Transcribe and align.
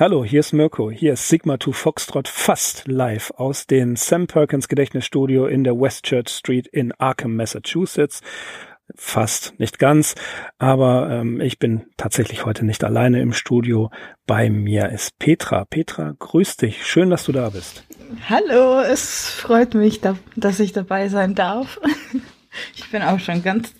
Hallo, 0.00 0.24
hier 0.24 0.38
ist 0.38 0.52
Mirko. 0.52 0.92
Hier 0.92 1.14
ist 1.14 1.28
Sigma 1.28 1.58
2 1.58 1.72
Foxtrot 1.72 2.28
fast 2.28 2.86
live 2.86 3.32
aus 3.36 3.66
dem 3.66 3.96
Sam 3.96 4.28
Perkins 4.28 4.68
Gedächtnisstudio 4.68 5.48
in 5.48 5.64
der 5.64 5.74
West 5.74 6.04
Church 6.04 6.28
Street 6.28 6.68
in 6.68 6.92
Arkham, 6.92 7.34
Massachusetts. 7.34 8.20
Fast, 8.94 9.58
nicht 9.58 9.80
ganz, 9.80 10.14
aber 10.56 11.10
ähm, 11.10 11.40
ich 11.40 11.58
bin 11.58 11.86
tatsächlich 11.96 12.46
heute 12.46 12.64
nicht 12.64 12.84
alleine 12.84 13.20
im 13.20 13.32
Studio. 13.32 13.90
Bei 14.24 14.50
mir 14.50 14.90
ist 14.90 15.18
Petra. 15.18 15.64
Petra, 15.64 16.14
grüß 16.16 16.58
dich. 16.58 16.86
Schön, 16.86 17.10
dass 17.10 17.24
du 17.24 17.32
da 17.32 17.50
bist. 17.50 17.82
Hallo, 18.30 18.78
es 18.80 19.28
freut 19.28 19.74
mich, 19.74 20.00
dass 20.36 20.60
ich 20.60 20.72
dabei 20.72 21.08
sein 21.08 21.34
darf. 21.34 21.80
Ich 22.74 22.90
bin 22.90 23.02
auch 23.02 23.20
schon 23.20 23.42
ganz 23.42 23.72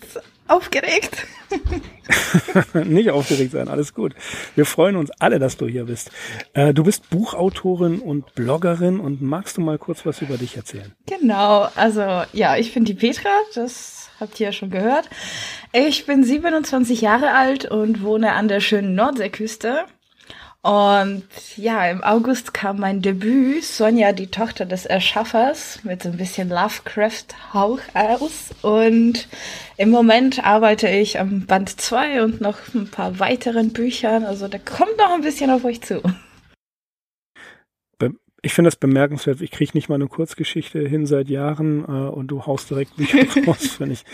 aufgeregt. 0.49 1.27
Nicht 2.73 3.11
aufgeregt 3.11 3.51
sein, 3.51 3.67
alles 3.67 3.93
gut. 3.93 4.13
Wir 4.55 4.65
freuen 4.65 4.95
uns 4.95 5.11
alle, 5.19 5.39
dass 5.39 5.57
du 5.57 5.67
hier 5.67 5.85
bist. 5.85 6.11
Äh, 6.53 6.73
du 6.73 6.83
bist 6.83 7.09
Buchautorin 7.09 7.99
und 7.99 8.33
Bloggerin 8.35 8.99
und 8.99 9.21
magst 9.21 9.57
du 9.57 9.61
mal 9.61 9.77
kurz 9.77 10.05
was 10.05 10.21
über 10.21 10.37
dich 10.37 10.57
erzählen? 10.57 10.93
Genau, 11.05 11.67
also 11.75 12.23
ja, 12.33 12.57
ich 12.57 12.73
bin 12.73 12.85
die 12.85 12.93
Petra, 12.93 13.29
das 13.55 14.09
habt 14.19 14.39
ihr 14.39 14.47
ja 14.47 14.51
schon 14.51 14.69
gehört. 14.69 15.09
Ich 15.71 16.05
bin 16.05 16.23
27 16.23 17.01
Jahre 17.01 17.33
alt 17.33 17.65
und 17.65 18.03
wohne 18.03 18.33
an 18.33 18.47
der 18.47 18.59
schönen 18.59 18.95
Nordseeküste. 18.95 19.85
Und 20.61 21.23
ja, 21.55 21.89
im 21.89 22.03
August 22.03 22.53
kam 22.53 22.79
mein 22.79 23.01
Debüt, 23.01 23.63
Sonja, 23.63 24.11
die 24.11 24.27
Tochter 24.27 24.65
des 24.65 24.85
Erschaffers, 24.85 25.79
mit 25.83 26.03
so 26.03 26.09
ein 26.09 26.17
bisschen 26.17 26.49
Lovecraft-Hauch 26.49 27.79
aus. 27.93 28.49
Und 28.61 29.29
im 29.77 29.89
Moment 29.89 30.45
arbeite 30.45 30.89
ich 30.89 31.17
am 31.17 31.45
Band 31.45 31.79
2 31.79 32.23
und 32.23 32.41
noch 32.41 32.57
ein 32.73 32.91
paar 32.91 33.19
weiteren 33.19 33.71
Büchern. 33.71 34.25
Also 34.25 34.49
da 34.49 34.57
kommt 34.57 34.97
noch 34.97 35.11
ein 35.13 35.21
bisschen 35.21 35.49
auf 35.49 35.63
euch 35.63 35.81
zu. 35.81 36.01
Ich 38.41 38.53
finde 38.53 38.67
das 38.67 38.77
bemerkenswert. 38.77 39.41
Ich 39.41 39.51
kriege 39.51 39.71
nicht 39.73 39.89
mal 39.89 39.95
eine 39.95 40.07
Kurzgeschichte 40.07 40.79
hin 40.79 41.05
seit 41.05 41.29
Jahren 41.29 41.83
äh, 41.83 42.09
und 42.09 42.27
du 42.27 42.45
haust 42.45 42.69
direkt 42.69 42.95
Bücher 42.95 43.25
raus, 43.47 43.67
finde 43.67 43.93
ich 43.93 44.05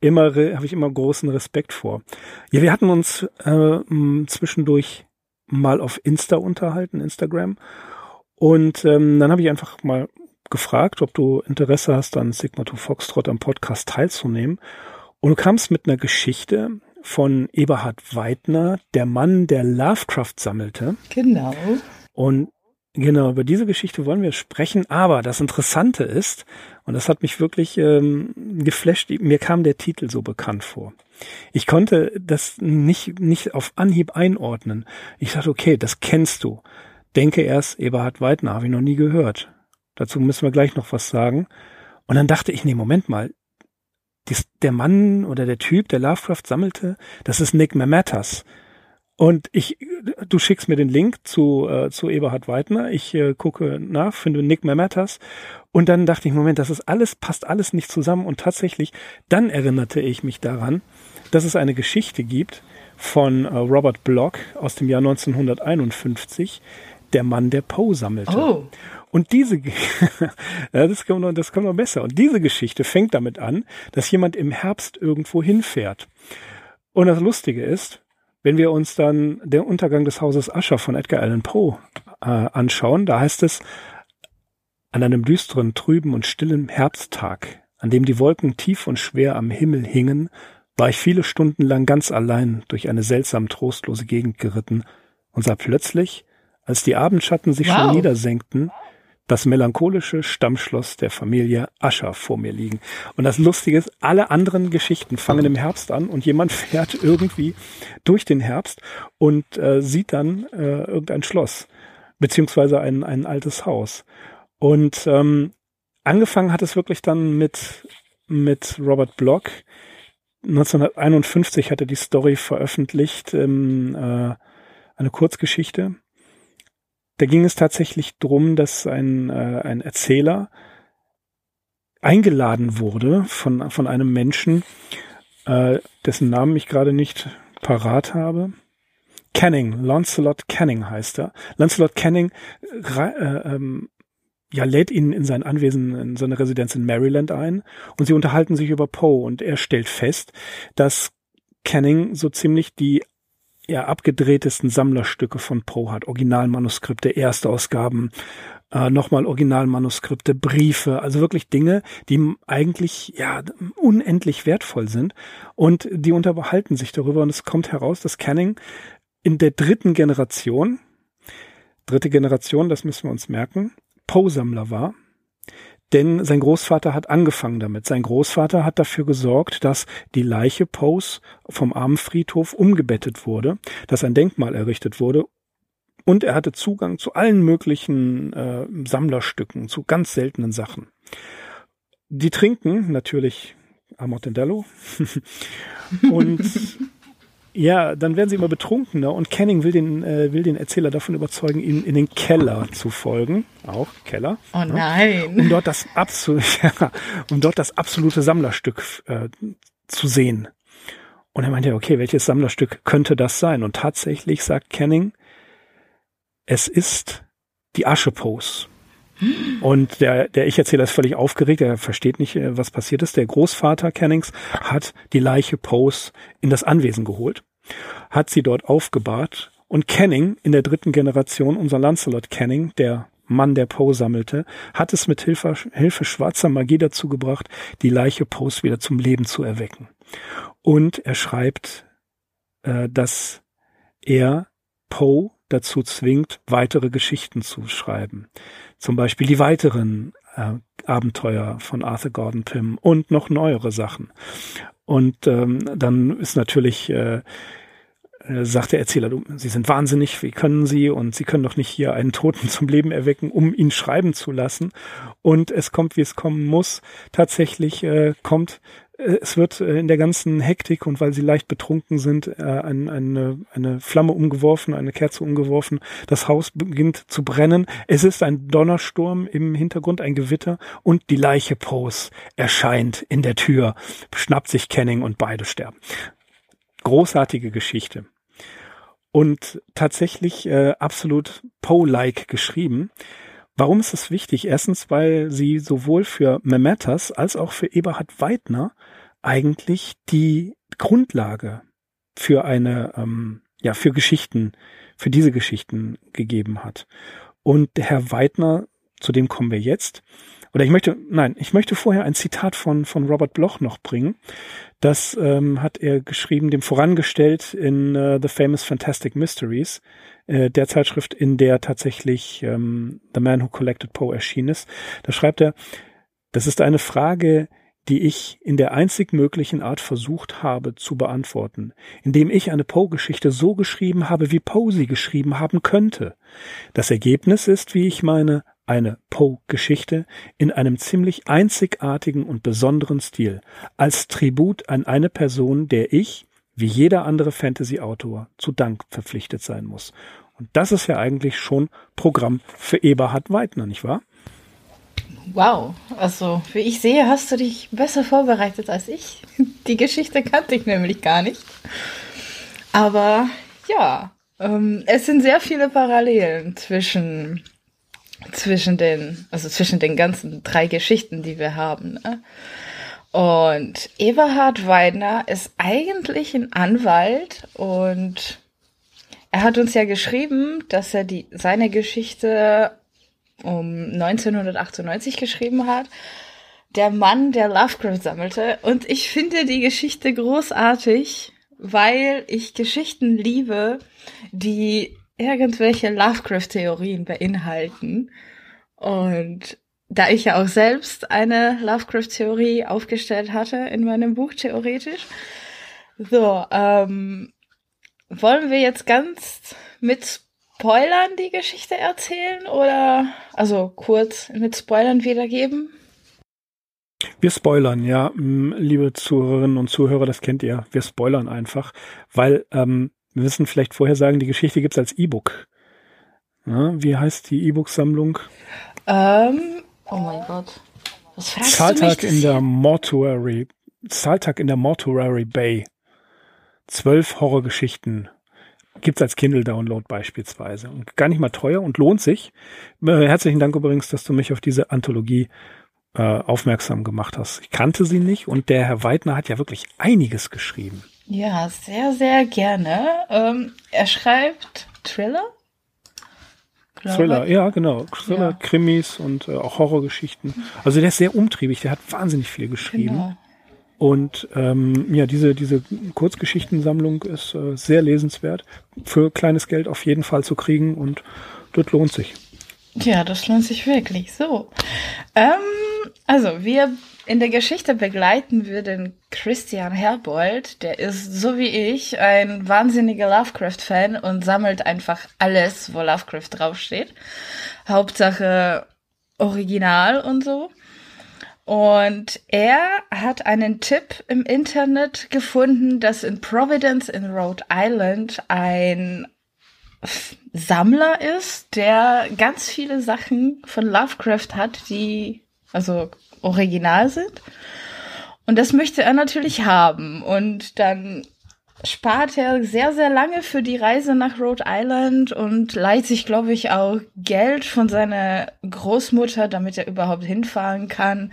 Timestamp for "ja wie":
426.46-426.96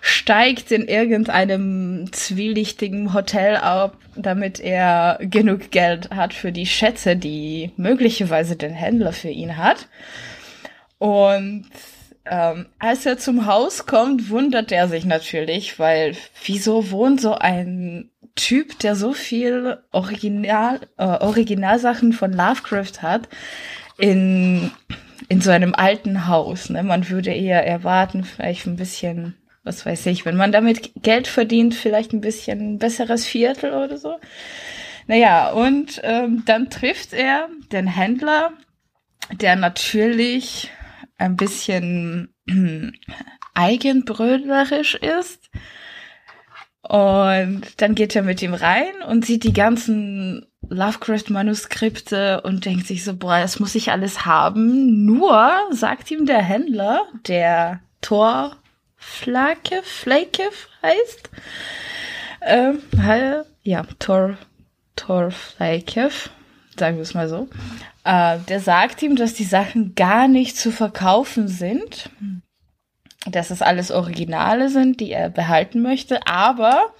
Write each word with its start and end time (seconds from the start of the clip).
steigt 0.00 0.70
in 0.70 0.86
irgendeinem 0.86 2.12
zwielichtigen 2.12 3.12
Hotel 3.12 3.56
ab, 3.56 3.96
damit 4.14 4.60
er 4.60 5.18
genug 5.20 5.70
Geld 5.70 6.10
hat 6.10 6.32
für 6.32 6.52
die 6.52 6.66
Schätze, 6.66 7.16
die 7.16 7.72
möglicherweise 7.76 8.56
den 8.56 8.72
Händler 8.72 9.12
für 9.12 9.30
ihn 9.30 9.56
hat. 9.56 9.88
Und 10.98 11.66
ähm, 12.30 12.66
als 12.78 13.06
er 13.06 13.18
zum 13.18 13.46
Haus 13.46 13.86
kommt, 13.86 14.30
wundert 14.30 14.72
er 14.72 14.88
sich 14.88 15.04
natürlich, 15.04 15.78
weil 15.78 16.16
wieso 16.44 16.90
wohnt 16.90 17.20
so 17.20 17.34
ein 17.34 18.10
Typ, 18.34 18.78
der 18.78 18.94
so 18.94 19.12
viel 19.12 19.78
Original, 19.90 20.80
äh, 20.96 21.04
Originalsachen 21.04 22.12
von 22.12 22.32
Lovecraft 22.32 23.02
hat, 23.02 23.28
in, 23.98 24.70
in 25.28 25.40
so 25.40 25.50
einem 25.50 25.74
alten 25.74 26.28
Haus. 26.28 26.70
Ne? 26.70 26.82
Man 26.82 27.08
würde 27.08 27.32
eher 27.32 27.66
erwarten, 27.66 28.24
vielleicht 28.24 28.66
ein 28.66 28.76
bisschen, 28.76 29.34
was 29.64 29.84
weiß 29.84 30.06
ich, 30.06 30.24
wenn 30.24 30.36
man 30.36 30.52
damit 30.52 30.92
Geld 31.02 31.26
verdient, 31.26 31.74
vielleicht 31.74 32.12
ein 32.12 32.20
bisschen 32.20 32.78
besseres 32.78 33.26
Viertel 33.26 33.72
oder 33.74 33.98
so. 33.98 34.18
Naja, 35.08 35.50
und 35.50 36.00
ähm, 36.04 36.42
dann 36.46 36.70
trifft 36.70 37.14
er 37.14 37.48
den 37.72 37.86
Händler, 37.86 38.52
der 39.40 39.56
natürlich 39.56 40.70
ein 41.18 41.36
bisschen 41.36 42.34
eigenbrödlerisch 43.54 44.94
ist 44.94 45.50
und 46.88 47.62
dann 47.76 47.94
geht 47.94 48.16
er 48.16 48.22
mit 48.22 48.40
ihm 48.40 48.54
rein 48.54 49.02
und 49.06 49.26
sieht 49.26 49.44
die 49.44 49.52
ganzen 49.52 50.46
Lovecraft-Manuskripte 50.70 52.40
und 52.40 52.64
denkt 52.64 52.86
sich 52.86 53.04
so, 53.04 53.14
boah, 53.14 53.40
das 53.40 53.60
muss 53.60 53.74
ich 53.74 53.90
alles 53.90 54.24
haben. 54.24 55.04
Nur, 55.04 55.50
sagt 55.70 56.10
ihm 56.10 56.24
der 56.24 56.42
Händler, 56.42 57.02
der 57.26 57.80
Thor 58.00 58.56
Flake, 58.96 59.82
Flake 59.82 60.44
heißt, 60.82 61.30
ähm, 62.40 62.80
ja, 63.62 63.82
Thor, 63.98 64.38
Thor 64.96 65.30
Flake, 65.30 66.10
sagen 66.78 66.96
wir 66.96 67.02
es 67.02 67.14
mal 67.14 67.28
so, 67.28 67.48
äh, 68.04 68.38
der 68.48 68.60
sagt 68.60 69.02
ihm, 69.02 69.16
dass 69.16 69.34
die 69.34 69.44
Sachen 69.44 69.94
gar 69.94 70.28
nicht 70.28 70.56
zu 70.56 70.70
verkaufen 70.70 71.48
sind 71.48 72.10
dass 73.26 73.50
es 73.50 73.62
alles 73.62 73.90
Originale 73.90 74.68
sind, 74.68 75.00
die 75.00 75.10
er 75.10 75.28
behalten 75.28 75.82
möchte, 75.82 76.26
aber 76.26 76.94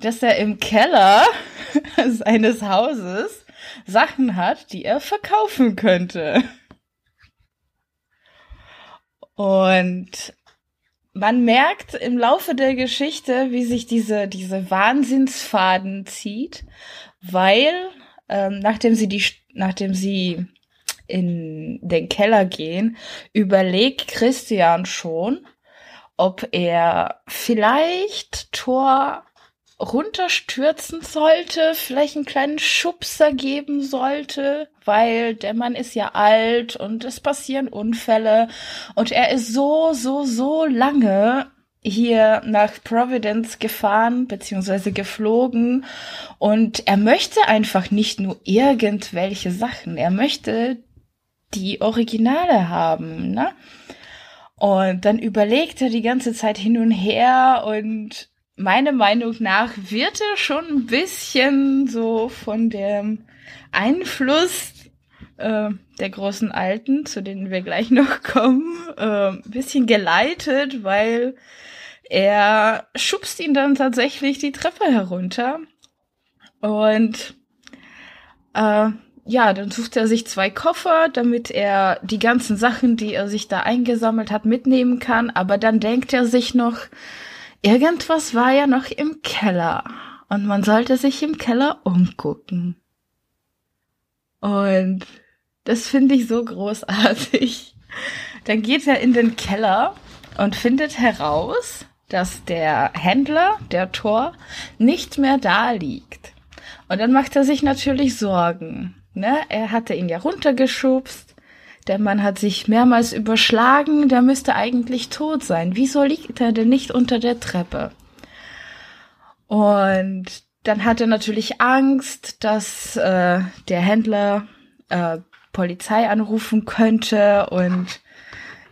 dass 0.00 0.22
er 0.22 0.36
im 0.38 0.58
Keller 0.58 1.24
seines 2.08 2.62
Hauses 2.62 3.44
Sachen 3.86 4.36
hat, 4.36 4.72
die 4.72 4.84
er 4.84 5.00
verkaufen 5.00 5.76
könnte. 5.76 6.42
Und 9.34 10.34
man 11.12 11.44
merkt 11.44 11.94
im 11.94 12.18
Laufe 12.18 12.54
der 12.54 12.74
Geschichte, 12.74 13.50
wie 13.50 13.64
sich 13.64 13.86
diese, 13.86 14.28
diese 14.28 14.70
Wahnsinnsfaden 14.70 16.06
zieht, 16.06 16.64
weil 17.20 17.72
ähm, 18.28 18.60
nachdem 18.60 18.94
sie 18.94 19.08
die, 19.08 19.22
nachdem 19.52 19.94
sie 19.94 20.46
in 21.06 21.80
den 21.82 22.08
Keller 22.08 22.44
gehen, 22.44 22.96
überlegt 23.32 24.08
Christian 24.08 24.86
schon, 24.86 25.46
ob 26.16 26.48
er 26.52 27.22
vielleicht 27.26 28.52
Thor 28.52 29.24
runterstürzen 29.80 31.02
sollte, 31.02 31.72
vielleicht 31.74 32.16
einen 32.16 32.24
kleinen 32.24 32.58
Schubser 32.58 33.32
geben 33.32 33.80
sollte, 33.80 34.68
weil 34.84 35.34
der 35.34 35.54
Mann 35.54 35.76
ist 35.76 35.94
ja 35.94 36.10
alt 36.14 36.74
und 36.74 37.04
es 37.04 37.20
passieren 37.20 37.68
Unfälle 37.68 38.48
und 38.96 39.12
er 39.12 39.30
ist 39.30 39.52
so, 39.52 39.92
so, 39.92 40.24
so 40.24 40.66
lange 40.66 41.50
hier 41.82 42.42
nach 42.44 42.72
Providence 42.82 43.58
gefahren 43.58 44.26
beziehungsweise 44.26 44.92
geflogen 44.92 45.84
und 46.38 46.86
er 46.86 46.96
möchte 46.96 47.40
einfach 47.46 47.90
nicht 47.90 48.20
nur 48.20 48.40
irgendwelche 48.44 49.50
Sachen, 49.50 49.96
er 49.96 50.10
möchte 50.10 50.78
die 51.54 51.80
Originale 51.80 52.68
haben, 52.68 53.30
ne? 53.30 53.52
Und 54.56 55.04
dann 55.04 55.20
überlegt 55.20 55.80
er 55.80 55.88
die 55.88 56.02
ganze 56.02 56.34
Zeit 56.34 56.58
hin 56.58 56.78
und 56.78 56.90
her 56.90 57.62
und 57.64 58.28
meiner 58.56 58.90
Meinung 58.90 59.36
nach 59.38 59.72
wird 59.76 60.20
er 60.20 60.36
schon 60.36 60.66
ein 60.66 60.86
bisschen 60.86 61.86
so 61.86 62.28
von 62.28 62.68
dem 62.68 63.24
Einfluss 63.70 64.72
äh, 65.36 65.70
der 66.00 66.10
großen 66.10 66.50
Alten, 66.50 67.06
zu 67.06 67.22
denen 67.22 67.50
wir 67.50 67.62
gleich 67.62 67.90
noch 67.90 68.22
kommen, 68.22 68.76
äh, 68.96 69.28
ein 69.28 69.42
bisschen 69.46 69.86
geleitet, 69.86 70.82
weil 70.82 71.36
er 72.08 72.88
schubst 72.96 73.40
ihn 73.40 73.54
dann 73.54 73.74
tatsächlich 73.74 74.38
die 74.38 74.52
Treppe 74.52 74.84
herunter 74.84 75.60
und 76.60 77.34
äh, 78.54 78.90
ja, 79.28 79.52
dann 79.52 79.70
sucht 79.70 79.96
er 79.96 80.08
sich 80.08 80.26
zwei 80.26 80.48
Koffer, 80.48 81.10
damit 81.10 81.50
er 81.50 82.00
die 82.02 82.18
ganzen 82.18 82.56
Sachen, 82.56 82.96
die 82.96 83.12
er 83.12 83.28
sich 83.28 83.46
da 83.46 83.60
eingesammelt 83.60 84.30
hat, 84.30 84.46
mitnehmen 84.46 85.00
kann. 85.00 85.28
Aber 85.28 85.58
dann 85.58 85.80
denkt 85.80 86.14
er 86.14 86.24
sich 86.24 86.54
noch, 86.54 86.78
irgendwas 87.60 88.34
war 88.34 88.52
ja 88.52 88.66
noch 88.66 88.90
im 88.90 89.20
Keller. 89.20 89.84
Und 90.30 90.46
man 90.46 90.64
sollte 90.64 90.96
sich 90.96 91.22
im 91.22 91.36
Keller 91.36 91.80
umgucken. 91.84 92.76
Und 94.40 95.04
das 95.64 95.88
finde 95.88 96.14
ich 96.14 96.26
so 96.26 96.42
großartig. 96.42 97.74
Dann 98.44 98.62
geht 98.62 98.86
er 98.86 99.00
in 99.00 99.12
den 99.12 99.36
Keller 99.36 99.94
und 100.38 100.56
findet 100.56 100.98
heraus, 100.98 101.84
dass 102.08 102.44
der 102.44 102.92
Händler, 102.94 103.58
der 103.70 103.92
Tor, 103.92 104.32
nicht 104.78 105.18
mehr 105.18 105.38
da 105.38 105.72
liegt. 105.72 106.32
Und 106.88 107.00
dann 107.00 107.12
macht 107.12 107.36
er 107.36 107.44
sich 107.44 107.62
natürlich 107.62 108.16
Sorgen. 108.16 108.94
Ne? 109.14 109.36
Er 109.48 109.70
hatte 109.70 109.94
ihn 109.94 110.08
ja 110.08 110.18
runtergeschubst. 110.18 111.34
Der 111.86 111.98
Mann 111.98 112.22
hat 112.22 112.38
sich 112.38 112.68
mehrmals 112.68 113.12
überschlagen. 113.12 114.08
Der 114.08 114.22
müsste 114.22 114.54
eigentlich 114.54 115.08
tot 115.08 115.44
sein. 115.44 115.76
Wieso 115.76 116.02
liegt 116.04 116.40
er 116.40 116.52
denn 116.52 116.68
nicht 116.68 116.90
unter 116.90 117.18
der 117.18 117.40
Treppe? 117.40 117.90
Und 119.46 120.26
dann 120.64 120.84
hat 120.84 121.00
er 121.00 121.06
natürlich 121.06 121.60
Angst, 121.60 122.44
dass 122.44 122.96
äh, 122.96 123.40
der 123.68 123.80
Händler 123.80 124.46
äh, 124.90 125.18
Polizei 125.52 126.08
anrufen 126.08 126.66
könnte 126.66 127.48
und 127.50 128.00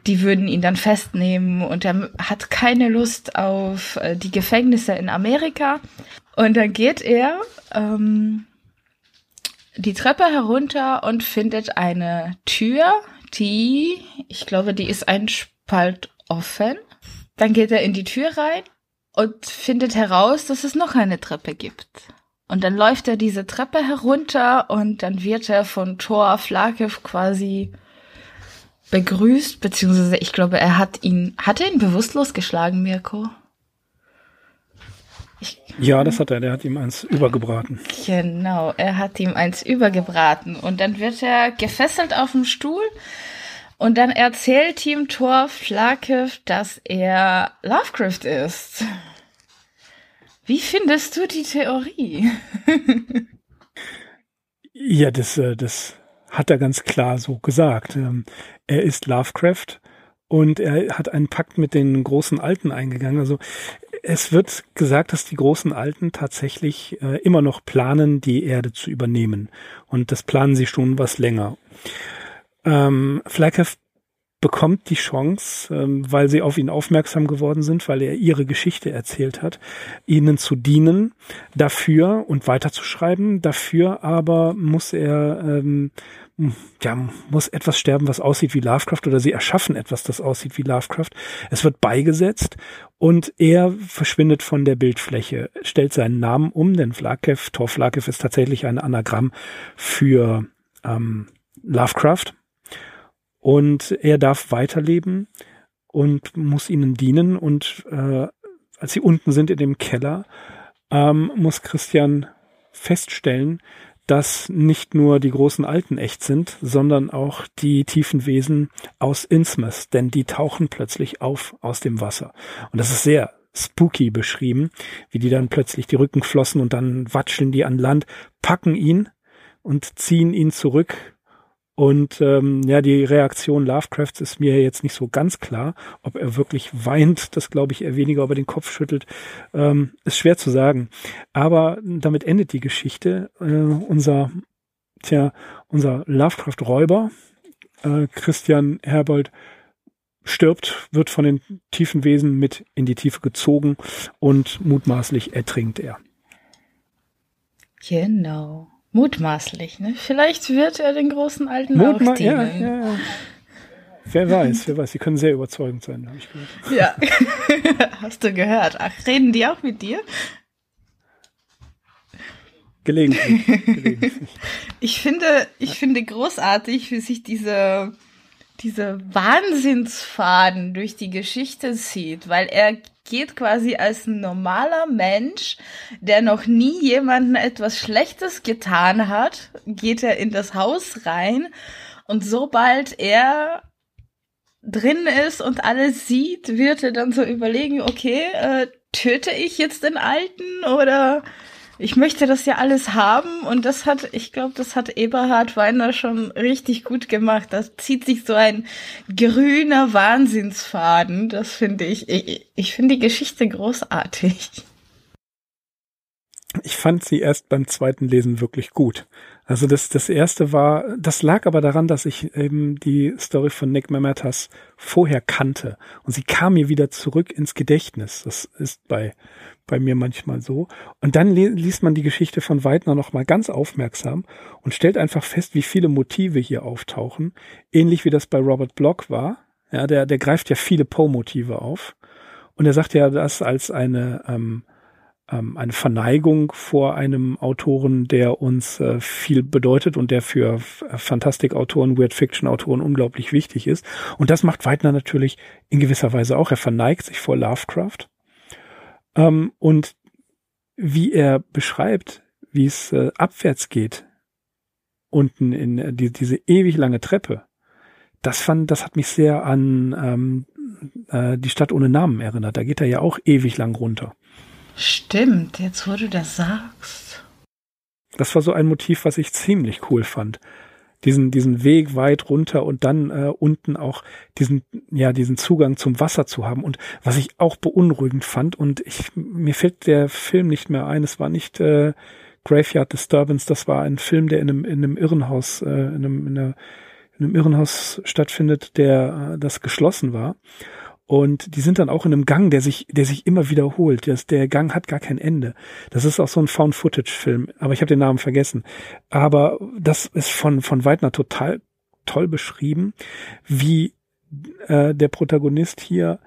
die 0.06 0.20
würden 0.22 0.48
ihn 0.48 0.62
dann 0.62 0.76
festnehmen 0.76 1.62
und 1.62 1.84
er 1.84 2.10
hat 2.18 2.50
keine 2.50 2.88
Lust 2.88 3.36
auf 3.36 3.96
äh, 3.96 4.16
die 4.16 4.30
Gefängnisse 4.30 4.94
in 4.94 5.08
Amerika. 5.08 5.80
Und 6.36 6.56
dann 6.56 6.72
geht 6.72 7.02
er 7.02 7.40
ähm, 7.75 8.46
die 9.76 9.94
Treppe 9.94 10.25
herunter 10.25 11.02
und 11.02 11.22
findet 11.22 11.76
eine 11.76 12.36
Tür, 12.44 12.84
die, 13.34 14.00
ich 14.28 14.46
glaube, 14.46 14.75
die 14.75 14.88
ist 14.88 15.08
ein 15.08 15.28
Spalt 15.28 16.10
offen. 16.28 16.76
Dann 17.36 17.52
geht 17.52 17.70
er 17.72 17.82
in 17.82 17.92
die 17.92 18.04
Tür 18.04 18.36
rein 18.36 18.62
und 19.12 19.46
findet 19.46 19.94
heraus, 19.94 20.46
dass 20.46 20.64
es 20.64 20.75
noch 20.75 20.94
eine 20.94 21.20
Treppe 21.20 21.54
gibt. 21.54 21.88
Und 22.48 22.62
dann 22.62 22.76
läuft 22.76 23.08
er 23.08 23.16
diese 23.16 23.46
Treppe 23.46 23.78
herunter 23.78 24.70
und 24.70 25.02
dann 25.02 25.25
wird 25.25 25.48
er 25.48 25.64
von 25.64 25.98
Thor 25.98 26.38
Flakev 26.38 27.02
quasi 27.02 27.72
begrüßt, 28.90 29.61
beziehungsweise 29.61 30.16
ich 30.16 30.33
glaube, 30.33 30.59
er 30.59 30.78
hat 30.78 31.02
ihn, 31.02 31.35
hat 31.38 31.61
er 31.61 31.73
ihn 31.73 31.78
bewusstlos 31.78 32.35
geschlagen, 32.35 32.83
Mirko? 32.83 33.28
Ja, 35.78 36.02
das 36.05 36.19
hat 36.21 36.31
er. 36.31 36.40
Der 36.40 36.52
hat 36.52 36.64
ihm 36.64 36.78
eins 36.78 37.05
übergebraten. 37.05 37.81
Genau, 38.07 38.73
er 38.76 38.97
hat 38.97 39.21
ihm 39.21 39.35
eins 39.35 39.62
übergebraten. 39.62 40.57
Und 40.57 40.81
dann 40.81 40.99
wird 40.99 41.23
er 41.23 41.50
gefesselt 41.50 42.16
auf 42.16 42.33
dem 42.33 42.45
Stuhl. 42.45 42.83
Und 43.78 43.99
dann 43.99 44.11
erzählt 44.11 44.87
ihm 44.87 45.09
Thor 45.09 45.49
Flake, 45.49 46.31
dass 46.47 46.81
er 46.85 47.52
Lovecraft 47.62 48.25
ist. 48.25 48.85
Wie 50.47 50.61
findest 50.61 51.16
du 51.16 51.26
die 51.26 51.43
Theorie? 51.43 52.31
ja, 54.73 55.11
das, 55.11 55.37
äh, 55.37 55.57
das 55.57 55.95
hat 56.30 56.50
er 56.50 56.59
ganz 56.59 56.85
klar 56.85 57.18
so 57.18 57.38
gesagt. 57.38 57.97
Ähm, 57.97 58.25
er 58.66 58.83
ist 58.83 59.06
Lovecraft 59.06 59.80
und 60.28 60.61
er 60.61 60.99
hat 60.99 61.12
einen 61.12 61.28
Pakt 61.28 61.59
mit 61.59 61.75
den 61.75 62.02
großen 62.02 62.40
Alten 62.40 62.73
eingegangen. 62.73 63.21
Also 63.21 63.38
es 64.02 64.33
wird 64.33 64.64
gesagt, 64.75 65.12
dass 65.12 65.25
die 65.25 65.37
großen 65.37 65.73
Alten 65.73 66.12
tatsächlich 66.12 67.00
äh, 67.02 67.18
immer 67.18 67.42
noch 67.42 67.64
planen, 67.64 68.21
die 68.21 68.45
Erde 68.45 68.73
zu 68.73 68.90
übernehmen. 68.90 69.49
Und 69.87 70.12
das 70.12 70.23
planen 70.23 70.56
sie 70.56 70.66
schon 70.66 70.99
was 70.99 71.18
länger. 71.18 71.56
Ähm, 72.64 73.23
Flakev 73.26 73.76
bekommt 74.47 74.91
die 74.91 74.95
Chance, 74.95 75.75
ähm, 75.75 76.05
weil 76.09 76.29
sie 76.29 76.41
auf 76.41 76.57
ihn 76.57 76.71
aufmerksam 76.71 77.26
geworden 77.26 77.65
sind, 77.65 77.88
weil 77.88 78.00
er 78.00 78.15
ihre 78.15 78.47
Geschichte 78.47 78.93
erzählt 78.93 79.43
hat, 79.43 79.59
ihnen 80.07 80.38
zu 80.38 80.55
dienen 80.55 81.15
dafür 81.57 82.26
und 82.29 82.47
weiterzuschreiben. 82.47 83.43
Dafür 83.43 84.05
aber 84.05 84.55
muss 84.55 84.93
er 84.93 85.41
ähm, 85.43 85.91
ja, 86.81 87.09
muss 87.29 87.49
etwas 87.49 87.76
sterben, 87.76 88.07
was 88.07 88.21
aussieht 88.21 88.55
wie 88.55 88.61
Lovecraft 88.61 89.09
oder 89.09 89.19
sie 89.19 89.33
erschaffen 89.33 89.75
etwas, 89.75 90.05
das 90.05 90.21
aussieht 90.21 90.57
wie 90.59 90.62
Lovecraft. 90.62 91.11
Es 91.50 91.65
wird 91.65 91.81
beigesetzt 91.81 92.57
und 92.99 93.33
er 93.38 93.73
verschwindet 93.73 94.45
von 94.45 94.65
der 94.65 94.76
Bildfläche, 94.76 95.50
stellt 95.62 95.93
seinen 95.93 96.21
Namen 96.21 96.53
um, 96.53 96.75
denn 96.75 96.93
Vlakev, 96.93 97.50
Thor 97.50 97.67
Vlakev 97.67 98.07
ist 98.07 98.21
tatsächlich 98.21 98.65
ein 98.65 98.79
Anagramm 98.79 99.33
für 99.75 100.45
ähm, 100.85 101.26
Lovecraft 101.65 102.36
und 103.47 103.93
er 104.00 104.19
darf 104.19 104.50
weiterleben 104.50 105.29
und 105.87 106.37
muss 106.37 106.69
ihnen 106.69 106.95
dienen 106.95 107.37
und 107.37 107.85
äh, 107.88 108.26
als 108.81 108.93
sie 108.93 108.99
unten 108.99 109.31
sind 109.31 109.50
in 109.50 109.57
dem 109.57 109.79
Keller, 109.79 110.25
ähm, 110.91 111.31
muss 111.37 111.62
Christian 111.62 112.26
feststellen, 112.73 113.62
dass 114.09 114.49
nicht 114.49 114.97
nur 114.97 115.21
die 115.21 115.31
großen 115.31 115.65
Alten 115.65 115.97
echt 115.97 116.25
sind, 116.25 116.57
sondern 116.61 117.09
auch 117.09 117.47
die 117.61 117.85
tiefen 117.85 118.26
Wesen 118.26 118.71
aus 118.99 119.25
Innsmouth, 119.25 119.95
denn 119.95 120.11
die 120.11 120.25
tauchen 120.25 120.67
plötzlich 120.67 121.23
auf 121.23 121.55
aus 121.61 121.79
dem 121.79 122.00
Wasser. 122.00 122.33
Und 122.73 122.81
das 122.81 122.91
ist 122.91 123.05
sehr 123.05 123.33
spooky 123.55 124.11
beschrieben, 124.11 124.71
wie 125.11 125.21
die 125.21 125.31
dann 125.31 125.47
plötzlich 125.47 125.87
die 125.87 125.97
Rücken 125.97 126.25
flossen 126.25 126.61
und 126.61 126.73
dann 126.73 127.07
watscheln 127.15 127.53
die 127.53 127.65
an 127.65 127.79
Land, 127.79 128.07
packen 128.43 128.75
ihn 128.75 129.09
und 129.62 130.00
ziehen 130.00 130.35
ihn 130.35 130.50
zurück 130.50 131.15
und 131.76 132.23
ähm, 132.23 132.62
ja, 132.62 132.80
die 132.80 133.04
Reaktion 133.04 133.66
Lovecrafts 133.66 134.23
ist 134.23 134.40
mir 134.40 134.61
jetzt 134.62 134.83
nicht 134.83 134.95
so 134.95 135.09
ganz 135.09 135.40
klar. 135.40 135.75
Ob 136.02 136.16
er 136.16 136.35
wirklich 136.35 136.71
weint, 136.73 137.37
das 137.37 137.50
glaube 137.50 137.75
ich 137.75 137.85
eher 137.85 137.97
weniger, 137.97 138.25
ob 138.25 138.30
er 138.30 138.35
den 138.35 138.47
Kopf 138.47 138.71
schüttelt, 138.73 139.04
ähm, 139.52 139.92
ist 140.04 140.16
schwer 140.16 140.38
zu 140.38 140.50
sagen. 140.50 140.88
Aber 141.35 141.78
damit 141.85 142.25
endet 142.25 142.54
die 142.54 142.61
Geschichte. 142.61 143.30
Äh, 143.40 143.45
unser, 143.45 144.30
tja, 145.02 145.35
unser 145.68 146.02
Lovecraft-Räuber, 146.06 147.11
äh, 147.83 148.06
Christian 148.11 148.80
Herbold, 148.83 149.30
stirbt, 150.25 150.88
wird 150.92 151.11
von 151.11 151.26
den 151.26 151.40
tiefen 151.73 152.04
Wesen 152.04 152.38
mit 152.38 152.64
in 152.75 152.87
die 152.87 152.95
Tiefe 152.95 153.21
gezogen 153.21 153.76
und 154.18 154.64
mutmaßlich 154.64 155.37
ertrinkt 155.37 155.78
er. 155.78 155.99
Genau. 157.87 158.68
Mutmaßlich, 158.97 159.79
ne? 159.79 159.93
Vielleicht 159.95 160.49
wird 160.49 160.81
er 160.81 160.95
den 160.95 161.11
großen 161.11 161.49
alten 161.49 161.76
Mutma 161.76 162.12
auch 162.12 162.19
ja, 162.19 162.45
ja, 162.45 162.81
ja. 162.81 162.99
Wer 164.07 164.31
weiß, 164.31 164.69
wer 164.69 164.79
weiß. 164.79 164.93
Sie 164.93 164.99
können 164.99 165.19
sehr 165.19 165.35
überzeugend 165.35 165.85
sein, 165.85 166.07
habe 166.07 166.17
ich 166.17 166.26
gehört. 166.33 166.49
Ja, 166.71 167.91
hast 168.00 168.25
du 168.25 168.33
gehört. 168.33 168.81
Ach, 168.81 168.93
reden 169.07 169.33
die 169.33 169.47
auch 169.47 169.62
mit 169.62 169.83
dir? 169.83 170.00
Gelegentlich. 172.85 173.67
Gelegentlich. 173.67 174.12
Ich 174.81 175.03
finde, 175.03 175.47
ich 175.59 175.79
finde 175.79 176.03
großartig, 176.03 176.91
wie 176.91 177.00
sich 177.00 177.23
diese, 177.23 177.93
diese 178.61 178.99
Wahnsinnsfaden 179.12 180.73
durch 180.73 180.97
die 180.97 181.11
Geschichte 181.11 181.75
zieht, 181.75 182.29
weil 182.29 182.47
er 182.47 182.79
geht 183.08 183.36
quasi 183.36 183.76
als 183.76 184.06
normaler 184.06 184.86
Mensch, 184.86 185.56
der 186.00 186.22
noch 186.22 186.46
nie 186.46 186.80
jemanden 186.80 187.34
etwas 187.34 187.78
Schlechtes 187.78 188.42
getan 188.42 189.08
hat, 189.08 189.50
geht 189.66 190.02
er 190.02 190.16
in 190.16 190.30
das 190.30 190.54
Haus 190.54 191.06
rein 191.06 191.48
und 192.06 192.25
sobald 192.25 192.98
er 192.98 193.62
drin 194.62 195.06
ist 195.26 195.40
und 195.40 195.64
alles 195.64 196.06
sieht, 196.06 196.48
wird 196.48 196.82
er 196.82 196.92
dann 196.92 197.12
so 197.12 197.22
überlegen, 197.22 197.80
okay, 197.80 198.22
äh, 198.34 198.66
töte 198.92 199.30
ich 199.30 199.58
jetzt 199.58 199.84
den 199.84 199.96
Alten 199.96 200.64
oder 200.64 201.22
ich 201.78 201.97
möchte 201.97 202.26
das 202.26 202.47
ja 202.47 202.56
alles 202.56 202.95
haben 202.95 203.42
und 203.42 203.64
das 203.64 203.85
hat, 203.85 204.09
ich 204.12 204.33
glaube, 204.33 204.54
das 204.54 204.76
hat 204.76 204.97
Eberhard 204.97 205.56
Weiner 205.56 205.92
schon 205.92 206.30
richtig 206.30 206.85
gut 206.85 207.09
gemacht. 207.09 207.49
Da 207.50 207.62
zieht 207.76 208.04
sich 208.04 208.25
so 208.25 208.35
ein 208.35 208.66
grüner 209.14 209.92
Wahnsinnsfaden. 209.92 211.28
Das 211.28 211.52
finde 211.52 211.85
ich, 211.85 212.09
ich, 212.09 212.47
ich 212.54 212.75
finde 212.75 212.95
die 212.95 213.00
Geschichte 213.00 213.47
großartig. 213.47 214.50
Ich 216.62 216.76
fand 216.76 217.04
sie 217.04 217.21
erst 217.21 217.50
beim 217.50 217.67
zweiten 217.67 218.08
Lesen 218.08 218.41
wirklich 218.41 218.71
gut. 218.71 219.06
Also 219.49 219.69
das, 219.69 219.89
das 219.89 220.09
erste 220.09 220.52
war, 220.52 220.85
das 220.99 221.23
lag 221.23 221.47
aber 221.47 221.61
daran, 221.61 221.87
dass 221.87 222.04
ich 222.04 222.35
eben 222.35 222.80
die 222.80 223.15
Story 223.17 223.50
von 223.50 223.71
Nick 223.71 223.91
Mametas 223.93 224.50
vorher 224.76 225.21
kannte. 225.21 225.78
Und 226.02 226.15
sie 226.15 226.25
kam 226.25 226.54
mir 226.54 226.69
wieder 226.69 226.91
zurück 226.91 227.30
ins 227.30 227.54
Gedächtnis. 227.54 228.25
Das 228.25 228.47
ist 228.59 228.87
bei, 228.89 229.15
bei 229.69 229.78
mir 229.78 229.95
manchmal 229.95 230.43
so. 230.43 230.67
Und 231.00 231.15
dann 231.15 231.30
liest 231.30 231.85
man 231.85 231.95
die 231.95 232.02
Geschichte 232.02 232.41
von 232.41 232.65
Weidner 232.65 232.97
nochmal 232.97 233.25
ganz 233.25 233.49
aufmerksam 233.49 234.25
und 234.63 234.75
stellt 234.75 234.99
einfach 234.99 235.23
fest, 235.23 235.54
wie 235.54 235.63
viele 235.63 235.89
Motive 235.89 236.41
hier 236.41 236.65
auftauchen. 236.65 237.32
Ähnlich 237.71 238.04
wie 238.04 238.11
das 238.11 238.26
bei 238.26 238.39
Robert 238.39 238.75
Block 238.75 239.09
war. 239.11 239.39
Ja, 239.71 239.87
der, 239.87 240.06
der 240.06 240.19
greift 240.19 240.50
ja 240.50 240.56
viele 240.56 240.85
Poe-Motive 240.85 241.63
auf. 241.63 241.95
Und 242.54 242.67
er 242.67 242.73
sagt 242.73 242.95
ja 242.95 243.11
das 243.11 243.43
als 243.43 243.71
eine, 243.71 244.25
ähm, 244.26 244.65
ähm, 245.30 245.56
eine 245.56 245.73
Verneigung 245.73 246.52
vor 246.52 246.95
einem 246.95 247.36
Autoren, 247.39 248.06
der 248.06 248.41
uns 248.41 248.80
äh, 248.80 249.00
viel 249.00 249.43
bedeutet 249.43 249.97
und 249.97 250.10
der 250.10 250.23
für 250.23 250.54
äh, 250.54 250.99
Fantastikautoren, 250.99 251.99
Weird 251.99 252.15
Fiction 252.15 252.49
Autoren 252.49 252.80
unglaublich 252.80 253.32
wichtig 253.32 253.67
ist. 253.67 253.84
Und 254.19 254.30
das 254.30 254.43
macht 254.43 254.65
Weidner 254.65 254.93
natürlich 254.93 255.36
in 255.69 255.80
gewisser 255.80 256.12
Weise 256.12 256.39
auch. 256.39 256.50
Er 256.50 256.56
verneigt 256.56 257.04
sich 257.04 257.19
vor 257.19 257.36
Lovecraft. 257.36 258.08
Ähm, 259.17 259.52
und 259.58 259.97
wie 260.76 261.12
er 261.12 261.41
beschreibt, 261.41 262.23
wie 262.52 262.67
es 262.67 262.93
äh, 262.93 263.10
abwärts 263.17 263.69
geht, 263.69 264.06
unten 265.10 265.52
in 265.52 265.78
äh, 265.78 265.93
die, 265.93 266.12
diese 266.12 266.36
ewig 266.47 266.76
lange 266.76 267.00
Treppe, 267.00 267.43
das 268.23 268.41
fand, 268.41 268.71
das 268.71 268.84
hat 268.84 268.97
mich 268.97 269.08
sehr 269.08 269.45
an 269.45 269.95
ähm, 269.99 270.47
äh, 271.08 271.39
die 271.39 271.49
Stadt 271.49 271.73
ohne 271.73 271.89
Namen 271.89 272.21
erinnert. 272.21 272.56
Da 272.56 272.65
geht 272.65 272.80
er 272.80 272.86
ja 272.86 273.00
auch 273.00 273.19
ewig 273.25 273.56
lang 273.56 273.75
runter. 273.75 274.15
Stimmt, 274.76 275.58
jetzt 275.58 275.89
wo 275.89 275.97
du 275.97 276.08
das 276.08 276.36
sagst. 276.36 277.25
Das 278.17 278.34
war 278.34 278.43
so 278.43 278.52
ein 278.52 278.67
Motiv, 278.67 279.04
was 279.04 279.19
ich 279.19 279.32
ziemlich 279.32 279.91
cool 279.91 280.04
fand. 280.04 280.39
Diesen, 281.04 281.30
diesen 281.30 281.62
Weg 281.62 281.95
weit 281.95 282.30
runter 282.30 282.65
und 282.65 282.84
dann 282.84 283.10
äh, 283.10 283.30
unten 283.39 283.76
auch 283.76 284.02
diesen, 284.39 284.62
ja, 284.91 285.12
diesen 285.12 285.36
Zugang 285.36 285.76
zum 285.76 286.00
Wasser 286.00 286.26
zu 286.26 286.47
haben. 286.47 286.65
Und 286.65 286.78
was 287.02 287.17
ich 287.17 287.28
auch 287.39 287.56
beunruhigend 287.56 288.25
fand, 288.25 288.56
und 288.56 288.80
ich, 288.80 289.15
mir 289.15 289.54
fällt 289.54 289.86
der 289.86 290.08
Film 290.08 290.49
nicht 290.49 290.71
mehr 290.71 290.86
ein, 290.86 291.04
es 291.04 291.21
war 291.21 291.28
nicht 291.28 291.60
äh, 291.60 291.93
Graveyard 292.45 292.93
Disturbance, 292.93 293.47
das 293.47 293.69
war 293.69 293.82
ein 293.82 293.99
Film, 293.99 294.28
der 294.28 294.41
in 294.41 294.49
einem, 294.49 294.65
in 294.65 294.84
einem 294.84 294.97
Irrenhaus, 294.97 295.62
äh, 295.62 295.69
in, 295.69 295.97
einem, 295.97 296.26
in, 296.26 296.39
einer, 296.39 296.54
in 297.19 297.26
einem 297.26 297.36
Irrenhaus 297.36 298.00
stattfindet, 298.04 298.76
der 298.78 299.34
äh, 299.34 299.39
das 299.39 299.60
geschlossen 299.60 300.12
war. 300.12 300.36
Und 301.06 301.54
die 301.54 301.60
sind 301.60 301.78
dann 301.78 301.88
auch 301.88 302.04
in 302.04 302.12
einem 302.12 302.26
Gang, 302.26 302.50
der 302.50 302.60
sich, 302.60 302.86
der 302.90 303.04
sich 303.04 303.26
immer 303.26 303.49
wiederholt. 303.49 304.08
Das, 304.08 304.26
der 304.26 304.49
Gang 304.49 304.75
hat 304.75 304.88
gar 304.88 304.99
kein 304.99 305.19
Ende. 305.19 305.54
Das 305.90 306.04
ist 306.04 306.19
auch 306.19 306.28
so 306.28 306.40
ein 306.40 306.49
Found-Footage-Film, 306.49 307.49
aber 307.58 307.73
ich 307.73 307.80
habe 307.80 307.88
den 307.88 308.00
Namen 308.00 308.19
vergessen. 308.19 308.64
Aber 309.08 309.58
das 309.78 310.06
ist 310.06 310.30
von, 310.30 310.62
von 310.62 310.84
Weidner 310.84 311.12
total 311.12 311.60
toll 312.06 312.26
beschrieben, 312.26 312.92
wie 313.47 313.95
äh, 314.66 314.95
der 314.95 315.08
Protagonist 315.08 315.80
hier 315.80 316.19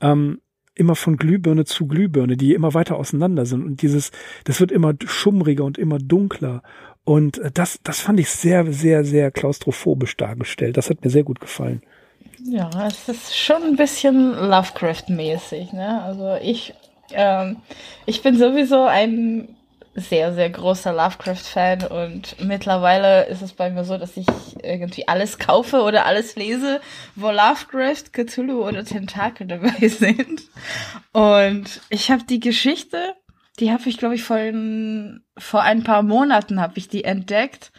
ähm, 0.00 0.40
immer 0.74 0.96
von 0.96 1.16
Glühbirne 1.16 1.64
zu 1.64 1.86
Glühbirne, 1.86 2.36
die 2.36 2.52
immer 2.52 2.74
weiter 2.74 2.96
auseinander 2.96 3.46
sind. 3.46 3.64
Und 3.64 3.82
dieses, 3.82 4.10
das 4.44 4.60
wird 4.60 4.72
immer 4.72 4.94
schummriger 5.04 5.64
und 5.64 5.78
immer 5.78 5.98
dunkler. 5.98 6.62
Und 7.04 7.40
das, 7.54 7.78
das 7.84 8.00
fand 8.00 8.18
ich 8.18 8.28
sehr, 8.30 8.72
sehr, 8.72 9.04
sehr 9.04 9.30
klaustrophobisch 9.30 10.16
dargestellt. 10.16 10.76
Das 10.76 10.90
hat 10.90 11.04
mir 11.04 11.10
sehr 11.10 11.24
gut 11.24 11.40
gefallen. 11.40 11.82
Ja, 12.48 12.70
es 12.86 13.08
ist 13.08 13.36
schon 13.36 13.62
ein 13.62 13.76
bisschen 13.76 14.32
Lovecraft-mäßig, 14.32 15.72
ne? 15.72 16.02
Also 16.02 16.36
ich, 16.40 16.74
ähm, 17.10 17.56
ich 18.06 18.22
bin 18.22 18.38
sowieso 18.38 18.84
ein 18.84 19.56
sehr, 19.96 20.32
sehr 20.32 20.50
großer 20.50 20.92
Lovecraft-Fan 20.92 21.86
und 21.86 22.36
mittlerweile 22.40 23.26
ist 23.26 23.42
es 23.42 23.52
bei 23.52 23.70
mir 23.70 23.84
so, 23.84 23.98
dass 23.98 24.16
ich 24.16 24.26
irgendwie 24.62 25.08
alles 25.08 25.38
kaufe 25.38 25.82
oder 25.82 26.06
alles 26.06 26.36
lese, 26.36 26.80
wo 27.16 27.30
Lovecraft, 27.30 28.12
Cthulhu 28.12 28.64
oder 28.64 28.84
Tentakel 28.84 29.48
dabei 29.48 29.88
sind. 29.88 30.42
Und 31.12 31.80
ich 31.88 32.10
habe 32.12 32.24
die 32.24 32.40
Geschichte, 32.40 33.14
die 33.58 33.72
habe 33.72 33.88
ich, 33.88 33.98
glaube 33.98 34.14
ich, 34.14 34.22
vor, 34.22 34.38
vor 35.38 35.62
ein 35.62 35.82
paar 35.82 36.02
Monaten 36.02 36.60
habe 36.60 36.74
ich 36.76 36.88
die 36.88 37.04
entdeckt 37.04 37.72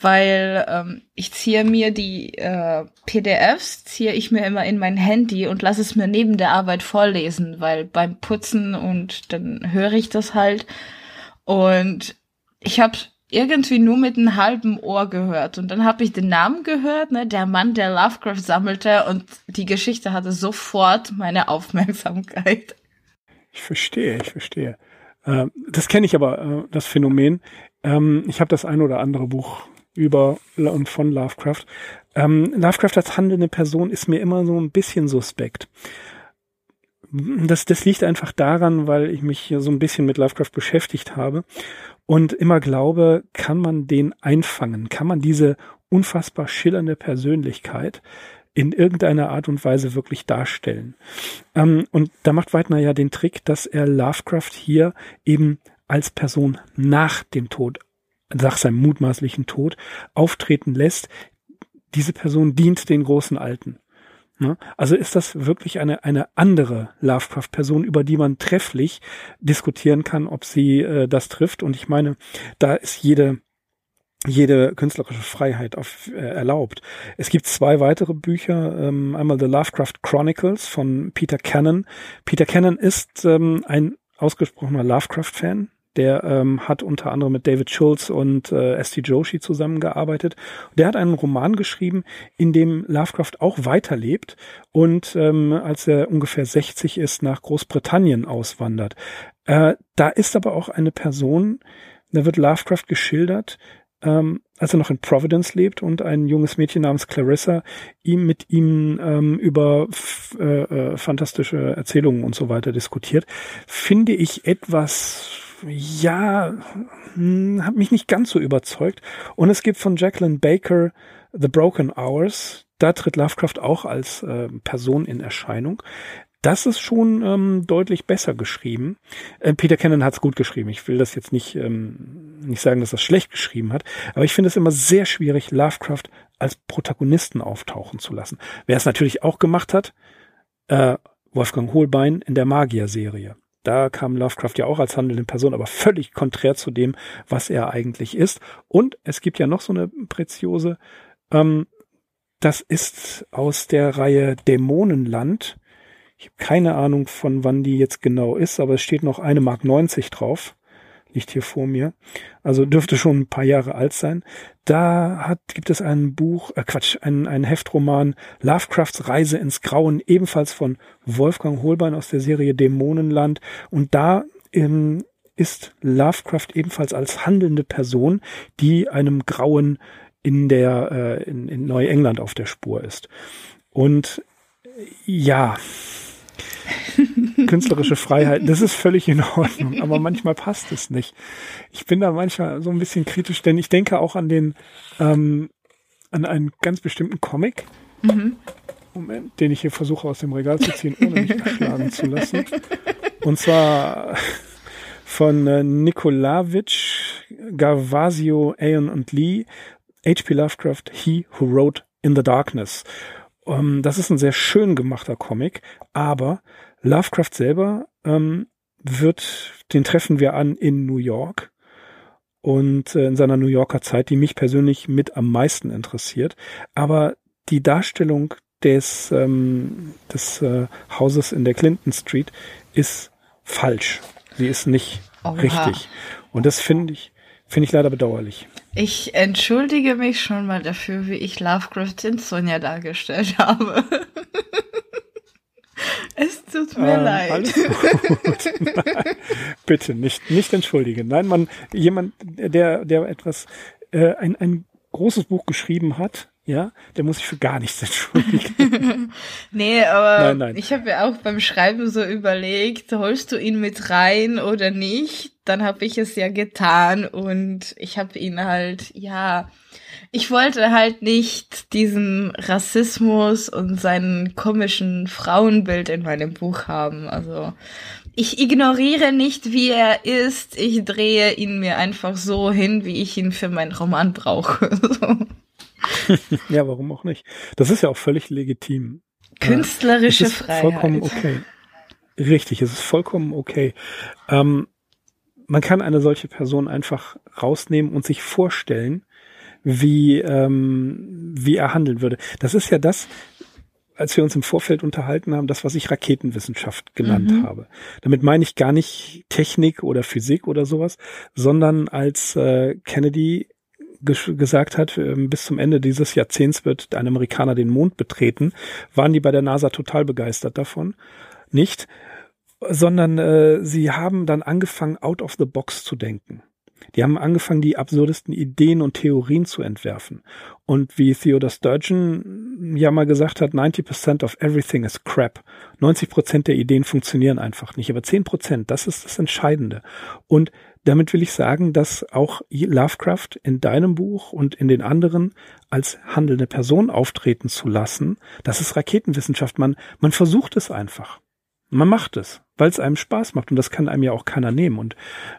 weil 0.00 0.64
ähm, 0.68 1.02
ich 1.14 1.32
ziehe 1.32 1.64
mir 1.64 1.92
die 1.92 2.34
äh, 2.38 2.84
PDFs, 3.06 3.84
ziehe 3.84 4.12
ich 4.12 4.30
mir 4.30 4.44
immer 4.44 4.64
in 4.64 4.78
mein 4.78 4.96
Handy 4.96 5.46
und 5.46 5.62
lasse 5.62 5.80
es 5.80 5.96
mir 5.96 6.08
neben 6.08 6.36
der 6.36 6.50
Arbeit 6.50 6.82
vorlesen, 6.82 7.60
weil 7.60 7.84
beim 7.84 8.16
Putzen 8.16 8.74
und 8.74 9.32
dann 9.32 9.72
höre 9.72 9.92
ich 9.92 10.08
das 10.08 10.34
halt. 10.34 10.66
Und 11.44 12.16
ich 12.60 12.80
habe 12.80 12.98
irgendwie 13.32 13.78
nur 13.78 13.96
mit 13.96 14.18
einem 14.18 14.36
halben 14.36 14.78
Ohr 14.78 15.08
gehört. 15.08 15.58
Und 15.58 15.70
dann 15.70 15.84
habe 15.84 16.04
ich 16.04 16.12
den 16.12 16.28
Namen 16.28 16.64
gehört, 16.64 17.10
ne, 17.12 17.26
der 17.26 17.46
Mann, 17.46 17.74
der 17.74 17.90
Lovecraft 17.90 18.36
sammelte 18.36 19.06
und 19.06 19.24
die 19.46 19.64
Geschichte 19.64 20.12
hatte 20.12 20.32
sofort 20.32 21.12
meine 21.16 21.48
Aufmerksamkeit. 21.48 22.76
Ich 23.50 23.62
verstehe, 23.62 24.18
ich 24.22 24.30
verstehe. 24.30 24.76
Äh, 25.24 25.46
das 25.70 25.88
kenne 25.88 26.06
ich 26.06 26.14
aber, 26.14 26.38
äh, 26.38 26.64
das 26.70 26.86
Phänomen. 26.86 27.40
Ähm, 27.82 28.24
ich 28.26 28.40
habe 28.40 28.48
das 28.48 28.64
ein 28.64 28.82
oder 28.82 29.00
andere 29.00 29.26
Buch 29.26 29.62
über 29.94 30.38
und 30.56 30.88
von 30.88 31.12
Lovecraft. 31.12 31.64
Ähm, 32.14 32.52
Lovecraft 32.56 32.96
als 32.96 33.16
handelnde 33.16 33.48
Person 33.48 33.90
ist 33.90 34.08
mir 34.08 34.20
immer 34.20 34.44
so 34.44 34.58
ein 34.58 34.70
bisschen 34.70 35.08
suspekt. 35.08 35.68
Das, 37.10 37.66
das 37.66 37.84
liegt 37.84 38.02
einfach 38.04 38.32
daran, 38.32 38.86
weil 38.86 39.10
ich 39.10 39.22
mich 39.22 39.54
so 39.58 39.70
ein 39.70 39.78
bisschen 39.78 40.06
mit 40.06 40.16
Lovecraft 40.16 40.50
beschäftigt 40.54 41.14
habe 41.14 41.44
und 42.06 42.32
immer 42.32 42.58
glaube, 42.58 43.24
kann 43.34 43.58
man 43.58 43.86
den 43.86 44.14
einfangen? 44.22 44.88
Kann 44.88 45.06
man 45.06 45.20
diese 45.20 45.56
unfassbar 45.90 46.48
schillernde 46.48 46.96
Persönlichkeit 46.96 48.02
in 48.54 48.72
irgendeiner 48.72 49.28
Art 49.28 49.48
und 49.48 49.62
Weise 49.62 49.94
wirklich 49.94 50.24
darstellen? 50.24 50.94
Ähm, 51.54 51.86
und 51.90 52.10
da 52.22 52.32
macht 52.32 52.54
Weidner 52.54 52.78
ja 52.78 52.94
den 52.94 53.10
Trick, 53.10 53.44
dass 53.44 53.66
er 53.66 53.86
Lovecraft 53.86 54.52
hier 54.54 54.94
eben 55.26 55.58
als 55.88 56.08
Person 56.10 56.58
nach 56.76 57.22
dem 57.24 57.50
Tod, 57.50 57.78
nach 58.34 58.56
seinem 58.56 58.76
mutmaßlichen 58.76 59.46
Tod, 59.46 59.76
auftreten 60.14 60.74
lässt. 60.74 61.08
Diese 61.94 62.12
Person 62.12 62.54
dient 62.54 62.88
den 62.88 63.04
großen 63.04 63.38
Alten. 63.38 63.78
Ne? 64.38 64.56
Also 64.76 64.96
ist 64.96 65.14
das 65.14 65.46
wirklich 65.46 65.78
eine, 65.78 66.04
eine 66.04 66.28
andere 66.36 66.90
Lovecraft-Person, 67.00 67.84
über 67.84 68.02
die 68.02 68.16
man 68.16 68.38
trefflich 68.38 69.00
diskutieren 69.40 70.04
kann, 70.04 70.26
ob 70.26 70.44
sie 70.44 70.80
äh, 70.80 71.06
das 71.06 71.28
trifft. 71.28 71.62
Und 71.62 71.76
ich 71.76 71.88
meine, 71.88 72.16
da 72.58 72.74
ist 72.74 73.02
jede 73.02 73.38
jede 74.26 74.74
künstlerische 74.76 75.20
Freiheit 75.20 75.76
auf, 75.76 76.08
äh, 76.14 76.20
erlaubt. 76.20 76.80
Es 77.16 77.28
gibt 77.28 77.46
zwei 77.46 77.80
weitere 77.80 78.14
Bücher, 78.14 78.78
ähm, 78.78 79.16
einmal 79.16 79.38
The 79.38 79.46
Lovecraft 79.46 79.94
Chronicles 80.02 80.66
von 80.68 81.10
Peter 81.12 81.38
Cannon. 81.38 81.86
Peter 82.24 82.46
Cannon 82.46 82.76
ist 82.76 83.24
ähm, 83.24 83.64
ein 83.66 83.96
ausgesprochener 84.18 84.84
Lovecraft-Fan, 84.84 85.70
der 85.96 86.24
ähm, 86.24 86.68
hat 86.68 86.82
unter 86.82 87.12
anderem 87.12 87.32
mit 87.32 87.46
David 87.46 87.70
Schultz 87.70 88.10
und 88.10 88.52
äh, 88.52 88.74
S.T. 88.74 89.02
Joshi 89.02 89.40
zusammengearbeitet. 89.40 90.36
Der 90.76 90.86
hat 90.86 90.96
einen 90.96 91.14
Roman 91.14 91.56
geschrieben, 91.56 92.04
in 92.36 92.52
dem 92.52 92.84
Lovecraft 92.88 93.40
auch 93.40 93.64
weiterlebt 93.64 94.36
und 94.70 95.16
ähm, 95.16 95.52
als 95.52 95.86
er 95.86 96.10
ungefähr 96.10 96.46
60 96.46 96.98
ist, 96.98 97.22
nach 97.22 97.42
Großbritannien 97.42 98.24
auswandert. 98.24 98.96
Äh, 99.44 99.74
da 99.96 100.08
ist 100.08 100.36
aber 100.36 100.54
auch 100.54 100.68
eine 100.68 100.92
Person, 100.92 101.60
da 102.12 102.24
wird 102.24 102.36
Lovecraft 102.36 102.86
geschildert, 102.86 103.58
ähm, 104.02 104.42
als 104.58 104.74
er 104.74 104.78
noch 104.78 104.90
in 104.90 104.98
Providence 104.98 105.54
lebt 105.54 105.82
und 105.82 106.02
ein 106.02 106.26
junges 106.26 106.58
Mädchen 106.58 106.82
namens 106.82 107.06
Clarissa 107.06 107.62
ihm 108.02 108.26
mit 108.26 108.46
ihm 108.48 109.00
ähm, 109.02 109.38
über 109.38 109.88
äh, 110.38 110.62
äh, 110.62 110.96
fantastische 110.96 111.74
Erzählungen 111.76 112.24
und 112.24 112.34
so 112.34 112.48
weiter 112.48 112.72
diskutiert, 112.72 113.26
finde 113.66 114.12
ich 114.12 114.46
etwas 114.46 115.51
ja, 115.66 116.54
hm, 117.14 117.64
hat 117.64 117.76
mich 117.76 117.90
nicht 117.90 118.08
ganz 118.08 118.30
so 118.30 118.38
überzeugt. 118.38 119.02
Und 119.36 119.50
es 119.50 119.62
gibt 119.62 119.78
von 119.78 119.96
Jacqueline 119.96 120.38
Baker 120.38 120.92
The 121.32 121.48
Broken 121.48 121.92
Hours. 121.92 122.66
Da 122.78 122.92
tritt 122.92 123.16
Lovecraft 123.16 123.60
auch 123.60 123.84
als 123.84 124.22
äh, 124.22 124.48
Person 124.64 125.04
in 125.04 125.20
Erscheinung. 125.20 125.82
Das 126.42 126.66
ist 126.66 126.80
schon 126.80 127.22
ähm, 127.22 127.64
deutlich 127.68 128.06
besser 128.06 128.34
geschrieben. 128.34 128.96
Äh, 129.38 129.54
Peter 129.54 129.76
Cannon 129.76 130.02
hat 130.02 130.14
es 130.14 130.20
gut 130.20 130.34
geschrieben. 130.34 130.68
Ich 130.70 130.86
will 130.88 130.98
das 130.98 131.14
jetzt 131.14 131.32
nicht, 131.32 131.54
ähm, 131.54 132.40
nicht 132.40 132.60
sagen, 132.60 132.80
dass 132.80 132.92
er 132.92 132.96
es 132.96 133.02
schlecht 133.02 133.30
geschrieben 133.30 133.72
hat, 133.72 133.84
aber 134.14 134.24
ich 134.24 134.32
finde 134.32 134.48
es 134.48 134.56
immer 134.56 134.72
sehr 134.72 135.06
schwierig, 135.06 135.52
Lovecraft 135.52 136.02
als 136.40 136.56
Protagonisten 136.56 137.40
auftauchen 137.40 138.00
zu 138.00 138.12
lassen. 138.12 138.38
Wer 138.66 138.76
es 138.76 138.84
natürlich 138.84 139.22
auch 139.22 139.38
gemacht 139.38 139.72
hat, 139.72 139.94
äh, 140.66 140.96
Wolfgang 141.30 141.72
Holbein 141.72 142.20
in 142.26 142.34
der 142.34 142.44
Magier-Serie. 142.44 143.36
Da 143.62 143.90
kam 143.90 144.16
Lovecraft 144.16 144.54
ja 144.56 144.66
auch 144.66 144.78
als 144.78 144.96
handelnde 144.96 145.24
Person, 145.24 145.54
aber 145.54 145.66
völlig 145.66 146.12
konträr 146.12 146.54
zu 146.54 146.70
dem, 146.70 146.96
was 147.28 147.50
er 147.50 147.70
eigentlich 147.70 148.16
ist. 148.16 148.40
Und 148.68 148.98
es 149.04 149.20
gibt 149.20 149.38
ja 149.38 149.46
noch 149.46 149.60
so 149.60 149.72
eine 149.72 149.88
Preziose, 150.08 150.78
ähm, 151.30 151.66
das 152.40 152.60
ist 152.60 153.24
aus 153.30 153.68
der 153.68 153.96
Reihe 153.96 154.34
Dämonenland. 154.34 155.58
Ich 156.18 156.26
habe 156.26 156.34
keine 156.38 156.74
Ahnung, 156.74 157.06
von 157.06 157.44
wann 157.44 157.62
die 157.62 157.78
jetzt 157.78 158.02
genau 158.02 158.36
ist, 158.36 158.58
aber 158.58 158.74
es 158.74 158.82
steht 158.82 159.04
noch 159.04 159.20
eine 159.20 159.40
Mark 159.40 159.64
90 159.64 160.10
drauf 160.10 160.56
liegt 161.12 161.30
hier 161.30 161.42
vor 161.42 161.66
mir. 161.66 161.92
Also 162.42 162.64
dürfte 162.64 162.96
schon 162.96 163.20
ein 163.20 163.26
paar 163.26 163.44
Jahre 163.44 163.74
alt 163.74 163.92
sein. 163.92 164.24
Da 164.64 165.24
hat, 165.26 165.40
gibt 165.54 165.70
es 165.70 165.80
ein 165.80 166.14
Buch, 166.14 166.50
äh 166.56 166.64
Quatsch, 166.64 166.98
ein, 167.00 167.26
ein 167.26 167.44
Heftroman 167.44 168.14
Lovecrafts 168.40 169.08
Reise 169.08 169.38
ins 169.38 169.60
Grauen, 169.60 170.02
ebenfalls 170.06 170.52
von 170.52 170.78
Wolfgang 171.04 171.62
Holbein 171.62 171.94
aus 171.94 172.08
der 172.08 172.20
Serie 172.20 172.54
Dämonenland. 172.54 173.40
Und 173.70 173.94
da 173.94 174.24
ähm, 174.52 175.04
ist 175.36 175.74
Lovecraft 175.80 176.48
ebenfalls 176.54 176.92
als 176.92 177.26
handelnde 177.26 177.64
Person, 177.64 178.20
die 178.60 178.88
einem 178.88 179.24
Grauen 179.26 179.78
in 180.22 180.48
der 180.48 180.92
äh, 180.92 181.22
in, 181.24 181.48
in 181.48 181.66
Neuengland 181.66 182.20
auf 182.20 182.34
der 182.34 182.46
Spur 182.46 182.84
ist. 182.84 183.08
Und 183.70 184.22
ja, 185.04 185.56
künstlerische 187.46 187.96
Freiheit, 187.96 188.48
das 188.48 188.60
ist 188.60 188.74
völlig 188.74 189.08
in 189.08 189.22
Ordnung, 189.22 189.80
aber 189.80 189.98
manchmal 189.98 190.34
passt 190.34 190.72
es 190.72 190.90
nicht. 190.90 191.14
Ich 191.70 191.86
bin 191.86 192.00
da 192.00 192.12
manchmal 192.12 192.62
so 192.62 192.70
ein 192.70 192.78
bisschen 192.78 193.04
kritisch, 193.04 193.42
denn 193.42 193.58
ich 193.58 193.68
denke 193.68 193.98
auch 193.98 194.16
an 194.16 194.28
den, 194.28 194.54
ähm, 195.00 195.50
an 196.10 196.24
einen 196.24 196.52
ganz 196.60 196.80
bestimmten 196.80 197.20
Comic, 197.20 197.64
mhm. 198.02 198.36
Moment, 198.94 199.40
den 199.40 199.50
ich 199.50 199.62
hier 199.62 199.70
versuche 199.70 200.06
aus 200.06 200.18
dem 200.18 200.32
Regal 200.32 200.58
zu 200.58 200.70
ziehen, 200.72 200.96
ohne 201.00 201.22
mich 201.22 201.30
erschlagen 201.30 201.90
zu 201.90 202.06
lassen. 202.06 202.44
Und 203.24 203.38
zwar 203.38 204.16
von 205.04 205.46
äh, 205.46 205.62
Nikolawitsch, 205.62 207.22
Garvasio, 207.56 208.54
Aeon 208.58 208.88
und 208.88 209.12
Lee, 209.12 209.46
H.P. 210.04 210.34
Lovecraft, 210.34 210.84
He 210.92 211.26
Who 211.38 211.46
Wrote 211.46 211.82
in 212.02 212.16
the 212.16 212.22
Darkness. 212.22 212.84
Ähm, 213.46 213.82
das 213.82 213.98
ist 213.98 214.10
ein 214.10 214.18
sehr 214.18 214.32
schön 214.32 214.74
gemachter 214.74 215.16
Comic, 215.16 215.62
aber 215.92 216.42
Lovecraft 216.82 217.32
selber 217.32 217.86
ähm, 218.04 218.48
wird, 218.82 219.52
den 219.72 219.84
treffen 219.84 220.20
wir 220.20 220.34
an 220.34 220.56
in 220.56 220.86
New 220.86 220.98
York 220.98 221.52
und 222.40 222.94
äh, 222.94 223.06
in 223.06 223.16
seiner 223.16 223.36
New 223.36 223.46
Yorker 223.46 223.80
Zeit, 223.80 224.10
die 224.10 224.16
mich 224.16 224.34
persönlich 224.34 224.88
mit 224.88 225.16
am 225.16 225.30
meisten 225.30 225.70
interessiert. 225.70 226.36
Aber 226.74 227.16
die 227.48 227.62
Darstellung 227.62 228.34
des, 228.62 229.10
ähm, 229.12 229.94
des 230.12 230.42
äh, 230.42 230.66
Hauses 230.98 231.32
in 231.32 231.44
der 231.44 231.54
Clinton 231.54 231.92
Street 231.92 232.32
ist 232.74 233.12
falsch. 233.44 234.00
Sie 234.36 234.48
ist 234.48 234.66
nicht 234.66 235.00
Oha. 235.24 235.32
richtig. 235.32 235.88
Und 236.32 236.46
das 236.46 236.60
finde 236.60 236.92
ich, 236.92 237.11
finde 237.52 237.66
ich 237.66 237.72
leider 237.72 237.90
bedauerlich. 237.90 238.48
Ich 238.74 239.14
entschuldige 239.14 239.94
mich 239.94 240.22
schon 240.22 240.46
mal 240.46 240.62
dafür, 240.62 241.06
wie 241.06 241.16
ich 241.16 241.38
Lovecraft 241.38 242.04
in 242.04 242.18
Sonja 242.18 242.58
dargestellt 242.58 243.36
habe. 243.38 243.84
es 246.14 246.42
tut 246.46 246.78
mir 246.78 246.94
ähm, 246.94 247.04
leid. 247.04 247.54
Bitte 249.66 249.94
nicht, 249.94 250.30
nicht 250.30 250.52
entschuldigen. 250.54 251.08
Nein, 251.08 251.26
man, 251.26 251.48
jemand, 251.74 252.14
der, 252.22 252.86
der 252.86 253.02
etwas, 253.02 253.46
äh, 253.90 254.14
ein, 254.14 254.34
ein 254.36 254.64
großes 254.92 255.24
Buch 255.24 255.44
geschrieben 255.44 255.98
hat, 255.98 256.31
ja, 256.44 256.72
der 256.96 257.04
muss 257.04 257.18
sich 257.18 257.26
für 257.26 257.36
gar 257.36 257.60
nichts 257.60 257.82
entschuldigen. 257.82 259.12
nee, 259.52 259.84
aber 259.84 260.28
nein, 260.28 260.38
nein. 260.38 260.56
ich 260.56 260.72
habe 260.72 260.90
ja 260.90 261.08
auch 261.08 261.16
beim 261.18 261.40
Schreiben 261.40 261.88
so 261.88 262.02
überlegt, 262.02 262.92
holst 262.92 263.32
du 263.32 263.36
ihn 263.36 263.60
mit 263.60 263.90
rein 263.90 264.38
oder 264.38 264.70
nicht? 264.70 265.32
Dann 265.44 265.62
habe 265.62 265.84
ich 265.84 265.98
es 265.98 266.14
ja 266.14 266.28
getan 266.28 267.04
und 267.04 267.74
ich 267.76 267.98
habe 267.98 268.18
ihn 268.18 268.44
halt, 268.44 268.92
ja, 268.94 269.50
ich 270.12 270.30
wollte 270.30 270.70
halt 270.70 271.02
nicht 271.02 271.72
diesen 271.72 272.32
Rassismus 272.36 273.48
und 273.48 273.80
seinen 273.80 274.36
komischen 274.36 275.08
Frauenbild 275.08 275.88
in 275.88 276.02
meinem 276.02 276.34
Buch 276.34 276.68
haben. 276.68 277.08
Also 277.08 277.52
ich 278.14 278.38
ignoriere 278.38 279.12
nicht, 279.12 279.52
wie 279.52 279.70
er 279.70 280.04
ist. 280.04 280.56
Ich 280.58 280.84
drehe 280.84 281.32
ihn 281.32 281.58
mir 281.58 281.78
einfach 281.78 282.16
so 282.16 282.52
hin, 282.52 282.84
wie 282.84 283.00
ich 283.00 283.16
ihn 283.16 283.32
für 283.32 283.48
meinen 283.48 283.72
Roman 283.72 284.12
brauche. 284.12 284.70
ja, 286.48 286.66
warum 286.68 286.92
auch 286.92 287.04
nicht? 287.04 287.26
Das 287.56 287.70
ist 287.70 287.82
ja 287.82 287.88
auch 287.88 287.96
völlig 287.96 288.30
legitim. 288.30 289.02
Künstlerische 289.40 290.24
es 290.24 290.32
ist 290.32 290.38
Freiheit. 290.38 290.60
Vollkommen 290.62 291.02
okay. 291.02 291.40
Richtig, 292.18 292.62
es 292.62 292.72
ist 292.72 292.82
vollkommen 292.82 293.32
okay. 293.32 293.74
Ähm, 294.28 294.68
man 295.46 295.60
kann 295.60 295.82
eine 295.82 296.00
solche 296.00 296.28
Person 296.28 296.68
einfach 296.68 297.16
rausnehmen 297.42 297.92
und 297.92 298.04
sich 298.04 298.22
vorstellen, 298.22 299.04
wie, 299.64 300.18
ähm, 300.18 301.34
wie 301.36 301.56
er 301.56 301.74
handeln 301.74 302.00
würde. 302.00 302.18
Das 302.40 302.54
ist 302.54 302.70
ja 302.70 302.78
das, 302.78 303.08
als 303.96 304.16
wir 304.16 304.24
uns 304.24 304.34
im 304.34 304.42
Vorfeld 304.42 304.82
unterhalten 304.82 305.34
haben, 305.34 305.46
das, 305.46 305.64
was 305.64 305.74
ich 305.74 305.90
Raketenwissenschaft 305.90 306.94
genannt 306.94 307.30
mhm. 307.30 307.42
habe. 307.44 307.66
Damit 308.00 308.22
meine 308.22 308.42
ich 308.42 308.54
gar 308.54 308.72
nicht 308.72 309.24
Technik 309.28 309.82
oder 309.82 310.02
Physik 310.02 310.48
oder 310.48 310.66
sowas, 310.66 310.96
sondern 311.34 311.88
als 311.88 312.36
äh, 312.36 312.76
Kennedy 312.84 313.48
gesagt 314.02 314.78
hat, 314.78 314.98
ähm, 314.98 315.30
bis 315.30 315.44
zum 315.44 315.58
Ende 315.58 315.80
dieses 315.80 316.14
Jahrzehnts 316.14 316.64
wird 316.64 316.94
ein 316.94 317.06
Amerikaner 317.06 317.54
den 317.54 317.68
Mond 317.68 317.96
betreten, 317.96 318.52
waren 318.94 319.12
die 319.12 319.20
bei 319.20 319.30
der 319.30 319.42
NASA 319.42 319.70
total 319.70 320.04
begeistert 320.04 320.58
davon. 320.58 320.94
Nicht, 321.50 321.86
sondern 322.60 323.18
äh, 323.18 323.64
sie 323.64 323.90
haben 323.90 324.26
dann 324.26 324.42
angefangen, 324.42 324.96
out 324.98 325.22
of 325.22 325.34
the 325.38 325.44
box 325.44 325.84
zu 325.84 325.96
denken. 325.96 326.42
Die 326.94 327.02
haben 327.02 327.18
angefangen, 327.18 327.62
die 327.62 327.76
absurdesten 327.76 328.34
Ideen 328.34 328.82
und 328.82 328.94
Theorien 328.94 329.44
zu 329.44 329.62
entwerfen. 329.62 330.22
Und 330.66 330.98
wie 330.98 331.14
Theodore 331.14 331.50
Sturgeon 331.50 332.76
ja 332.76 332.90
mal 332.90 333.06
gesagt 333.06 333.40
hat, 333.40 333.52
90% 333.52 334.24
of 334.24 334.36
everything 334.40 334.84
is 334.84 335.04
crap. 335.04 335.42
90% 335.80 336.44
der 336.44 336.56
Ideen 336.56 336.84
funktionieren 336.84 337.38
einfach 337.38 337.76
nicht. 337.76 337.90
Aber 337.90 338.00
10%, 338.00 338.64
das 338.66 338.86
ist 338.86 339.04
das 339.04 339.18
Entscheidende. 339.18 339.82
Und 340.26 340.50
damit 340.84 341.12
will 341.12 341.22
ich 341.22 341.32
sagen, 341.32 341.72
dass 341.72 342.04
auch 342.12 342.42
Lovecraft 342.50 343.38
in 343.42 343.60
deinem 343.60 343.94
Buch 343.94 344.32
und 344.32 344.54
in 344.54 344.68
den 344.68 344.82
anderen 344.82 345.34
als 345.70 345.98
handelnde 346.04 346.46
Person 346.46 346.90
auftreten 346.90 347.48
zu 347.48 347.68
lassen, 347.68 348.18
das 348.42 348.60
ist 348.60 348.76
Raketenwissenschaft. 348.76 349.58
Man, 349.58 349.76
man 350.00 350.12
versucht 350.12 350.56
es 350.56 350.70
einfach. 350.70 351.20
Man 351.68 351.88
macht 351.88 352.16
es, 352.16 352.42
weil 352.56 352.68
es 352.68 352.80
einem 352.80 352.96
Spaß 352.96 353.34
macht 353.34 353.50
und 353.50 353.56
das 353.56 353.70
kann 353.70 353.88
einem 353.88 354.02
ja 354.02 354.12
auch 354.12 354.24
keiner 354.24 354.50
nehmen. 354.50 354.78
Und 354.78 354.96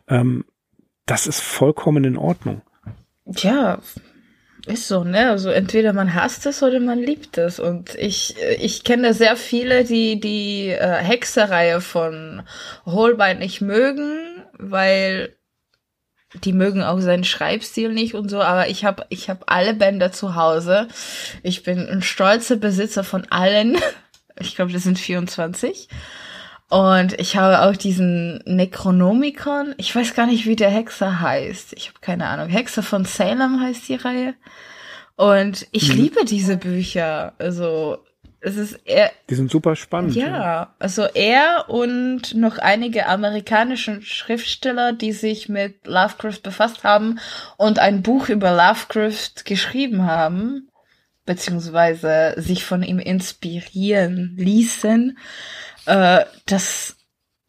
ähm, 0.07 0.45
das 1.05 1.27
ist 1.27 1.41
vollkommen 1.41 2.03
in 2.05 2.17
Ordnung. 2.17 2.61
Ja, 3.25 3.79
ist 4.65 4.87
so, 4.87 5.03
ne? 5.03 5.29
Also 5.29 5.49
entweder 5.49 5.91
man 5.91 6.13
hasst 6.13 6.45
es 6.45 6.63
oder 6.63 6.79
man 6.79 6.99
liebt 6.99 7.37
es. 7.37 7.59
Und 7.59 7.95
ich, 7.95 8.35
ich 8.59 8.85
kenne 8.85 9.13
sehr 9.13 9.35
viele, 9.35 9.83
die 9.83 10.21
die 10.21 10.69
äh, 10.69 10.95
Hexereihe 11.03 11.81
von 11.81 12.43
Holbein 12.85 13.39
nicht 13.39 13.59
mögen, 13.59 14.32
weil 14.71 15.35
die 16.33 16.53
mögen 16.53 16.81
auch 16.81 16.99
seinen 16.99 17.23
Schreibstil 17.23 17.93
nicht 17.93 18.15
und 18.15 18.29
so, 18.29 18.41
aber 18.41 18.67
ich 18.67 18.85
habe 18.85 19.05
ich 19.09 19.29
hab 19.29 19.51
alle 19.51 19.73
Bände 19.73 20.11
zu 20.11 20.35
Hause. 20.35 20.87
Ich 21.43 21.63
bin 21.63 21.87
ein 21.87 22.01
stolzer 22.01 22.55
Besitzer 22.55 23.03
von 23.03 23.25
allen. 23.29 23.77
Ich 24.39 24.55
glaube, 24.55 24.73
das 24.73 24.81
sind 24.81 24.97
24. 24.97 25.89
Und 26.67 27.13
ich 27.19 27.37
habe 27.37 27.61
auch 27.61 27.77
diesen 27.77 28.39
Necronomicon. 28.45 29.75
Ich 29.77 29.95
weiß 29.95 30.15
gar 30.15 30.25
nicht, 30.25 30.47
wie 30.47 30.55
der 30.55 30.71
Hexer 30.71 31.21
heißt. 31.21 31.73
Ich 31.73 31.89
habe 31.89 31.99
keine 32.01 32.25
Ahnung. 32.25 32.49
Hexer 32.49 32.81
von 32.81 33.05
Salem 33.05 33.61
heißt 33.61 33.87
die 33.87 33.93
Reihe. 33.93 34.33
Und 35.15 35.67
ich 35.71 35.89
mhm. 35.89 35.97
liebe 35.97 36.25
diese 36.25 36.57
Bücher. 36.57 37.33
Also 37.37 37.99
es 38.43 38.57
ist 38.57 38.79
er. 38.85 39.11
Die 39.29 39.35
sind 39.35 39.49
super 39.49 39.75
spannend. 39.75 40.15
Ja, 40.15 40.27
ja, 40.27 40.75
also 40.79 41.03
er 41.03 41.65
und 41.69 42.35
noch 42.35 42.57
einige 42.57 43.07
amerikanische 43.07 44.01
Schriftsteller, 44.01 44.93
die 44.93 45.13
sich 45.13 45.49
mit 45.49 45.87
Lovecraft 45.87 46.41
befasst 46.43 46.83
haben 46.83 47.19
und 47.57 47.79
ein 47.79 48.01
Buch 48.01 48.29
über 48.29 48.51
Lovecraft 48.51 49.45
geschrieben 49.45 50.05
haben, 50.05 50.69
beziehungsweise 51.25 52.35
sich 52.37 52.65
von 52.65 52.83
ihm 52.83 52.99
inspirieren 52.99 54.35
ließen 54.37 55.17
äh, 55.85 56.25
das, 56.45 56.97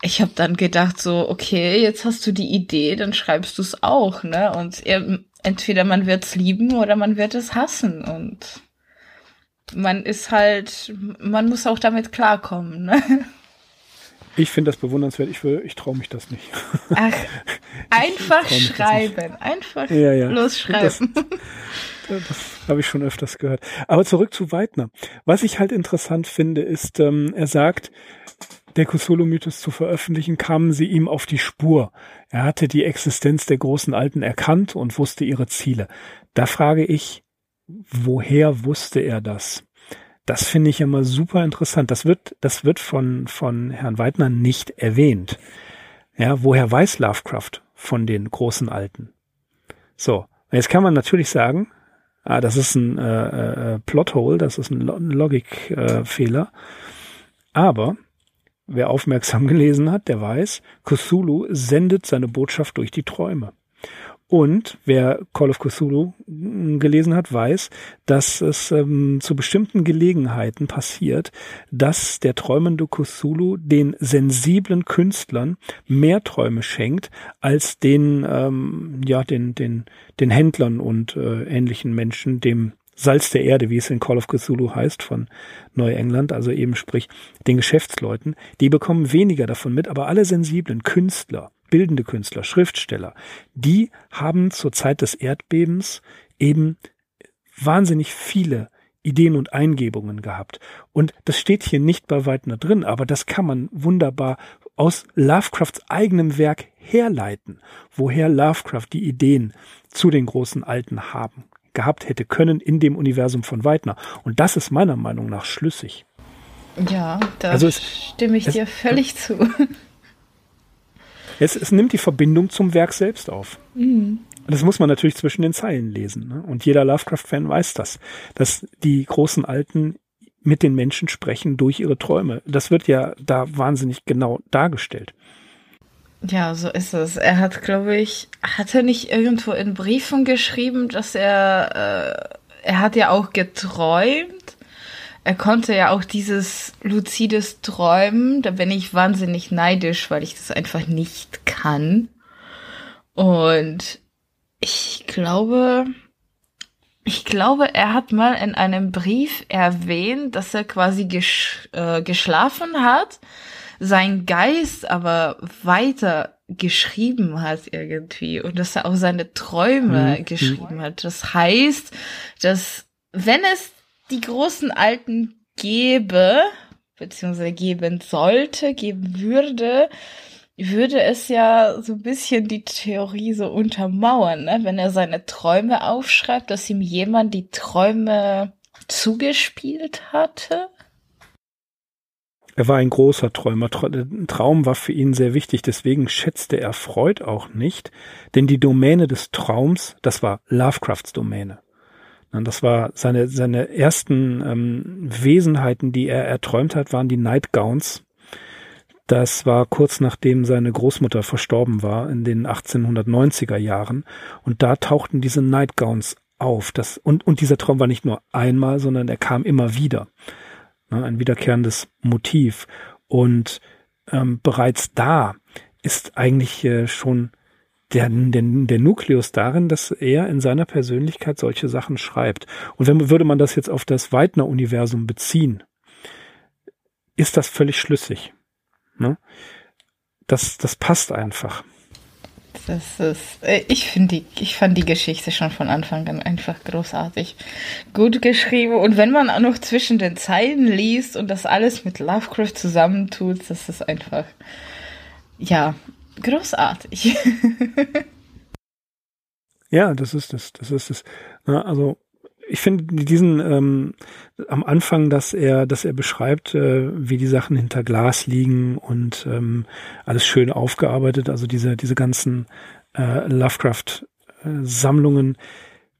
ich 0.02 0.20
habe 0.20 0.32
dann 0.34 0.56
gedacht 0.56 1.00
so, 1.00 1.28
okay, 1.28 1.80
jetzt 1.80 2.04
hast 2.04 2.26
du 2.26 2.32
die 2.32 2.54
Idee, 2.54 2.96
dann 2.96 3.12
schreibst 3.12 3.58
du 3.58 3.62
es 3.62 3.82
auch, 3.82 4.22
ne? 4.22 4.52
Und 4.56 4.84
er, 4.86 5.20
entweder 5.42 5.84
man 5.84 6.06
wird's 6.06 6.34
lieben 6.34 6.74
oder 6.76 6.96
man 6.96 7.16
wird 7.16 7.34
es 7.34 7.54
hassen 7.54 8.04
und 8.04 8.62
man 9.72 10.04
ist 10.04 10.30
halt, 10.30 10.94
man 11.18 11.48
muss 11.48 11.66
auch 11.66 11.78
damit 11.78 12.12
klarkommen, 12.12 12.84
ne? 12.84 13.02
Ich 14.36 14.50
finde 14.50 14.70
das 14.70 14.76
bewundernswert. 14.78 15.28
Ich, 15.30 15.44
will, 15.44 15.62
ich 15.64 15.76
traue 15.76 15.96
mich 15.96 16.08
das 16.08 16.30
nicht. 16.30 16.42
Ach, 16.94 17.14
einfach 17.90 18.48
schreiben. 18.48 19.36
Einfach 19.38 19.88
ja, 19.90 20.12
ja. 20.12 20.28
losschreiben. 20.28 21.14
Das, 22.08 22.28
das 22.28 22.68
habe 22.68 22.80
ich 22.80 22.86
schon 22.86 23.02
öfters 23.02 23.38
gehört. 23.38 23.60
Aber 23.86 24.04
zurück 24.04 24.34
zu 24.34 24.50
Weidner. 24.50 24.90
Was 25.24 25.42
ich 25.42 25.60
halt 25.60 25.70
interessant 25.72 26.26
finde, 26.26 26.62
ist, 26.62 26.98
ähm, 26.98 27.32
er 27.36 27.46
sagt, 27.46 27.92
der 28.76 28.86
Cthulhu-Mythos 28.86 29.60
zu 29.60 29.70
veröffentlichen, 29.70 30.36
kamen 30.36 30.72
sie 30.72 30.86
ihm 30.86 31.08
auf 31.08 31.26
die 31.26 31.38
Spur. 31.38 31.92
Er 32.28 32.42
hatte 32.42 32.66
die 32.66 32.84
Existenz 32.84 33.46
der 33.46 33.58
großen 33.58 33.94
Alten 33.94 34.22
erkannt 34.22 34.74
und 34.74 34.98
wusste 34.98 35.24
ihre 35.24 35.46
Ziele. 35.46 35.86
Da 36.34 36.46
frage 36.46 36.84
ich, 36.84 37.23
woher 37.66 38.64
wusste 38.64 39.00
er 39.00 39.20
das? 39.20 39.64
Das 40.26 40.48
finde 40.48 40.70
ich 40.70 40.80
immer 40.80 41.04
super 41.04 41.44
interessant. 41.44 41.90
Das 41.90 42.06
wird, 42.06 42.36
das 42.40 42.64
wird 42.64 42.78
von, 42.78 43.26
von 43.26 43.70
Herrn 43.70 43.98
Weidner 43.98 44.30
nicht 44.30 44.70
erwähnt. 44.70 45.38
Ja, 46.16 46.42
woher 46.42 46.70
weiß 46.70 46.98
Lovecraft 46.98 47.62
von 47.74 48.06
den 48.06 48.30
großen 48.30 48.68
Alten? 48.68 49.12
So. 49.96 50.26
Jetzt 50.50 50.68
kann 50.68 50.84
man 50.84 50.94
natürlich 50.94 51.30
sagen, 51.30 51.68
ah, 52.22 52.40
das 52.40 52.56
ist 52.56 52.76
ein 52.76 52.96
äh, 52.96 53.74
äh, 53.74 53.78
Plothole, 53.80 54.38
das 54.38 54.56
ist 54.56 54.70
ein 54.70 54.80
Logikfehler. 54.80 56.52
Äh, 56.52 57.58
Aber 57.58 57.96
Wer 58.66 58.90
aufmerksam 58.90 59.46
gelesen 59.48 59.90
hat, 59.90 60.08
der 60.08 60.20
weiß, 60.20 60.62
Cthulhu 60.84 61.46
sendet 61.50 62.06
seine 62.06 62.28
Botschaft 62.28 62.78
durch 62.78 62.90
die 62.90 63.02
Träume. 63.02 63.52
Und 64.26 64.78
wer 64.86 65.20
Call 65.34 65.50
of 65.50 65.58
Cthulhu 65.58 66.14
hm, 66.26 66.80
gelesen 66.80 67.14
hat, 67.14 67.32
weiß, 67.32 67.68
dass 68.06 68.40
es 68.40 68.72
ähm, 68.72 69.20
zu 69.20 69.36
bestimmten 69.36 69.84
Gelegenheiten 69.84 70.66
passiert, 70.66 71.30
dass 71.70 72.20
der 72.20 72.34
träumende 72.34 72.86
Cthulhu 72.86 73.58
den 73.58 73.94
sensiblen 73.98 74.86
Künstlern 74.86 75.56
mehr 75.86 76.24
Träume 76.24 76.62
schenkt 76.62 77.10
als 77.40 77.78
den 77.78 78.26
ähm, 78.28 79.02
ja 79.06 79.24
den 79.24 79.54
den 79.54 79.84
den 80.20 80.30
Händlern 80.30 80.80
und 80.80 81.16
äh, 81.16 81.44
ähnlichen 81.44 81.94
Menschen, 81.94 82.40
dem 82.40 82.72
Salz 82.96 83.30
der 83.30 83.44
Erde, 83.44 83.70
wie 83.70 83.76
es 83.76 83.90
in 83.90 84.00
Call 84.00 84.16
of 84.16 84.28
Cthulhu 84.28 84.74
heißt, 84.74 85.02
von 85.02 85.28
Neuengland, 85.74 86.32
also 86.32 86.50
eben 86.50 86.76
sprich 86.76 87.08
den 87.46 87.56
Geschäftsleuten, 87.56 88.36
die 88.60 88.68
bekommen 88.68 89.12
weniger 89.12 89.46
davon 89.46 89.74
mit, 89.74 89.88
aber 89.88 90.06
alle 90.06 90.24
sensiblen 90.24 90.82
Künstler, 90.82 91.50
bildende 91.74 92.04
Künstler, 92.04 92.44
Schriftsteller, 92.44 93.14
die 93.54 93.90
haben 94.12 94.52
zur 94.52 94.70
Zeit 94.70 95.00
des 95.00 95.14
Erdbebens 95.14 96.02
eben 96.38 96.76
wahnsinnig 97.56 98.14
viele 98.14 98.70
Ideen 99.02 99.34
und 99.34 99.52
Eingebungen 99.52 100.22
gehabt. 100.22 100.60
Und 100.92 101.12
das 101.24 101.36
steht 101.36 101.64
hier 101.64 101.80
nicht 101.80 102.06
bei 102.06 102.26
Weidner 102.26 102.58
drin, 102.58 102.84
aber 102.84 103.06
das 103.06 103.26
kann 103.26 103.44
man 103.44 103.68
wunderbar 103.72 104.38
aus 104.76 105.02
Lovecrafts 105.16 105.80
eigenem 105.90 106.38
Werk 106.38 106.66
herleiten, 106.76 107.58
woher 107.90 108.28
Lovecraft 108.28 108.86
die 108.92 109.08
Ideen 109.08 109.52
zu 109.88 110.10
den 110.10 110.26
großen 110.26 110.62
Alten 110.62 111.12
haben 111.12 111.42
gehabt 111.72 112.08
hätte 112.08 112.24
können 112.24 112.60
in 112.60 112.78
dem 112.78 112.94
Universum 112.94 113.42
von 113.42 113.64
Weidner. 113.64 113.96
Und 114.22 114.38
das 114.38 114.56
ist 114.56 114.70
meiner 114.70 114.94
Meinung 114.94 115.28
nach 115.28 115.44
schlüssig. 115.44 116.06
Ja, 116.88 117.18
da 117.40 117.50
also 117.50 117.66
es, 117.66 117.82
stimme 117.82 118.36
ich 118.36 118.46
es, 118.46 118.54
dir 118.54 118.68
völlig 118.68 119.16
zu. 119.16 119.34
Es, 121.40 121.56
es, 121.56 121.72
nimmt 121.72 121.92
die 121.92 121.98
Verbindung 121.98 122.50
zum 122.50 122.74
Werk 122.74 122.92
selbst 122.92 123.30
auf. 123.30 123.58
Mhm. 123.74 124.20
Das 124.46 124.62
muss 124.62 124.78
man 124.78 124.88
natürlich 124.88 125.16
zwischen 125.16 125.42
den 125.42 125.52
Zeilen 125.52 125.90
lesen. 125.90 126.28
Ne? 126.28 126.42
Und 126.46 126.66
jeder 126.66 126.84
Lovecraft-Fan 126.84 127.48
weiß 127.48 127.74
das, 127.74 127.98
dass 128.34 128.66
die 128.82 129.04
großen 129.04 129.44
Alten 129.44 129.96
mit 130.42 130.62
den 130.62 130.74
Menschen 130.74 131.08
sprechen 131.08 131.56
durch 131.56 131.80
ihre 131.80 131.98
Träume. 131.98 132.42
Das 132.46 132.70
wird 132.70 132.86
ja 132.86 133.14
da 133.18 133.46
wahnsinnig 133.56 134.04
genau 134.04 134.40
dargestellt. 134.50 135.14
Ja, 136.22 136.54
so 136.54 136.70
ist 136.70 136.94
es. 136.94 137.16
Er 137.16 137.38
hat, 137.38 137.62
glaube 137.62 137.96
ich, 137.96 138.28
hat 138.42 138.74
er 138.74 138.82
nicht 138.82 139.10
irgendwo 139.10 139.52
in 139.52 139.74
Briefen 139.74 140.24
geschrieben, 140.24 140.88
dass 140.88 141.14
er, 141.14 142.30
äh, 142.62 142.68
er 142.68 142.80
hat 142.80 142.96
ja 142.96 143.10
auch 143.10 143.30
geträumt. 143.30 144.43
Er 145.24 145.34
konnte 145.34 145.74
ja 145.74 145.90
auch 145.90 146.04
dieses 146.04 146.72
luzides 146.82 147.60
Träumen. 147.62 148.42
Da 148.42 148.50
bin 148.50 148.70
ich 148.70 148.94
wahnsinnig 148.94 149.50
neidisch, 149.50 150.10
weil 150.10 150.22
ich 150.22 150.34
das 150.34 150.50
einfach 150.50 150.86
nicht 150.86 151.46
kann. 151.46 152.08
Und 153.14 154.00
ich 154.60 155.04
glaube, 155.06 155.86
ich 157.04 157.24
glaube, 157.24 157.74
er 157.74 157.94
hat 157.94 158.12
mal 158.12 158.34
in 158.34 158.54
einem 158.54 158.92
Brief 158.92 159.44
erwähnt, 159.48 160.34
dass 160.36 160.54
er 160.54 160.64
quasi 160.64 161.06
gesch 161.06 161.68
äh, 161.72 162.02
geschlafen 162.02 162.82
hat 162.82 163.18
sein 163.84 164.26
Geist 164.26 164.90
aber 164.90 165.36
weiter 165.62 166.38
geschrieben 166.48 167.40
hat 167.40 167.60
irgendwie 167.70 168.40
und 168.40 168.58
dass 168.58 168.76
er 168.76 168.86
auch 168.86 168.96
seine 168.96 169.32
Träume 169.32 170.18
mhm. 170.18 170.24
geschrieben 170.24 170.80
hat. 170.80 171.04
Das 171.04 171.34
heißt, 171.34 171.90
dass 172.42 172.86
wenn 173.12 173.40
es 173.52 173.72
die 174.10 174.20
großen 174.20 174.70
Alten 174.70 175.44
gäbe, 175.56 176.40
beziehungsweise 176.98 177.52
geben 177.52 178.00
sollte, 178.00 178.74
geben 178.74 179.20
würde, 179.20 179.88
würde 180.56 181.02
es 181.02 181.28
ja 181.28 181.82
so 181.82 181.94
ein 181.94 182.02
bisschen 182.02 182.46
die 182.46 182.64
Theorie 182.64 183.32
so 183.34 183.48
untermauern, 183.48 184.44
ne? 184.44 184.60
wenn 184.62 184.78
er 184.78 184.90
seine 184.90 185.26
Träume 185.26 185.84
aufschreibt, 185.84 186.50
dass 186.50 186.70
ihm 186.70 186.80
jemand 186.80 187.34
die 187.34 187.50
Träume 187.50 188.52
zugespielt 188.86 190.12
hatte. 190.12 190.68
Er 192.56 192.68
war 192.68 192.76
ein 192.76 192.90
großer 192.90 193.32
Träumer. 193.32 193.68
Traum 193.68 194.64
war 194.64 194.76
für 194.76 194.92
ihn 194.92 195.12
sehr 195.12 195.34
wichtig. 195.34 195.62
Deswegen 195.62 196.08
schätzte 196.08 196.60
er 196.60 196.72
Freud 196.72 197.24
auch 197.24 197.48
nicht, 197.48 197.90
denn 198.36 198.46
die 198.46 198.60
Domäne 198.60 199.08
des 199.08 199.32
Traums, 199.32 199.96
das 200.02 200.22
war 200.22 200.40
Lovecrafts 200.46 201.12
Domäne. 201.12 201.63
Das 202.42 202.62
war 202.62 202.90
seine, 202.94 203.28
seine 203.28 203.68
ersten 203.68 204.42
ähm, 204.44 205.08
Wesenheiten, 205.08 205.92
die 205.92 206.08
er 206.08 206.24
erträumt 206.24 206.74
hat, 206.74 206.92
waren 206.92 207.08
die 207.08 207.16
Nightgowns. 207.16 208.02
Das 209.06 209.44
war 209.44 209.66
kurz 209.66 210.00
nachdem 210.00 210.44
seine 210.44 210.72
Großmutter 210.72 211.22
verstorben 211.22 211.82
war, 211.82 212.10
in 212.10 212.24
den 212.24 212.46
1890er 212.46 213.56
Jahren. 213.56 214.04
Und 214.42 214.62
da 214.62 214.76
tauchten 214.76 215.20
diese 215.20 215.42
Nightgowns 215.42 216.16
auf. 216.38 216.72
Das, 216.72 216.98
und, 216.98 217.26
und 217.26 217.40
dieser 217.40 217.58
Traum 217.58 217.78
war 217.78 217.86
nicht 217.86 218.04
nur 218.04 218.22
einmal, 218.32 218.80
sondern 218.80 219.08
er 219.08 219.18
kam 219.18 219.44
immer 219.44 219.76
wieder. 219.76 220.08
ein 220.90 221.20
wiederkehrendes 221.20 221.88
Motiv. 222.02 222.66
Und 223.06 223.60
ähm, 224.10 224.40
bereits 224.42 224.92
da 224.92 225.34
ist 225.82 226.16
eigentlich 226.16 226.64
äh, 226.64 226.86
schon 226.86 227.30
der, 227.92 228.08
der, 228.08 228.42
der 228.42 228.78
Nukleus 228.78 229.32
darin, 229.32 229.68
dass 229.68 229.90
er 229.90 230.28
in 230.28 230.40
seiner 230.40 230.64
Persönlichkeit 230.64 231.38
solche 231.38 231.68
Sachen 231.68 231.98
schreibt. 231.98 232.46
Und 232.76 232.86
wenn 232.86 233.10
würde 233.10 233.24
man 233.24 233.38
das 233.38 233.54
jetzt 233.54 233.70
auf 233.70 233.84
das 233.84 234.12
Weidner-Universum 234.12 235.06
beziehen, 235.06 235.62
ist 237.16 237.36
das 237.36 237.48
völlig 237.48 237.78
schlüssig. 237.78 238.32
Ne? 238.98 239.18
Das, 240.26 240.58
das 240.58 240.76
passt 240.76 241.12
einfach. 241.12 241.64
Das 242.66 242.98
ist, 242.98 243.42
äh, 243.42 243.64
ich 243.68 243.90
finde 243.90 244.16
die, 244.16 244.26
ich 244.40 244.56
fand 244.56 244.78
die 244.78 244.84
Geschichte 244.84 245.30
schon 245.30 245.50
von 245.50 245.68
Anfang 245.68 246.08
an 246.08 246.22
einfach 246.22 246.62
großartig. 246.64 247.36
Gut 247.92 248.22
geschrieben. 248.22 248.76
Und 248.76 248.96
wenn 248.96 249.10
man 249.10 249.28
auch 249.28 249.40
noch 249.40 249.58
zwischen 249.58 249.98
den 249.98 250.16
Zeilen 250.16 250.66
liest 250.66 251.16
und 251.16 251.28
das 251.28 251.46
alles 251.46 251.84
mit 251.84 251.98
Lovecraft 251.98 252.54
zusammentut, 252.54 253.50
das 253.50 253.68
ist 253.68 253.86
einfach, 253.86 254.24
ja, 255.38 255.74
großartig. 256.22 257.16
ja, 259.70 259.94
das 259.94 260.14
ist 260.14 260.34
es, 260.34 260.52
das 260.52 260.70
ist 260.70 260.90
es. 260.90 261.04
Also 261.44 261.98
ich 262.48 262.60
finde 262.60 263.04
diesen 263.04 263.40
ähm, 263.40 263.94
am 264.48 264.64
Anfang, 264.64 265.10
dass 265.10 265.34
er, 265.34 265.66
dass 265.66 265.84
er 265.84 265.92
beschreibt, 265.92 266.54
äh, 266.54 266.88
wie 266.92 267.16
die 267.16 267.26
Sachen 267.26 267.56
hinter 267.56 267.82
Glas 267.82 268.26
liegen 268.26 268.78
und 268.78 269.26
ähm, 269.30 269.66
alles 270.04 270.24
schön 270.26 270.52
aufgearbeitet. 270.52 271.30
Also 271.30 271.46
diese 271.46 271.76
diese 271.76 271.94
ganzen 271.94 272.46
äh, 272.96 273.28
Lovecraft-Sammlungen, 273.28 275.36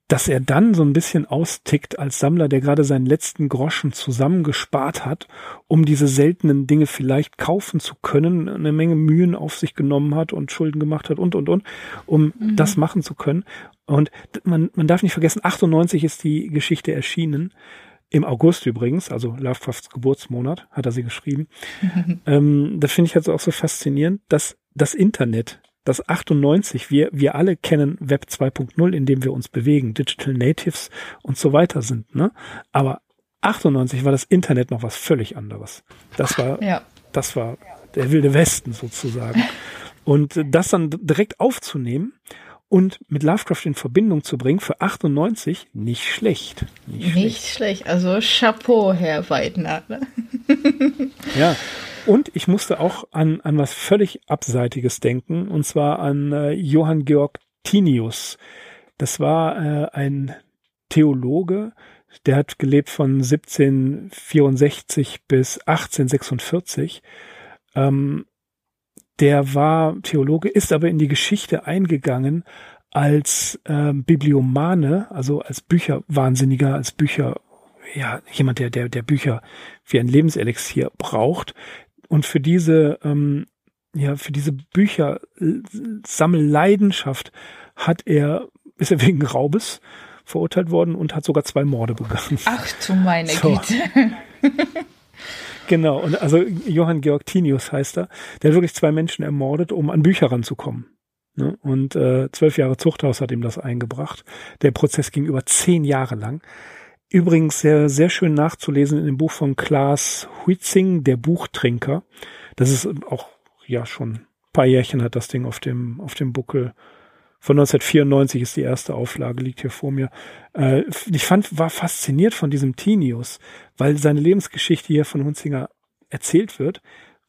dass 0.08 0.28
er 0.28 0.40
dann 0.40 0.74
so 0.74 0.82
ein 0.82 0.92
bisschen 0.92 1.26
austickt 1.26 1.98
als 1.98 2.18
Sammler, 2.18 2.48
der 2.48 2.60
gerade 2.60 2.84
seinen 2.84 3.06
letzten 3.06 3.48
Groschen 3.48 3.92
zusammengespart 3.92 5.06
hat, 5.06 5.28
um 5.66 5.84
diese 5.84 6.08
seltenen 6.08 6.66
Dinge 6.66 6.86
vielleicht 6.86 7.38
kaufen 7.38 7.80
zu 7.80 7.94
können, 8.02 8.48
eine 8.48 8.72
Menge 8.72 8.96
Mühen 8.96 9.34
auf 9.34 9.56
sich 9.56 9.74
genommen 9.74 10.14
hat 10.14 10.32
und 10.32 10.52
Schulden 10.52 10.78
gemacht 10.78 11.08
hat 11.08 11.18
und, 11.18 11.34
und, 11.34 11.48
und, 11.48 11.64
um 12.04 12.34
mhm. 12.38 12.56
das 12.56 12.76
machen 12.76 13.02
zu 13.02 13.14
können. 13.14 13.44
Und 13.86 14.10
man, 14.44 14.70
man 14.74 14.86
darf 14.86 15.02
nicht 15.02 15.12
vergessen, 15.12 15.40
98 15.42 16.04
ist 16.04 16.22
die 16.22 16.48
Geschichte 16.48 16.92
erschienen. 16.92 17.54
Im 18.10 18.24
August 18.24 18.66
übrigens, 18.66 19.10
also 19.10 19.34
Lovecrafts 19.38 19.88
Geburtsmonat, 19.88 20.68
hat 20.70 20.84
er 20.86 20.92
sie 20.92 21.02
geschrieben. 21.02 21.48
ähm, 22.26 22.76
das 22.78 22.92
finde 22.92 23.08
ich 23.08 23.16
also 23.16 23.32
auch 23.32 23.40
so 23.40 23.50
faszinierend, 23.50 24.20
dass 24.28 24.56
das 24.74 24.94
Internet 24.94 25.60
dass 25.84 26.08
98, 26.08 26.90
wir, 26.90 27.10
wir 27.12 27.34
alle 27.34 27.56
kennen 27.56 27.96
Web 28.00 28.26
2.0, 28.28 28.92
in 28.92 29.06
dem 29.06 29.22
wir 29.22 29.32
uns 29.32 29.48
bewegen, 29.48 29.94
Digital 29.94 30.34
Natives 30.34 30.90
und 31.22 31.38
so 31.38 31.52
weiter 31.52 31.82
sind, 31.82 32.14
ne? 32.14 32.32
Aber 32.72 33.00
98 33.42 34.04
war 34.04 34.12
das 34.12 34.24
Internet 34.24 34.70
noch 34.70 34.82
was 34.82 34.96
völlig 34.96 35.36
anderes. 35.36 35.84
Das 36.16 36.38
war, 36.38 36.62
ja. 36.62 36.82
das 37.12 37.36
war 37.36 37.58
der 37.94 38.10
wilde 38.10 38.34
Westen 38.34 38.72
sozusagen. 38.72 39.42
Und 40.04 40.40
das 40.46 40.68
dann 40.68 40.90
direkt 40.90 41.40
aufzunehmen 41.40 42.14
und 42.68 42.98
mit 43.08 43.22
Lovecraft 43.22 43.64
in 43.64 43.74
Verbindung 43.74 44.24
zu 44.24 44.36
bringen 44.36 44.60
für 44.60 44.80
98 44.80 45.68
nicht 45.74 46.04
schlecht. 46.04 46.66
Nicht, 46.86 47.14
nicht 47.14 47.46
schlecht. 47.46 47.82
schlecht. 47.84 47.86
Also 47.86 48.18
Chapeau, 48.20 48.92
Herr 48.92 49.28
Weidner. 49.30 49.82
Ne? 49.88 50.00
ja, 51.38 51.56
und 52.06 52.30
ich 52.34 52.48
musste 52.48 52.80
auch 52.80 53.04
an, 53.12 53.40
an 53.40 53.58
was 53.58 53.72
völlig 53.72 54.20
Abseitiges 54.28 55.00
denken, 55.00 55.48
und 55.48 55.64
zwar 55.64 55.98
an 55.98 56.32
äh, 56.32 56.52
Johann 56.52 57.04
Georg 57.04 57.38
Tinius. 57.62 58.38
Das 58.98 59.20
war 59.20 59.56
äh, 59.56 59.88
ein 59.92 60.34
Theologe, 60.88 61.72
der 62.26 62.36
hat 62.36 62.58
gelebt 62.58 62.90
von 62.90 63.14
1764 63.14 65.22
bis 65.26 65.58
1846. 65.58 67.02
Ähm, 67.74 68.26
der 69.20 69.54
war 69.54 69.96
Theologe, 70.02 70.48
ist 70.48 70.72
aber 70.72 70.88
in 70.88 70.98
die 70.98 71.06
Geschichte 71.08 71.66
eingegangen 71.66 72.44
als 72.90 73.60
äh, 73.64 73.92
Bibliomane, 73.92 75.10
also 75.10 75.40
als 75.40 75.60
Bücherwahnsinniger, 75.60 76.74
als 76.74 76.92
Bücher, 76.92 77.40
ja, 77.94 78.22
jemand, 78.32 78.60
der, 78.60 78.70
der, 78.70 78.88
der 78.88 79.02
Bücher 79.02 79.42
wie 79.86 80.00
ein 80.00 80.08
Lebenselixier 80.08 80.90
braucht, 80.96 81.54
und 82.14 82.24
für 82.24 82.38
diese, 82.38 83.00
ähm, 83.02 83.46
ja, 83.92 84.14
für 84.14 84.30
diese 84.30 84.52
Bücher 84.52 85.20
Sammelleidenschaft 86.06 87.32
hat 87.74 88.02
er, 88.06 88.46
ist 88.78 88.92
er 88.92 89.02
wegen 89.02 89.20
Raubes 89.26 89.80
verurteilt 90.24 90.70
worden 90.70 90.94
und 90.94 91.16
hat 91.16 91.24
sogar 91.24 91.42
zwei 91.42 91.64
Morde 91.64 91.94
begangen. 91.94 92.38
Ach 92.44 92.86
du 92.86 92.94
meine 92.94 93.30
so. 93.30 93.48
Güte. 93.48 94.12
genau, 95.66 95.98
und 95.98 96.22
also 96.22 96.38
Johann 96.38 97.00
Georg 97.00 97.26
Tinius 97.26 97.72
heißt 97.72 97.98
er, 97.98 98.08
der 98.40 98.50
hat 98.50 98.54
wirklich 98.54 98.74
zwei 98.74 98.92
Menschen 98.92 99.24
ermordet, 99.24 99.72
um 99.72 99.90
an 99.90 100.04
Bücher 100.04 100.30
ranzukommen. 100.30 100.86
Ne? 101.34 101.58
Und 101.62 101.96
äh, 101.96 102.30
zwölf 102.30 102.58
Jahre 102.58 102.76
Zuchthaus 102.76 103.20
hat 103.22 103.32
ihm 103.32 103.42
das 103.42 103.58
eingebracht. 103.58 104.24
Der 104.62 104.70
Prozess 104.70 105.10
ging 105.10 105.24
über 105.24 105.44
zehn 105.46 105.82
Jahre 105.82 106.14
lang. 106.14 106.42
Übrigens 107.10 107.60
sehr, 107.60 107.88
sehr 107.88 108.10
schön 108.10 108.34
nachzulesen 108.34 108.98
in 108.98 109.06
dem 109.06 109.16
Buch 109.16 109.30
von 109.30 109.56
Klaas 109.56 110.28
Huitzing, 110.44 111.04
Der 111.04 111.16
Buchtrinker. 111.16 112.02
Das 112.56 112.70
ist 112.70 112.86
auch, 113.08 113.28
ja, 113.66 113.86
schon 113.86 114.12
ein 114.12 114.26
paar 114.52 114.66
Jährchen 114.66 115.02
hat 115.02 115.16
das 115.16 115.28
Ding 115.28 115.44
auf 115.44 115.60
dem, 115.60 116.00
auf 116.00 116.14
dem 116.14 116.32
Buckel. 116.32 116.74
Von 117.38 117.58
1994 117.58 118.42
ist 118.42 118.56
die 118.56 118.62
erste 118.62 118.94
Auflage, 118.94 119.42
liegt 119.42 119.60
hier 119.60 119.70
vor 119.70 119.92
mir. 119.92 120.10
Äh, 120.54 120.84
ich 121.10 121.24
fand, 121.24 121.58
war 121.58 121.70
fasziniert 121.70 122.32
von 122.32 122.50
diesem 122.50 122.74
Tinius, 122.74 123.38
weil 123.76 123.98
seine 123.98 124.20
Lebensgeschichte 124.20 124.88
hier 124.88 125.04
von 125.04 125.24
Hunzinger 125.24 125.68
erzählt 126.08 126.58
wird 126.58 126.80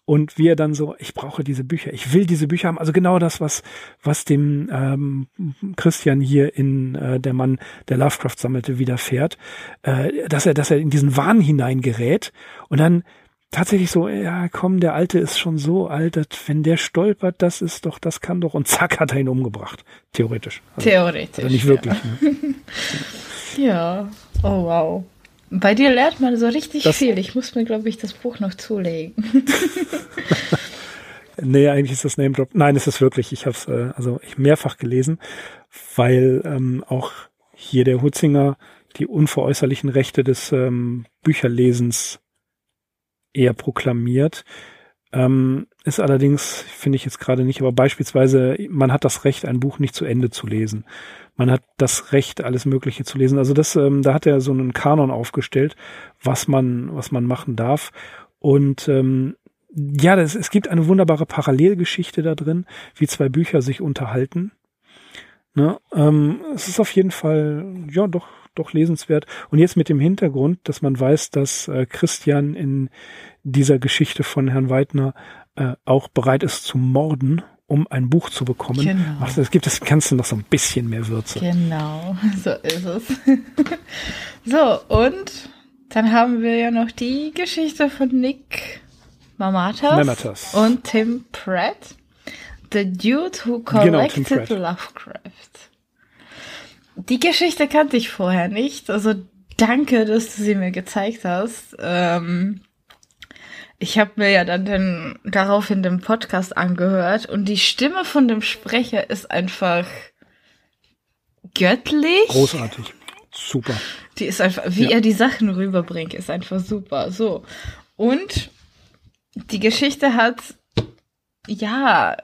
und 0.05 0.37
wie 0.37 0.47
er 0.47 0.55
dann 0.55 0.73
so, 0.73 0.95
ich 0.99 1.13
brauche 1.13 1.43
diese 1.43 1.63
Bücher, 1.63 1.91
ich 1.91 2.13
will 2.13 2.25
diese 2.25 2.47
Bücher 2.47 2.67
haben. 2.67 2.77
Also 2.77 2.93
genau 2.93 3.19
das, 3.19 3.41
was, 3.41 3.63
was 4.03 4.23
dem 4.23 4.69
ähm, 4.71 5.27
Christian 5.75 6.21
hier 6.21 6.55
in 6.55 6.95
äh, 6.95 7.19
Der 7.19 7.33
Mann, 7.33 7.59
der 7.89 7.97
Lovecraft 7.97 8.37
sammelte, 8.37 8.77
widerfährt, 8.77 9.37
äh, 9.81 10.27
dass 10.27 10.45
er, 10.45 10.53
dass 10.53 10.71
er 10.71 10.77
in 10.77 10.91
diesen 10.91 11.17
Wahn 11.17 11.41
hineingerät 11.41 12.31
und 12.69 12.79
dann 12.79 13.03
tatsächlich 13.49 13.89
so, 13.89 14.07
ja, 14.07 14.47
komm, 14.49 14.79
der 14.79 14.93
Alte 14.93 15.17
ist 15.17 15.39
schon 15.39 15.57
so 15.57 15.87
alt, 15.87 16.17
dass, 16.17 16.27
wenn 16.47 16.61
der 16.61 16.77
stolpert, 16.77 17.41
das 17.41 17.61
ist 17.61 17.85
doch, 17.85 17.99
das 17.99 18.21
kann 18.21 18.41
doch, 18.41 18.53
und 18.53 18.67
zack, 18.67 18.99
hat 18.99 19.11
er 19.11 19.19
ihn 19.19 19.29
umgebracht. 19.29 19.83
Theoretisch. 20.13 20.61
Also, 20.75 20.89
Theoretisch. 20.89 21.43
Also 21.43 21.53
nicht 21.53 21.65
wirklich. 21.65 21.93
Ja. 21.93 22.29
Ne? 22.29 22.55
ja, 23.57 24.09
oh 24.43 24.65
wow. 24.65 25.03
Bei 25.49 25.75
dir 25.75 25.91
lernt 25.91 26.19
man 26.19 26.37
so 26.37 26.47
richtig 26.47 26.83
das 26.83 26.97
viel. 26.97 27.17
Ich 27.19 27.35
muss 27.35 27.55
mir, 27.55 27.65
glaube 27.65 27.87
ich, 27.87 27.97
das 27.97 28.13
Buch 28.13 28.39
noch 28.39 28.55
zulegen. 28.55 29.13
nee, 31.41 31.69
eigentlich 31.69 31.91
ist 31.91 32.05
das 32.05 32.17
Name 32.17 32.31
Drop. 32.31 32.49
Nein, 32.53 32.75
ist 32.75 32.87
es 32.87 32.99
wirklich. 32.99 33.31
Ich 33.31 33.45
habe 33.45 33.55
es 33.55 33.67
äh, 33.67 33.91
also 33.95 34.19
mehrfach 34.37 34.77
gelesen, 34.77 35.19
weil 35.95 36.41
ähm, 36.45 36.83
auch 36.87 37.11
hier 37.53 37.83
der 37.83 38.01
Hutzinger 38.01 38.57
die 38.97 39.07
unveräußerlichen 39.07 39.89
Rechte 39.89 40.23
des 40.23 40.51
ähm, 40.51 41.05
Bücherlesens 41.21 42.19
eher 43.33 43.53
proklamiert. 43.53 44.45
Ähm, 45.11 45.67
ist 45.83 45.99
allerdings, 45.99 46.61
finde 46.61 46.95
ich 46.95 47.05
jetzt 47.05 47.19
gerade 47.19 47.43
nicht, 47.43 47.61
aber 47.61 47.71
beispielsweise, 47.71 48.57
man 48.69 48.91
hat 48.91 49.05
das 49.05 49.25
Recht, 49.25 49.45
ein 49.45 49.59
Buch 49.59 49.79
nicht 49.79 49.95
zu 49.95 50.05
Ende 50.05 50.29
zu 50.29 50.47
lesen 50.47 50.85
man 51.35 51.51
hat 51.51 51.63
das 51.77 52.13
Recht, 52.13 52.43
alles 52.43 52.65
Mögliche 52.65 53.03
zu 53.03 53.17
lesen. 53.17 53.37
Also 53.37 53.53
das, 53.53 53.75
ähm, 53.75 54.01
da 54.01 54.13
hat 54.13 54.25
er 54.25 54.41
so 54.41 54.51
einen 54.51 54.73
Kanon 54.73 55.11
aufgestellt, 55.11 55.75
was 56.21 56.47
man, 56.47 56.95
was 56.95 57.11
man 57.11 57.25
machen 57.25 57.55
darf. 57.55 57.91
Und 58.39 58.87
ähm, 58.87 59.35
ja, 59.75 60.15
das, 60.15 60.35
es 60.35 60.49
gibt 60.49 60.69
eine 60.69 60.87
wunderbare 60.87 61.25
Parallelgeschichte 61.25 62.21
da 62.21 62.35
drin, 62.35 62.65
wie 62.95 63.07
zwei 63.07 63.27
Bücher 63.27 63.61
sich 63.61 63.81
unterhalten. 63.81 64.53
Ne? 65.53 65.79
Ähm, 65.93 66.41
es 66.53 66.67
ist 66.67 66.79
auf 66.79 66.91
jeden 66.91 67.11
Fall, 67.11 67.65
ja, 67.89 68.07
doch, 68.07 68.27
doch 68.55 68.71
lesenswert. 68.71 69.25
Und 69.49 69.59
jetzt 69.59 69.75
mit 69.75 69.89
dem 69.89 69.99
Hintergrund, 69.99 70.59
dass 70.63 70.81
man 70.81 70.97
weiß, 70.97 71.31
dass 71.31 71.67
äh, 71.67 71.85
Christian 71.85 72.55
in 72.55 72.89
dieser 73.43 73.79
Geschichte 73.79 74.23
von 74.23 74.47
Herrn 74.47 74.69
Weidner 74.69 75.13
äh, 75.55 75.73
auch 75.83 76.07
bereit 76.07 76.43
ist 76.43 76.63
zu 76.63 76.77
morden 76.77 77.41
um 77.67 77.87
ein 77.89 78.09
Buch 78.09 78.29
zu 78.29 78.45
bekommen. 78.45 78.85
Genau. 78.85 79.17
Ach, 79.21 79.37
es 79.37 79.49
gibt 79.51 79.65
das 79.65 79.79
Ganze 79.79 80.15
noch 80.15 80.25
so 80.25 80.35
ein 80.35 80.43
bisschen 80.43 80.89
mehr 80.89 81.07
Würze. 81.07 81.39
Genau, 81.39 82.15
so 82.43 82.51
ist 82.51 82.85
es. 82.85 83.03
so, 84.45 84.79
und 84.87 85.31
dann 85.89 86.11
haben 86.11 86.41
wir 86.41 86.57
ja 86.57 86.71
noch 86.71 86.91
die 86.91 87.31
Geschichte 87.33 87.89
von 87.89 88.09
Nick 88.09 88.81
Mamatas, 89.37 89.97
Mamatas. 89.97 90.53
und 90.53 90.83
Tim 90.83 91.25
Pratt. 91.31 91.95
The 92.73 92.91
Dude 92.91 93.37
Who 93.45 93.59
Genau, 93.59 93.81
Collected 93.81 94.27
Pratt. 94.27 94.49
Lovecraft. 94.49 95.69
Die 96.95 97.19
Geschichte 97.19 97.67
kannte 97.67 97.97
ich 97.97 98.09
vorher 98.09 98.47
nicht. 98.47 98.89
Also 98.89 99.13
danke, 99.57 100.05
dass 100.05 100.35
du 100.35 100.43
sie 100.43 100.55
mir 100.55 100.71
gezeigt 100.71 101.23
hast. 101.25 101.75
Ähm, 101.79 102.61
ich 103.85 103.99
habe 103.99 104.13
mir 104.15 104.31
ja 104.31 104.43
dann 104.45 104.65
den, 104.65 105.19
daraufhin 105.23 105.83
den 105.83 106.01
Podcast 106.01 106.57
angehört 106.57 107.27
und 107.27 107.45
die 107.45 107.57
Stimme 107.57 108.03
von 108.03 108.27
dem 108.27 108.41
Sprecher 108.41 109.11
ist 109.11 109.29
einfach 109.29 109.85
göttlich. 111.53 112.27
Großartig. 112.29 112.93
Super. 113.31 113.75
Die 114.17 114.25
ist 114.25 114.41
einfach, 114.41 114.63
wie 114.67 114.85
Ja. 114.85 114.89
er 114.91 115.01
die 115.01 115.11
Sachen 115.11 115.49
rüberbringt, 115.49 116.15
ist 116.15 116.31
einfach 116.31 116.59
super. 116.59 117.11
So. 117.11 117.43
Und 117.95 118.49
die 119.35 119.59
Geschichte 119.59 120.15
hat, 120.15 120.41
ja, 121.47 122.17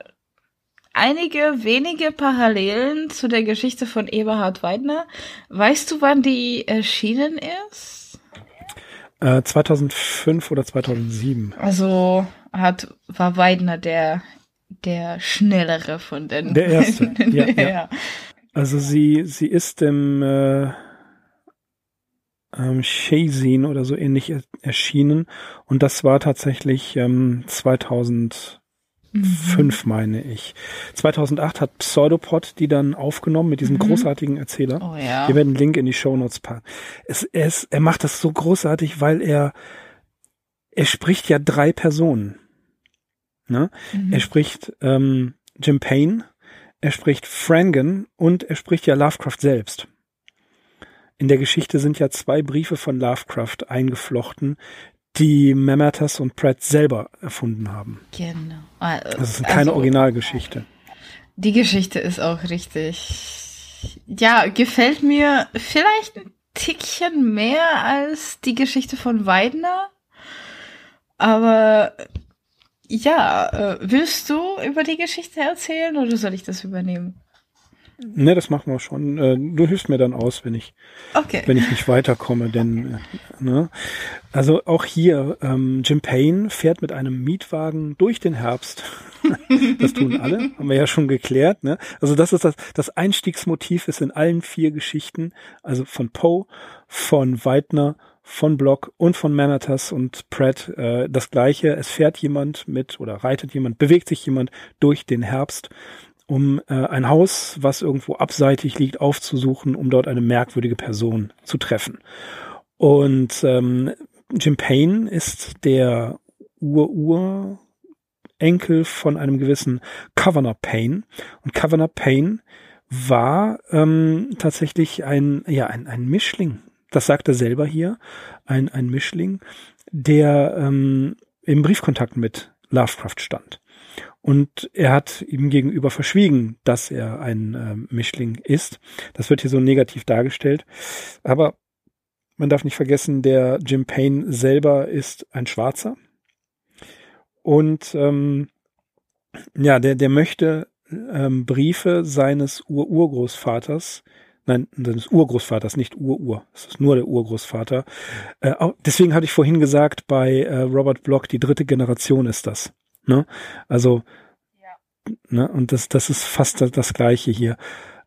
einige 0.93 1.63
wenige 1.63 2.11
Parallelen 2.11 3.11
zu 3.11 3.27
der 3.27 3.43
Geschichte 3.43 3.85
von 3.85 4.07
Eberhard 4.07 4.63
Weidner. 4.63 5.05
Weißt 5.49 5.91
du, 5.91 6.01
wann 6.01 6.23
die 6.23 6.67
erschienen 6.67 7.37
ist? 7.69 8.00
Äh, 9.21 9.43
2005 9.43 10.51
oder 10.51 10.65
2007. 10.65 11.53
Also 11.57 12.25
hat, 12.51 12.93
war 13.07 13.37
Weidner 13.37 13.77
der, 13.77 14.23
der 14.83 15.19
schnellere 15.19 15.99
von 15.99 16.27
den. 16.27 16.53
Der 16.53 16.67
erste, 16.67 17.13
ja, 17.31 17.47
ja. 17.47 17.69
ja. 17.69 17.89
Also 18.53 18.79
sie, 18.79 19.23
sie 19.25 19.47
ist 19.47 19.81
im 19.81 20.21
äh, 20.23 20.71
ähm, 22.57 22.83
Shazin 22.83 23.65
oder 23.65 23.85
so 23.85 23.95
ähnlich 23.95 24.29
er 24.29 24.41
erschienen 24.61 25.27
und 25.65 25.81
das 25.83 26.03
war 26.03 26.19
tatsächlich 26.19 26.97
ähm, 26.97 27.43
2005, 29.13 29.85
Mhm. 29.85 29.89
meine 29.89 30.21
ich. 30.23 30.55
2008 30.93 31.61
hat 31.61 31.77
Pseudopod 31.79 32.59
die 32.59 32.67
dann 32.67 32.93
aufgenommen 32.95 33.49
mit 33.49 33.59
diesem 33.59 33.75
Mhm. 33.75 33.79
großartigen 33.79 34.37
Erzähler. 34.37 34.79
Oh 34.81 34.95
ja. 34.95 35.27
Wir 35.27 35.35
werden 35.35 35.49
einen 35.49 35.57
Link 35.57 35.77
in 35.77 35.85
die 35.85 35.93
Shownotes 35.93 36.39
packen. 36.39 36.63
Es, 37.05 37.23
er, 37.23 37.47
ist, 37.47 37.67
er 37.71 37.79
macht 37.81 38.03
das 38.03 38.21
so 38.21 38.31
großartig, 38.31 39.01
weil 39.01 39.21
er 39.21 39.53
er 40.73 40.85
spricht 40.85 41.27
ja 41.27 41.37
drei 41.37 41.73
Personen. 41.73 42.39
Ne? 43.47 43.69
Mhm. 43.91 44.13
Er 44.13 44.19
spricht 44.21 44.71
ähm, 44.79 45.33
Jim 45.57 45.81
Payne, 45.81 46.23
er 46.79 46.91
spricht 46.91 47.27
Frangen 47.27 48.07
und 48.15 48.43
er 48.43 48.55
spricht 48.55 48.87
ja 48.87 48.95
Lovecraft 48.95 49.39
selbst. 49.41 49.87
In 51.17 51.27
der 51.27 51.37
Geschichte 51.37 51.77
sind 51.79 51.99
ja 51.99 52.09
zwei 52.09 52.41
Briefe 52.41 52.77
von 52.77 52.97
Lovecraft 52.99 53.67
eingeflochten, 53.69 54.55
die 55.17 55.53
Mamatas 55.53 56.19
und 56.19 56.35
Pratt 56.35 56.61
selber 56.61 57.09
erfunden 57.21 57.71
haben. 57.71 57.99
Genau. 58.15 58.55
Ah, 58.79 58.99
Das 58.99 59.31
ist 59.39 59.43
keine 59.43 59.59
also- 59.71 59.73
Originalgeschichte. 59.73 60.65
Die 61.35 61.51
Geschichte 61.53 61.99
ist 61.99 62.19
auch 62.19 62.43
richtig. 62.49 63.97
Ja, 64.05 64.45
gefällt 64.47 65.01
mir 65.01 65.47
vielleicht 65.55 66.17
ein 66.17 66.31
Tickchen 66.53 67.33
mehr 67.33 67.83
als 67.83 68.39
die 68.41 68.53
Geschichte 68.55 68.95
von 68.97 69.25
Weidner. 69.25 69.89
Aber 71.17 71.93
ja, 72.87 73.47
äh, 73.73 73.77
willst 73.81 74.29
du 74.29 74.41
über 74.65 74.83
die 74.83 74.97
Geschichte 74.97 75.39
erzählen 75.39 75.95
oder 75.97 76.17
soll 76.17 76.33
ich 76.33 76.43
das 76.43 76.63
übernehmen? 76.63 77.21
Ne, 78.03 78.35
das 78.35 78.49
machen 78.49 78.71
wir 78.71 78.79
schon. 78.79 79.17
Äh, 79.17 79.37
Du 79.37 79.67
hilfst 79.67 79.89
mir 79.89 79.97
dann 79.97 80.13
aus, 80.13 80.43
wenn 80.43 80.55
ich 80.55 80.73
Okay. 81.13 81.43
wenn 81.45 81.57
ich 81.57 81.69
nicht 81.69 81.87
weiterkomme, 81.87 82.49
denn 82.49 82.95
äh, 82.95 83.43
ne? 83.43 83.69
also 84.31 84.65
auch 84.65 84.85
hier 84.85 85.37
ähm, 85.41 85.81
Jim 85.83 86.01
Payne 86.01 86.49
fährt 86.49 86.81
mit 86.81 86.91
einem 86.91 87.23
Mietwagen 87.23 87.95
durch 87.97 88.19
den 88.19 88.33
Herbst. 88.33 88.83
das 89.79 89.93
tun 89.93 90.19
alle, 90.19 90.51
haben 90.57 90.69
wir 90.69 90.75
ja 90.75 90.87
schon 90.87 91.07
geklärt. 91.07 91.63
Ne? 91.63 91.77
Also 91.99 92.15
das 92.15 92.33
ist 92.33 92.43
das 92.43 92.55
das 92.73 92.89
Einstiegsmotiv 92.89 93.87
ist 93.87 94.01
in 94.01 94.11
allen 94.11 94.41
vier 94.41 94.71
Geschichten, 94.71 95.33
also 95.61 95.85
von 95.85 96.09
Poe, 96.09 96.45
von 96.87 97.43
Weidner, 97.45 97.97
von 98.23 98.57
Block 98.57 98.93
und 98.97 99.17
von 99.17 99.33
Manatas 99.33 99.91
und 99.91 100.29
Pratt 100.29 100.69
äh, 100.77 101.07
das 101.09 101.29
gleiche. 101.29 101.75
Es 101.75 101.89
fährt 101.89 102.17
jemand 102.17 102.67
mit 102.67 102.99
oder 102.99 103.15
reitet 103.15 103.53
jemand, 103.53 103.77
bewegt 103.77 104.07
sich 104.09 104.25
jemand 104.25 104.51
durch 104.79 105.05
den 105.05 105.21
Herbst 105.21 105.69
um 106.31 106.61
äh, 106.69 106.85
ein 106.85 107.09
Haus, 107.09 107.57
was 107.59 107.81
irgendwo 107.81 108.15
abseitig 108.15 108.79
liegt, 108.79 109.01
aufzusuchen, 109.01 109.75
um 109.75 109.89
dort 109.89 110.07
eine 110.07 110.21
merkwürdige 110.21 110.77
Person 110.77 111.33
zu 111.43 111.57
treffen. 111.57 111.99
Und 112.77 113.43
ähm, 113.43 113.91
Jim 114.39 114.55
Payne 114.55 115.09
ist 115.09 115.65
der 115.65 116.21
Ur-Ur-Enkel 116.61 117.65
von 118.85 119.17
einem 119.17 119.39
gewissen 119.39 119.81
Governor 120.15 120.53
Payne. 120.53 121.01
Und 121.41 121.53
Governor 121.53 121.89
Payne 121.89 122.39
war 122.89 123.59
ähm, 123.71 124.29
tatsächlich 124.37 125.03
ein, 125.03 125.43
ja, 125.47 125.67
ein, 125.67 125.85
ein 125.87 126.05
Mischling. 126.05 126.59
Das 126.91 127.07
sagt 127.07 127.27
er 127.27 127.33
selber 127.33 127.65
hier. 127.65 127.99
Ein, 128.45 128.69
ein 128.69 128.89
Mischling, 128.89 129.41
der 129.91 130.55
ähm, 130.57 131.17
im 131.41 131.61
Briefkontakt 131.61 132.15
mit 132.15 132.53
Lovecraft 132.69 133.19
stand. 133.19 133.60
Und 134.21 134.69
er 134.73 134.91
hat 134.91 135.23
ihm 135.23 135.49
gegenüber 135.49 135.89
verschwiegen, 135.89 136.57
dass 136.63 136.91
er 136.91 137.19
ein 137.19 137.55
ähm, 137.55 137.87
Mischling 137.89 138.39
ist. 138.43 138.79
Das 139.13 139.29
wird 139.29 139.41
hier 139.41 139.49
so 139.49 139.59
negativ 139.59 140.05
dargestellt. 140.05 140.65
Aber 141.23 141.55
man 142.37 142.49
darf 142.49 142.63
nicht 142.63 142.75
vergessen, 142.75 143.21
der 143.21 143.59
Jim 143.65 143.85
Payne 143.85 144.31
selber 144.31 144.87
ist 144.87 145.27
ein 145.31 145.47
Schwarzer. 145.47 145.95
Und 147.41 147.95
ähm, 147.95 148.49
ja, 149.55 149.79
der, 149.79 149.95
der 149.95 150.09
möchte 150.09 150.67
ähm, 150.91 151.45
Briefe 151.45 152.03
seines 152.03 152.63
Ur-Urgroßvaters, 152.67 154.03
nein, 154.45 154.67
seines 154.75 155.07
Urgroßvaters, 155.07 155.77
nicht 155.77 155.95
Ur-Ur, 155.95 156.45
es 156.53 156.65
ist 156.65 156.81
nur 156.81 156.95
der 156.95 157.07
Urgroßvater. 157.07 157.85
Äh, 158.41 158.53
auch, 158.53 158.75
deswegen 158.85 159.13
hatte 159.13 159.25
ich 159.25 159.31
vorhin 159.31 159.59
gesagt, 159.59 160.07
bei 160.07 160.41
äh, 160.41 160.61
Robert 160.61 161.03
Block, 161.03 161.27
die 161.27 161.39
dritte 161.39 161.65
Generation 161.65 162.25
ist 162.25 162.47
das. 162.47 162.73
Ne? 163.05 163.25
Also, 163.67 164.03
ne? 165.29 165.47
und 165.47 165.71
das, 165.71 165.89
das 165.89 166.09
ist 166.09 166.23
fast 166.23 166.61
das, 166.61 166.71
das 166.71 166.93
Gleiche 166.93 167.31
hier. 167.31 167.57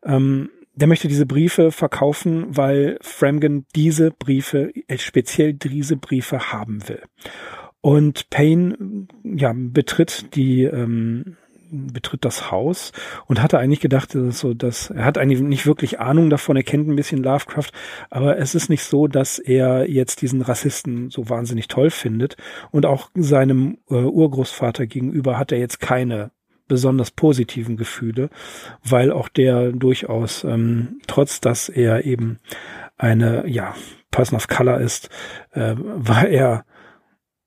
Ähm, 0.03 0.49
der 0.75 0.87
möchte 0.87 1.07
diese 1.07 1.25
Briefe 1.25 1.71
verkaufen, 1.71 2.45
weil 2.55 2.97
Framgen 3.01 3.65
diese 3.75 4.11
Briefe, 4.11 4.71
äh, 4.87 4.97
speziell 4.97 5.53
diese 5.53 5.95
Briefe 5.95 6.51
haben 6.51 6.87
will. 6.87 7.01
Und 7.81 8.29
Payne, 8.29 9.07
ja, 9.23 9.53
betritt 9.55 10.35
die, 10.35 10.63
ähm, 10.63 11.37
betritt 11.75 12.25
das 12.25 12.51
Haus 12.51 12.91
und 13.27 13.41
hatte 13.41 13.59
eigentlich 13.59 13.79
gedacht, 13.79 14.15
dass 14.15 14.21
es 14.21 14.39
so, 14.39 14.53
dass 14.53 14.89
er 14.89 15.05
hat 15.05 15.17
eigentlich 15.17 15.41
nicht 15.41 15.65
wirklich 15.65 15.99
Ahnung 15.99 16.29
davon, 16.29 16.55
er 16.55 16.63
kennt 16.63 16.87
ein 16.87 16.95
bisschen 16.95 17.23
Lovecraft, 17.23 17.71
aber 18.09 18.37
es 18.37 18.55
ist 18.55 18.69
nicht 18.69 18.83
so, 18.83 19.07
dass 19.07 19.39
er 19.39 19.89
jetzt 19.89 20.21
diesen 20.21 20.41
Rassisten 20.41 21.09
so 21.09 21.29
wahnsinnig 21.29 21.67
toll 21.67 21.89
findet. 21.89 22.37
Und 22.71 22.85
auch 22.85 23.09
seinem 23.15 23.77
äh, 23.89 23.95
Urgroßvater 23.95 24.87
gegenüber 24.87 25.37
hat 25.37 25.51
er 25.51 25.59
jetzt 25.59 25.79
keine 25.79 26.31
besonders 26.67 27.11
positiven 27.11 27.77
Gefühle, 27.77 28.29
weil 28.83 29.11
auch 29.11 29.29
der 29.29 29.71
durchaus, 29.71 30.43
ähm, 30.43 30.99
trotz 31.07 31.39
dass 31.39 31.69
er 31.69 32.05
eben 32.05 32.39
eine, 32.97 33.47
ja, 33.47 33.75
Person 34.11 34.37
of 34.37 34.47
Color 34.47 34.79
ist, 34.79 35.09
äh, 35.51 35.75
war 35.77 36.27
er 36.27 36.65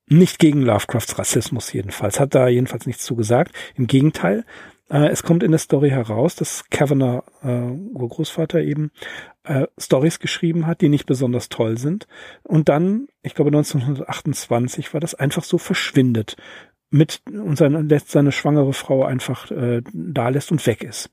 nicht 0.09 0.39
gegen 0.39 0.63
Lovecrafts 0.63 1.19
Rassismus 1.19 1.73
jedenfalls, 1.73 2.21
hat 2.21 2.35
da 2.35 2.49
jedenfalls 2.49 2.87
nichts 2.87 3.05
zu 3.05 3.17
gesagt. 3.17 3.55
Im 3.77 3.87
Gegenteil, 3.87 4.45
äh, 4.91 5.09
es 5.09 5.23
kommt 5.23 5.43
in 5.43 5.51
der 5.51 5.59
Story 5.59 5.91
heraus, 5.91 6.35
dass 6.35 6.65
Kavanagh, 6.71 7.25
äh, 7.43 7.71
Urgroßvater 7.95 8.61
eben, 8.61 8.91
äh, 9.45 9.67
Stories 9.79 10.19
geschrieben 10.19 10.67
hat, 10.67 10.81
die 10.81 10.89
nicht 10.89 11.07
besonders 11.07 11.49
toll 11.49 11.79
sind. 11.79 12.07
Und 12.43 12.69
dann, 12.69 13.09
ich 13.23 13.35
glaube 13.35 13.51
1928, 13.51 14.95
war 14.95 15.01
das 15.01 15.15
einfach 15.15 15.45
so 15.45 15.59
verschwindet 15.59 16.37
mit 16.91 17.21
und 17.27 17.57
seine, 17.57 17.83
lässt 17.83 18.11
seine 18.11 18.33
schwangere 18.33 18.73
Frau 18.73 19.05
einfach 19.05 19.51
äh, 19.51 19.83
da 19.93 20.31
lässt 20.31 20.51
und 20.53 20.67
weg 20.67 20.83
ist. 20.83 21.11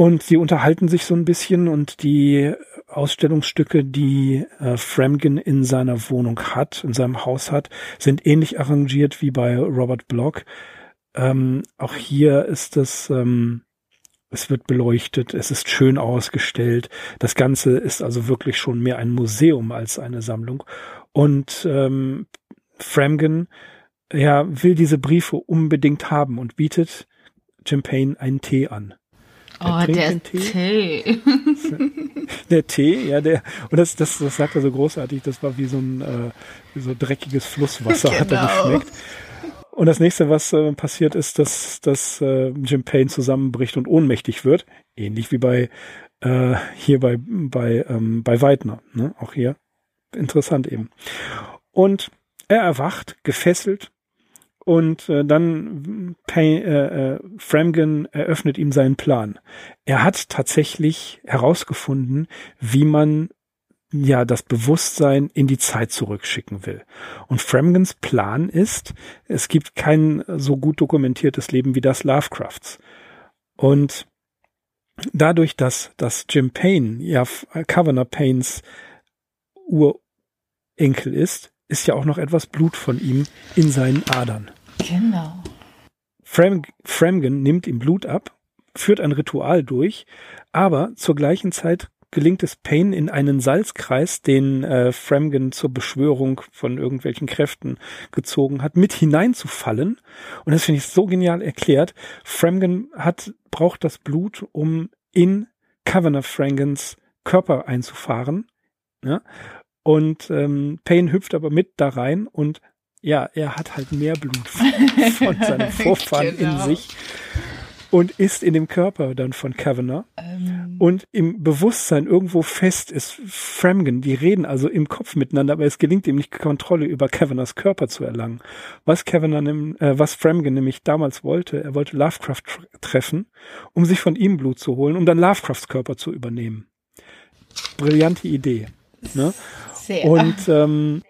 Und 0.00 0.22
sie 0.22 0.38
unterhalten 0.38 0.88
sich 0.88 1.04
so 1.04 1.14
ein 1.14 1.26
bisschen 1.26 1.68
und 1.68 2.02
die 2.02 2.54
Ausstellungsstücke, 2.86 3.84
die 3.84 4.46
äh, 4.58 4.78
Framgen 4.78 5.36
in 5.36 5.62
seiner 5.62 6.08
Wohnung 6.08 6.40
hat, 6.40 6.84
in 6.84 6.94
seinem 6.94 7.26
Haus 7.26 7.52
hat, 7.52 7.68
sind 7.98 8.26
ähnlich 8.26 8.58
arrangiert 8.58 9.20
wie 9.20 9.30
bei 9.30 9.58
Robert 9.58 10.08
Block. 10.08 10.46
Ähm, 11.14 11.64
auch 11.76 11.96
hier 11.96 12.46
ist 12.46 12.78
es, 12.78 13.10
ähm, 13.10 13.64
es 14.30 14.48
wird 14.48 14.66
beleuchtet, 14.66 15.34
es 15.34 15.50
ist 15.50 15.68
schön 15.68 15.98
ausgestellt. 15.98 16.88
Das 17.18 17.34
Ganze 17.34 17.76
ist 17.76 18.00
also 18.00 18.26
wirklich 18.26 18.56
schon 18.56 18.80
mehr 18.80 18.96
ein 18.96 19.10
Museum 19.10 19.70
als 19.70 19.98
eine 19.98 20.22
Sammlung. 20.22 20.64
Und 21.12 21.68
ähm, 21.70 22.26
Framgen 22.78 23.48
ja, 24.10 24.46
will 24.48 24.74
diese 24.74 24.96
Briefe 24.96 25.36
unbedingt 25.36 26.10
haben 26.10 26.38
und 26.38 26.56
bietet 26.56 27.06
Jim 27.66 27.82
Payne 27.82 28.18
einen 28.18 28.40
Tee 28.40 28.68
an. 28.68 28.94
Er 29.60 29.82
oh, 29.82 29.92
der 29.92 30.22
Tee. 30.22 30.38
Tee. 30.38 31.20
der 32.50 32.66
Tee, 32.66 33.08
ja, 33.08 33.20
der, 33.20 33.42
und 33.70 33.78
das, 33.78 33.94
das, 33.94 34.18
das 34.18 34.36
sagt 34.36 34.54
er 34.54 34.62
so 34.62 34.72
großartig, 34.72 35.22
das 35.22 35.42
war 35.42 35.56
wie 35.58 35.66
so 35.66 35.78
ein, 35.78 36.00
äh, 36.00 36.30
wie 36.74 36.80
so 36.80 36.94
dreckiges 36.98 37.46
Flusswasser, 37.46 38.08
genau. 38.08 38.20
hat 38.20 38.32
er 38.32 38.38
genau. 38.38 38.78
geschmeckt. 38.78 38.92
Und 39.70 39.86
das 39.86 40.00
nächste, 40.00 40.28
was 40.28 40.52
äh, 40.52 40.72
passiert, 40.72 41.14
ist, 41.14 41.38
dass, 41.38 41.80
dass 41.80 42.20
äh, 42.20 42.48
Jim 42.48 42.82
Payne 42.84 43.08
zusammenbricht 43.08 43.76
und 43.76 43.86
ohnmächtig 43.86 44.44
wird. 44.44 44.66
Ähnlich 44.96 45.30
wie 45.30 45.38
bei 45.38 45.70
äh, 46.20 46.56
hier 46.76 47.00
bei, 47.00 47.16
bei, 47.18 47.84
ähm, 47.88 48.22
bei 48.22 48.40
Weidner. 48.40 48.82
Ne? 48.92 49.14
Auch 49.18 49.32
hier 49.32 49.56
interessant 50.14 50.66
eben. 50.66 50.90
Und 51.70 52.10
er 52.48 52.62
erwacht, 52.62 53.16
gefesselt, 53.22 53.92
und 54.70 55.08
äh, 55.08 55.24
dann 55.24 56.14
Pay, 56.28 56.58
äh, 56.58 57.14
äh, 57.14 57.20
Framgen 57.38 58.06
eröffnet 58.12 58.56
ihm 58.56 58.70
seinen 58.70 58.94
Plan. 58.94 59.40
Er 59.84 60.04
hat 60.04 60.28
tatsächlich 60.28 61.20
herausgefunden, 61.24 62.28
wie 62.60 62.84
man 62.84 63.30
ja 63.92 64.24
das 64.24 64.44
Bewusstsein 64.44 65.28
in 65.34 65.48
die 65.48 65.58
Zeit 65.58 65.90
zurückschicken 65.90 66.66
will. 66.66 66.84
Und 67.26 67.42
Framgens 67.42 67.94
Plan 67.94 68.48
ist, 68.48 68.94
es 69.26 69.48
gibt 69.48 69.74
kein 69.74 70.22
so 70.28 70.56
gut 70.56 70.80
dokumentiertes 70.80 71.50
Leben 71.50 71.74
wie 71.74 71.80
das 71.80 72.04
Lovecrafts. 72.04 72.78
Und 73.56 74.06
dadurch, 75.12 75.56
dass, 75.56 75.90
dass 75.96 76.26
Jim 76.30 76.52
Payne, 76.52 77.02
ja, 77.02 77.24
Kavanagh 77.66 78.08
Paynes 78.08 78.62
Urenkel 79.66 81.12
ist, 81.12 81.50
ist 81.66 81.88
ja 81.88 81.94
auch 81.94 82.04
noch 82.04 82.18
etwas 82.18 82.46
Blut 82.46 82.76
von 82.76 83.00
ihm 83.00 83.26
in 83.56 83.72
seinen 83.72 84.04
Adern. 84.10 84.52
Genau. 84.88 85.42
Fram 86.22 86.62
Framgen 86.84 87.42
nimmt 87.42 87.66
ihm 87.66 87.78
Blut 87.78 88.06
ab, 88.06 88.36
führt 88.76 89.00
ein 89.00 89.12
Ritual 89.12 89.64
durch, 89.64 90.06
aber 90.52 90.92
zur 90.94 91.14
gleichen 91.14 91.52
Zeit 91.52 91.88
gelingt 92.10 92.42
es 92.42 92.56
Payne 92.56 92.94
in 92.96 93.08
einen 93.08 93.40
Salzkreis, 93.40 94.22
den 94.22 94.64
äh, 94.64 94.92
Framgen 94.92 95.52
zur 95.52 95.72
Beschwörung 95.72 96.40
von 96.50 96.78
irgendwelchen 96.78 97.26
Kräften 97.26 97.78
gezogen 98.10 98.62
hat, 98.62 98.76
mit 98.76 98.92
hineinzufallen. 98.92 100.00
Und 100.44 100.52
das 100.52 100.64
finde 100.64 100.78
ich 100.78 100.86
so 100.86 101.06
genial 101.06 101.42
erklärt. 101.42 101.94
Framgen 102.24 102.90
hat, 102.96 103.32
braucht 103.50 103.84
das 103.84 103.98
Blut, 103.98 104.46
um 104.52 104.90
in 105.12 105.46
Kavanagh 105.84 106.26
Frangens 106.26 106.96
Körper 107.24 107.68
einzufahren. 107.68 108.46
Ja? 109.04 109.22
Und 109.82 110.30
ähm, 110.30 110.78
Payne 110.84 111.12
hüpft 111.12 111.34
aber 111.34 111.50
mit 111.50 111.74
da 111.76 111.88
rein 111.88 112.26
und 112.26 112.60
ja, 113.00 113.28
er 113.34 113.56
hat 113.56 113.76
halt 113.76 113.92
mehr 113.92 114.14
Blut 114.14 114.48
von 115.18 115.36
seinem 115.40 115.70
Vorfahren 115.70 116.36
genau. 116.36 116.52
in 116.52 116.60
sich 116.60 116.88
und 117.90 118.12
ist 118.12 118.42
in 118.42 118.54
dem 118.54 118.68
Körper 118.68 119.14
dann 119.14 119.32
von 119.32 119.56
Kavanagh. 119.56 120.04
Ähm. 120.16 120.76
Und 120.78 121.04
im 121.12 121.42
Bewusstsein 121.42 122.06
irgendwo 122.06 122.42
fest 122.42 122.90
ist 122.90 123.20
Framgen. 123.26 124.00
Die 124.00 124.14
reden 124.14 124.46
also 124.46 124.68
im 124.68 124.88
Kopf 124.88 125.16
miteinander, 125.16 125.52
aber 125.54 125.66
es 125.66 125.78
gelingt 125.78 126.06
ihm 126.06 126.16
nicht, 126.16 126.30
Kontrolle 126.30 126.86
über 126.86 127.08
Kavanaghs 127.08 127.54
Körper 127.54 127.88
zu 127.88 128.04
erlangen. 128.04 128.40
Was 128.84 129.04
Kavanagh, 129.04 129.76
äh, 129.80 129.98
was 129.98 130.14
Framgen 130.14 130.54
nämlich 130.54 130.82
damals 130.82 131.24
wollte, 131.24 131.62
er 131.62 131.74
wollte 131.74 131.96
Lovecraft 131.96 132.42
treffen, 132.80 133.26
um 133.72 133.84
sich 133.84 134.00
von 134.00 134.16
ihm 134.16 134.36
Blut 134.36 134.58
zu 134.58 134.76
holen, 134.76 134.96
um 134.96 135.04
dann 135.04 135.18
Lovecrafts 135.18 135.68
Körper 135.68 135.96
zu 135.96 136.12
übernehmen. 136.12 136.66
Brillante 137.76 138.28
Idee. 138.28 138.66
Ne? 139.14 139.34
Sehr. 139.74 140.04
Und 140.04 140.48
ähm, 140.48 141.02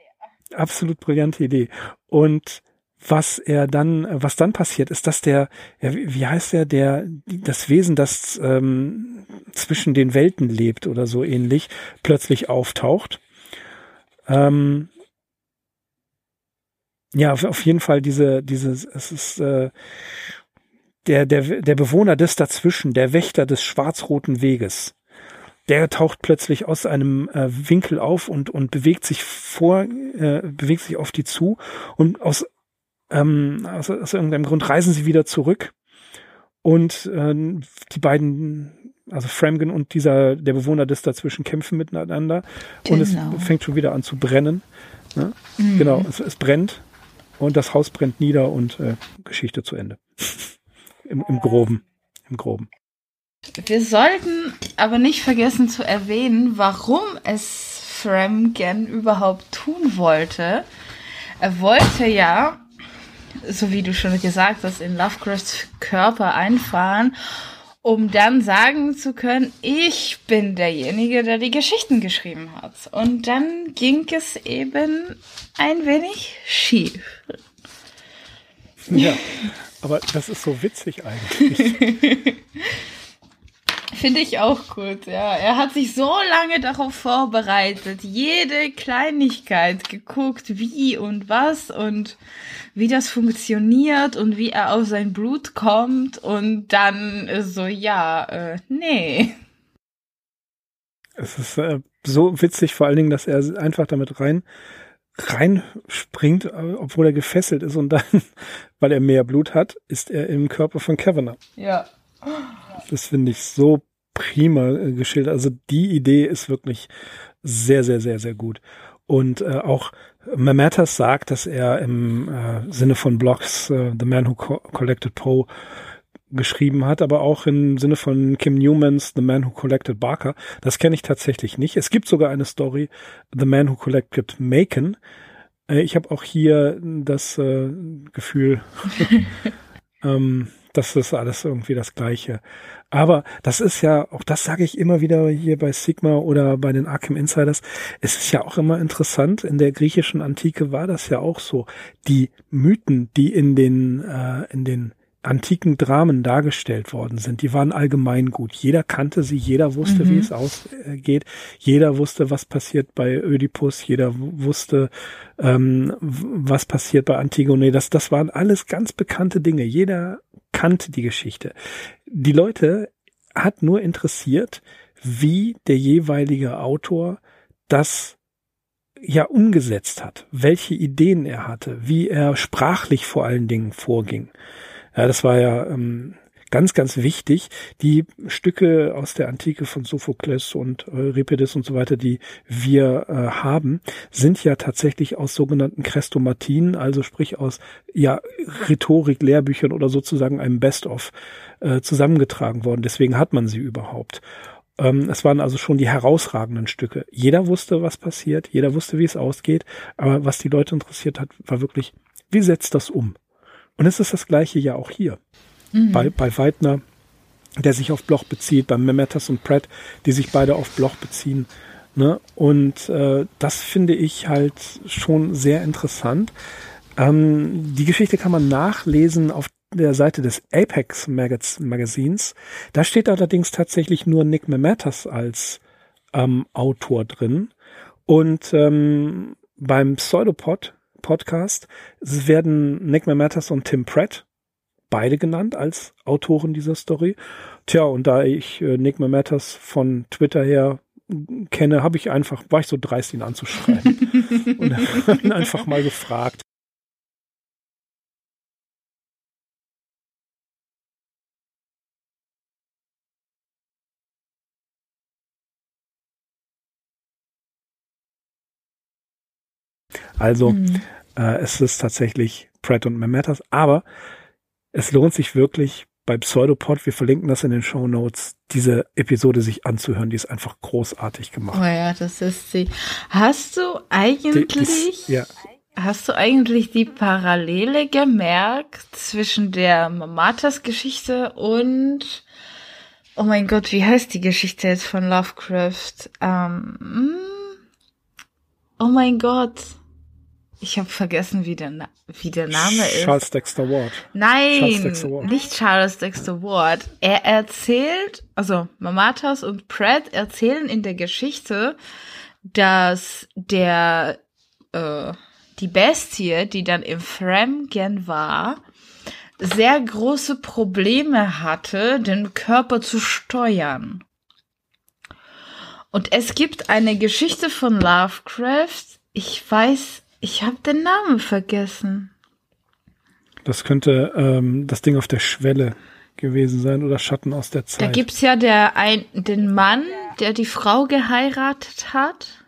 absolut 0.55 1.01
brillante 1.01 1.45
Idee. 1.45 1.69
Und 2.07 2.63
was 3.07 3.39
er 3.39 3.67
dann, 3.67 4.07
was 4.11 4.37
dann 4.37 4.53
passiert, 4.53 4.91
ist, 4.91 5.07
dass 5.07 5.23
der, 5.23 5.49
wie 5.81 6.27
heißt 6.27 6.53
der, 6.53 6.67
der, 6.67 7.07
das 7.27 7.69
Wesen, 7.71 7.97
das 7.97 8.39
ähm, 8.43 9.27
zwischen 9.53 9.95
den 9.95 10.13
Welten 10.13 10.51
lebt 10.51 10.87
oder 10.87 11.07
so 11.07 11.25
ähnlich, 11.25 11.69
plötzlich 12.03 12.49
auftaucht. 12.51 13.21
Ähm, 14.29 14.91
ja, 17.15 17.33
auf, 17.33 17.65
jeden 17.65 17.81
Fall 17.81 18.03
diese, 18.03 18.43
diese, 18.43 18.71
es 18.71 19.11
ist 19.11 19.41
äh, 19.41 19.71
der, 21.07 21.27
der, 21.27 21.63
der 21.63 21.75
Bewohner 21.75 22.17
des 22.17 22.37
Dazwischen, 22.37 22.93
der 22.93 23.13
Wächter 23.13 23.47
des 23.47 23.63
schwarz-roten 23.63 24.43
Weges 24.43 24.95
der 25.71 25.89
taucht 25.89 26.21
plötzlich 26.21 26.67
aus 26.67 26.85
einem 26.85 27.29
äh, 27.31 27.49
Winkel 27.49 28.01
auf 28.01 28.29
und, 28.29 28.51
und 28.51 28.73
bewegt 28.73 29.07
sich 29.07 29.23
vor, 29.23 29.83
äh, 29.83 30.43
bewegt 30.43 30.83
sich 30.83 30.97
auf 30.97 31.13
die 31.13 31.23
zu 31.23 31.59
und 31.97 32.21
aus, 32.21 32.45
ähm, 33.09 33.67
aus, 33.71 33.89
aus 33.89 34.13
irgendeinem 34.13 34.45
Grund 34.45 34.69
reisen 34.69 34.93
sie 34.93 35.07
wieder 35.07 35.25
zurück 35.25 35.73
und 36.63 37.07
äh, 37.07 37.35
die 37.93 38.01
beiden, 38.01 38.93
also 39.11 39.29
Framgen 39.29 39.71
und 39.71 39.95
dieser, 39.95 40.35
der 40.35 40.55
Bewohner 40.55 40.87
des 40.87 41.03
dazwischen 41.03 41.45
kämpfen 41.45 41.79
miteinander 41.79 42.43
genau. 42.83 42.97
und 42.97 43.01
es 43.03 43.11
genau. 43.11 43.39
fängt 43.39 43.63
schon 43.63 43.77
wieder 43.77 43.93
an 43.93 44.03
zu 44.03 44.17
brennen. 44.17 44.63
Ne? 45.15 45.33
Mhm. 45.57 45.79
Genau, 45.79 46.05
es, 46.09 46.19
es 46.19 46.35
brennt 46.35 46.83
und 47.39 47.57
das 47.57 47.75
Haus 47.75 47.91
brennt 47.91 48.21
nieder 48.21 48.51
und 48.51 48.81
äh, 48.81 48.97
Geschichte 49.23 49.63
zu 49.63 49.77
Ende. 49.77 49.99
Im, 51.05 51.25
Im 51.29 51.39
Groben. 51.39 51.85
Im 52.29 52.37
Groben. 52.37 52.69
Wir 53.67 53.83
sollten 53.83 54.53
aber 54.77 54.99
nicht 54.99 55.23
vergessen 55.23 55.69
zu 55.69 55.83
erwähnen, 55.83 56.59
warum 56.59 57.01
es 57.25 57.81
Fremgen 57.83 58.87
überhaupt 58.87 59.51
tun 59.53 59.97
wollte. 59.97 60.65
Er 61.41 61.61
wollte 61.61 62.07
ja, 62.07 62.61
so 63.49 63.71
wie 63.71 63.83
du 63.83 63.95
schon 63.95 64.21
gesagt 64.21 64.63
hast, 64.63 64.81
in 64.81 64.97
Lovecrafts 64.97 65.69
Körper 65.81 66.35
einfahren, 66.35 67.17
um 67.83 68.11
dann 68.11 68.43
sagen 68.43 68.95
zu 68.95 69.15
können, 69.15 69.53
ich 69.63 70.19
bin 70.27 70.55
derjenige, 70.55 71.23
der 71.23 71.39
die 71.39 71.51
Geschichten 71.51 72.01
geschrieben 72.01 72.51
hat. 72.61 72.75
Und 72.93 73.27
dann 73.27 73.75
ging 73.75 74.07
es 74.13 74.37
eben 74.37 75.17
ein 75.57 75.87
wenig 75.87 76.37
schief. 76.47 77.03
Ja, 78.91 79.17
aber 79.81 80.01
das 80.13 80.29
ist 80.29 80.43
so 80.43 80.63
witzig 80.63 81.03
eigentlich. 81.05 82.37
Finde 84.01 84.21
ich 84.21 84.39
auch 84.39 84.75
gut, 84.75 85.05
ja. 85.05 85.37
Er 85.37 85.59
hat 85.59 85.73
sich 85.73 85.95
so 85.95 86.11
lange 86.31 86.59
darauf 86.61 86.95
vorbereitet, 86.95 88.03
jede 88.03 88.71
Kleinigkeit 88.71 89.91
geguckt, 89.91 90.59
wie 90.59 90.97
und 90.97 91.29
was 91.29 91.71
und 91.71 92.17
wie 92.75 92.89
das 92.89 93.11
funktioniert 93.11 94.17
und 94.17 94.39
wie 94.39 94.51
er 94.51 94.73
auf 94.73 94.87
sein 94.87 95.13
Blut 95.13 95.55
kommt 95.55 96.17
und 96.17 96.69
dann 96.69 97.29
so, 97.43 97.67
ja, 97.67 98.25
äh, 98.25 98.57
nee. 98.71 99.35
Es 101.15 101.39
ist 101.39 101.59
äh, 101.59 101.81
so 102.07 102.41
witzig, 102.41 102.75
vor 102.75 102.87
allen 102.87 102.97
Dingen, 102.97 103.11
dass 103.11 103.27
er 103.27 103.59
einfach 103.59 103.87
damit 103.87 104.19
rein 104.19 104.43
reinspringt, 105.19 106.51
obwohl 106.51 107.07
er 107.07 107.13
gefesselt 107.13 107.63
ist 107.63 107.77
und 107.77 107.91
dann, 107.91 108.03
weil 108.81 108.93
er 108.93 109.01
mehr 109.01 109.25
Blut 109.25 109.53
hat, 109.53 109.77
ist 109.89 110.11
er 110.11 110.29
im 110.29 110.49
Körper 110.49 110.81
von 110.81 110.97
Kavanagh. 110.97 111.37
Ja. 111.57 111.87
Das 112.89 113.09
finde 113.09 113.33
ich 113.33 113.43
so 113.43 113.83
prima 114.15 114.71
äh, 114.71 114.93
geschildert. 114.93 115.33
Also 115.33 115.51
die 115.71 115.91
Idee 115.91 116.25
ist 116.27 116.49
wirklich 116.49 116.89
sehr, 117.43 117.85
sehr, 117.85 118.01
sehr, 118.01 118.19
sehr 118.19 118.35
gut. 118.35 118.61
Und 119.07 119.41
äh, 119.41 119.57
auch 119.57 119.93
Mamettas 120.37 120.97
sagt, 120.97 121.31
dass 121.31 121.47
er 121.47 121.81
im 121.81 122.29
äh, 122.29 122.73
Sinne 122.73 122.95
von 122.95 123.19
Blocks 123.19 123.71
äh, 123.71 123.93
The 123.99 124.05
Man 124.05 124.27
Who 124.27 124.35
Co 124.35 124.59
Collected 124.59 125.15
Poe 125.15 125.47
geschrieben 126.31 126.85
hat, 126.85 127.03
aber 127.03 127.21
auch 127.21 127.47
im 127.47 127.79
Sinne 127.79 127.97
von 127.97 128.39
Kim 128.39 128.55
Newmans 128.55 129.13
The 129.17 129.23
Man 129.23 129.45
Who 129.45 129.51
Collected 129.51 129.99
Barker. 129.99 130.35
Das 130.61 130.79
kenne 130.79 130.95
ich 130.95 131.03
tatsächlich 131.03 131.59
nicht. 131.59 131.77
Es 131.77 131.91
gibt 131.91 132.07
sogar 132.07 132.31
eine 132.31 132.45
Story, 132.45 132.89
The 133.37 133.47
Man 133.47 133.69
Who 133.69 133.77
Collected 133.77 134.37
Macon. 134.39 134.97
Äh, 135.69 135.81
ich 135.81 135.97
habe 135.97 136.11
auch 136.11 136.23
hier 136.23 136.79
das 136.81 137.39
äh, 137.39 137.71
Gefühl, 138.13 138.61
ähm, 140.05 140.49
das 140.73 140.97
ist 140.97 141.15
alles 141.15 141.45
irgendwie 141.45 141.75
das 141.75 141.95
Gleiche. 141.95 142.41
Aber 142.91 143.25
das 143.43 143.61
ist 143.61 143.83
ja, 143.83 144.11
auch 144.11 144.25
das 144.25 144.45
sage 144.45 144.65
ich 144.65 144.79
immer 144.79 145.01
wieder 145.01 145.29
hier 145.29 145.57
bei 145.57 145.73
Sigma 145.73 146.17
oder 146.17 146.57
bei 146.57 146.73
den 146.73 146.87
Arkham 146.87 147.17
Insiders, 147.17 147.63
es 148.01 148.17
ist 148.17 148.33
ja 148.33 148.43
auch 148.43 148.59
immer 148.59 148.81
interessant, 148.81 149.45
in 149.45 149.59
der 149.59 149.73
griechischen 149.73 150.23
Antike 150.23 150.73
war 150.73 150.87
das 150.87 151.09
ja 151.09 151.21
auch 151.21 151.39
so. 151.39 151.67
Die 152.09 152.31
Mythen, 152.51 153.11
die 153.17 153.33
in 153.33 153.55
den, 153.55 154.03
äh, 154.03 154.45
in 154.51 154.65
den 154.65 154.93
antiken 155.23 155.77
Dramen 155.77 156.23
dargestellt 156.23 156.93
worden 156.93 157.19
sind, 157.19 157.43
die 157.43 157.53
waren 157.53 157.73
allgemein 157.73 158.31
gut. 158.31 158.55
Jeder 158.55 158.83
kannte 158.83 159.23
sie, 159.23 159.37
jeder 159.37 159.75
wusste, 159.75 160.05
mhm. 160.05 160.11
wie 160.11 160.19
es 160.19 160.33
ausgeht, 160.33 161.25
jeder 161.59 161.99
wusste, 161.99 162.31
was 162.31 162.47
passiert 162.47 162.95
bei 162.95 163.17
Ödipus, 163.17 163.87
jeder 163.87 164.15
wusste, 164.17 164.89
ähm, 165.39 165.95
was 166.01 166.65
passiert 166.65 167.05
bei 167.05 167.17
Antigone. 167.17 167.71
Das, 167.71 167.91
das 167.91 168.11
waren 168.11 168.31
alles 168.31 168.67
ganz 168.67 168.93
bekannte 168.93 169.41
Dinge. 169.41 169.63
Jeder 169.63 170.21
kannte 170.53 170.91
die 170.91 171.03
Geschichte. 171.03 171.53
Die 172.07 172.33
Leute 172.33 172.93
hat 173.35 173.63
nur 173.63 173.81
interessiert, 173.81 174.63
wie 175.03 175.57
der 175.67 175.79
jeweilige 175.79 176.59
Autor 176.59 177.21
das 177.69 178.19
ja 179.01 179.25
umgesetzt 179.25 180.05
hat, 180.05 180.27
welche 180.31 180.75
Ideen 180.75 181.25
er 181.25 181.47
hatte, 181.47 181.79
wie 181.87 182.09
er 182.09 182.37
sprachlich 182.37 183.07
vor 183.07 183.25
allen 183.25 183.49
Dingen 183.49 183.73
vorging. 183.73 184.31
Ja, 184.95 185.07
das 185.07 185.25
war 185.25 185.39
ja 185.39 185.67
ähm, 185.67 186.17
ganz, 186.51 186.75
ganz 186.75 186.97
wichtig. 186.99 187.49
Die 187.83 188.05
Stücke 188.27 188.95
aus 188.95 189.15
der 189.15 189.29
Antike 189.29 189.65
von 189.65 189.85
Sophokles 189.85 190.55
und 190.55 190.89
Euripides 190.89 191.57
und 191.57 191.65
so 191.65 191.75
weiter, 191.75 191.97
die 191.97 192.19
wir 192.47 193.07
äh, 193.09 193.13
haben, 193.13 193.81
sind 194.11 194.43
ja 194.45 194.57
tatsächlich 194.57 195.17
aus 195.17 195.35
sogenannten 195.35 195.83
Chrestomatien, 195.83 196.77
also 196.77 197.03
sprich 197.03 197.39
aus 197.39 197.61
ja 197.95 198.21
Rhetorik, 198.69 199.23
Lehrbüchern 199.23 199.73
oder 199.73 199.89
sozusagen 199.89 200.41
einem 200.41 200.61
Best-of 200.61 201.13
äh, 201.61 201.81
zusammengetragen 201.81 202.65
worden. 202.65 202.83
Deswegen 202.83 203.19
hat 203.19 203.33
man 203.33 203.49
sie 203.49 203.59
überhaupt. 203.59 204.21
Ähm, 204.79 205.11
es 205.11 205.25
waren 205.25 205.41
also 205.41 205.59
schon 205.59 205.79
die 205.79 205.89
herausragenden 205.89 206.67
Stücke. 206.67 207.05
Jeder 207.11 207.47
wusste, 207.47 207.83
was 207.83 207.97
passiert, 207.97 208.49
jeder 208.49 208.75
wusste, 208.75 208.99
wie 208.99 209.05
es 209.05 209.17
ausgeht, 209.17 209.65
aber 209.97 210.25
was 210.25 210.39
die 210.39 210.49
Leute 210.49 210.75
interessiert 210.75 211.21
hat, 211.21 211.29
war 211.45 211.61
wirklich, 211.61 211.93
wie 212.31 212.41
setzt 212.41 212.75
das 212.75 212.91
um? 212.91 213.15
Und 213.77 213.87
es 213.87 214.01
ist 214.01 214.13
das 214.13 214.27
gleiche 214.27 214.59
ja 214.59 214.75
auch 214.75 214.91
hier. 214.91 215.19
Mhm. 215.73 215.93
Bei, 215.93 216.11
bei 216.11 216.37
Weidner, 216.37 216.81
der 217.59 217.73
sich 217.73 217.93
auf 217.93 218.05
Bloch 218.05 218.25
bezieht, 218.25 218.67
bei 218.67 218.79
Memetas 218.79 219.29
und 219.29 219.43
Pratt, 219.43 219.69
die 220.07 220.13
sich 220.13 220.31
beide 220.31 220.55
auf 220.55 220.71
Bloch 220.71 220.97
beziehen. 220.97 221.47
Ne? 221.95 222.21
Und 222.37 222.89
äh, 222.89 223.27
das 223.39 223.61
finde 223.61 223.95
ich 223.95 224.29
halt 224.29 224.81
schon 224.87 225.35
sehr 225.35 225.63
interessant. 225.63 226.33
Ähm, 226.97 227.75
die 227.75 227.85
Geschichte 227.85 228.17
kann 228.17 228.33
man 228.33 228.49
nachlesen 228.49 229.31
auf 229.31 229.49
der 229.75 229.95
Seite 229.95 230.23
des 230.23 230.43
Apex 230.53 231.09
Magaz 231.09 231.61
Magazins. 231.61 232.35
Da 232.73 232.85
steht 232.85 233.09
allerdings 233.09 233.51
tatsächlich 233.51 234.07
nur 234.07 234.25
Nick 234.25 234.49
Memetas 234.49 235.07
als 235.07 235.61
ähm, 236.13 236.47
Autor 236.53 237.05
drin. 237.05 237.51
Und 238.07 238.53
ähm, 238.53 239.37
beim 239.57 239.97
Pseudopod 239.97 240.75
Podcast 241.03 241.69
werden 242.01 242.87
Nick 242.87 243.07
Memetas 243.07 243.51
und 243.51 243.65
Tim 243.65 243.85
Pratt 243.85 244.27
beide 244.91 245.19
genannt 245.19 245.55
als 245.57 245.95
Autoren 246.05 246.53
dieser 246.53 246.75
Story. 246.75 247.17
Tja, 247.67 247.85
und 247.85 248.07
da 248.07 248.25
ich 248.25 248.61
äh, 248.61 248.77
Nick 248.77 248.99
Memetas 248.99 249.55
von 249.55 250.07
Twitter 250.11 250.45
her 250.45 250.81
kenne, 251.51 251.83
habe 251.83 251.97
ich 251.97 252.11
einfach, 252.11 252.45
war 252.51 252.61
ich 252.61 252.67
so 252.67 252.77
dreist, 252.81 253.15
ihn 253.15 253.23
anzuschreiben. 253.23 254.57
und 254.59 254.77
habe 255.07 255.23
ihn 255.23 255.33
einfach 255.33 255.67
mal 255.67 255.83
gefragt. 255.83 256.43
Also 270.19 270.51
mhm. 270.51 270.83
äh, 271.17 271.39
es 271.39 271.61
ist 271.63 271.79
tatsächlich 271.79 272.51
Pratt 272.61 272.85
und 272.85 272.99
Memetas, 272.99 273.43
aber 273.51 273.85
es 274.73 274.93
lohnt 274.93 275.15
sich 275.15 275.35
wirklich 275.35 275.87
bei 276.07 276.19
Pseudopod, 276.19 276.85
wir 276.87 276.93
verlinken 276.93 277.29
das 277.29 277.45
in 277.45 277.51
den 277.51 277.63
Show 277.63 277.87
Notes, 277.87 278.35
diese 278.51 278.87
Episode 278.97 279.43
sich 279.43 279.65
anzuhören. 279.65 280.11
Die 280.11 280.17
ist 280.17 280.31
einfach 280.31 280.61
großartig 280.61 281.31
gemacht. 281.31 281.59
Oh 281.61 281.65
ja, 281.65 281.93
das 281.93 282.21
ist 282.21 282.51
sie. 282.51 282.69
Hast 283.11 283.57
du 283.57 283.81
eigentlich, 283.91 284.49
die, 284.49 285.07
die, 285.07 285.13
ja. 285.13 285.27
hast 285.77 286.09
du 286.09 286.17
eigentlich 286.17 286.71
die 286.73 286.85
Parallele 286.85 287.87
gemerkt 287.89 288.89
zwischen 288.97 289.53
der 289.53 289.89
Mamatas 289.89 290.63
Geschichte 290.63 291.33
und, 291.35 292.25
oh 293.15 293.23
mein 293.23 293.47
Gott, 293.47 293.71
wie 293.71 293.85
heißt 293.85 294.13
die 294.13 294.21
Geschichte 294.21 294.69
jetzt 294.69 294.87
von 294.87 295.09
Lovecraft? 295.09 296.11
Ähm, 296.21 296.77
hm? 296.81 297.15
oh 298.81 298.89
mein 298.89 299.19
Gott. 299.19 299.61
Ich 300.63 300.79
habe 300.79 300.89
vergessen, 300.91 301.47
wie 301.47 301.57
der, 301.57 301.71
Na 301.71 301.89
wie 302.21 302.31
der 302.31 302.47
Name 302.47 302.83
ist. 302.87 303.05
Charles 303.05 303.31
Dexter 303.31 303.69
Ward. 303.69 303.93
Nein, 304.13 304.59
Charles 304.59 304.83
Dexter 304.83 305.11
Ward. 305.11 305.27
nicht 305.27 305.53
Charles 305.53 305.99
Dexter 305.99 306.43
Ward. 306.43 306.81
Er 307.01 307.25
erzählt, 307.25 308.25
also 308.35 308.69
Mamatas 308.79 309.43
und 309.43 309.69
Pratt 309.69 310.13
erzählen 310.13 310.69
in 310.69 310.83
der 310.83 310.95
Geschichte, 310.95 311.77
dass 312.43 313.27
der 313.35 314.19
äh, 314.73 315.13
die 315.61 315.69
Bestie, 315.69 316.47
die 316.47 316.65
dann 316.65 316.83
im 316.83 317.01
Fremgen 317.01 318.07
war, 318.07 318.63
sehr 319.39 319.81
große 319.81 320.37
Probleme 320.37 321.41
hatte, 321.43 322.01
den 322.01 322.35
Körper 322.35 322.83
zu 322.83 323.01
steuern. 323.01 324.05
Und 325.91 326.13
es 326.13 326.35
gibt 326.35 326.69
eine 326.69 326.97
Geschichte 326.99 327.49
von 327.49 327.81
Lovecraft, 327.81 329.01
ich 329.13 329.43
weiß 329.51 330.03
ich 330.21 330.43
habe 330.43 330.57
den 330.65 330.83
Namen 330.83 331.19
vergessen. 331.19 332.11
Das 333.45 333.65
könnte 333.65 334.13
ähm, 334.15 334.67
das 334.67 334.83
Ding 334.83 334.97
auf 334.97 335.09
der 335.09 335.19
Schwelle 335.19 335.75
gewesen 336.17 336.61
sein 336.61 336.85
oder 336.85 336.99
Schatten 336.99 337.33
aus 337.33 337.51
der 337.51 337.65
Zeit. 337.65 337.81
Da 337.81 337.91
gibt's 337.91 338.21
ja 338.21 338.37
der 338.37 338.77
ein, 338.77 339.05
den 339.15 339.53
Mann, 339.53 339.85
der 340.21 340.35
die 340.35 340.45
Frau 340.45 340.85
geheiratet 340.85 341.95
hat 341.95 342.45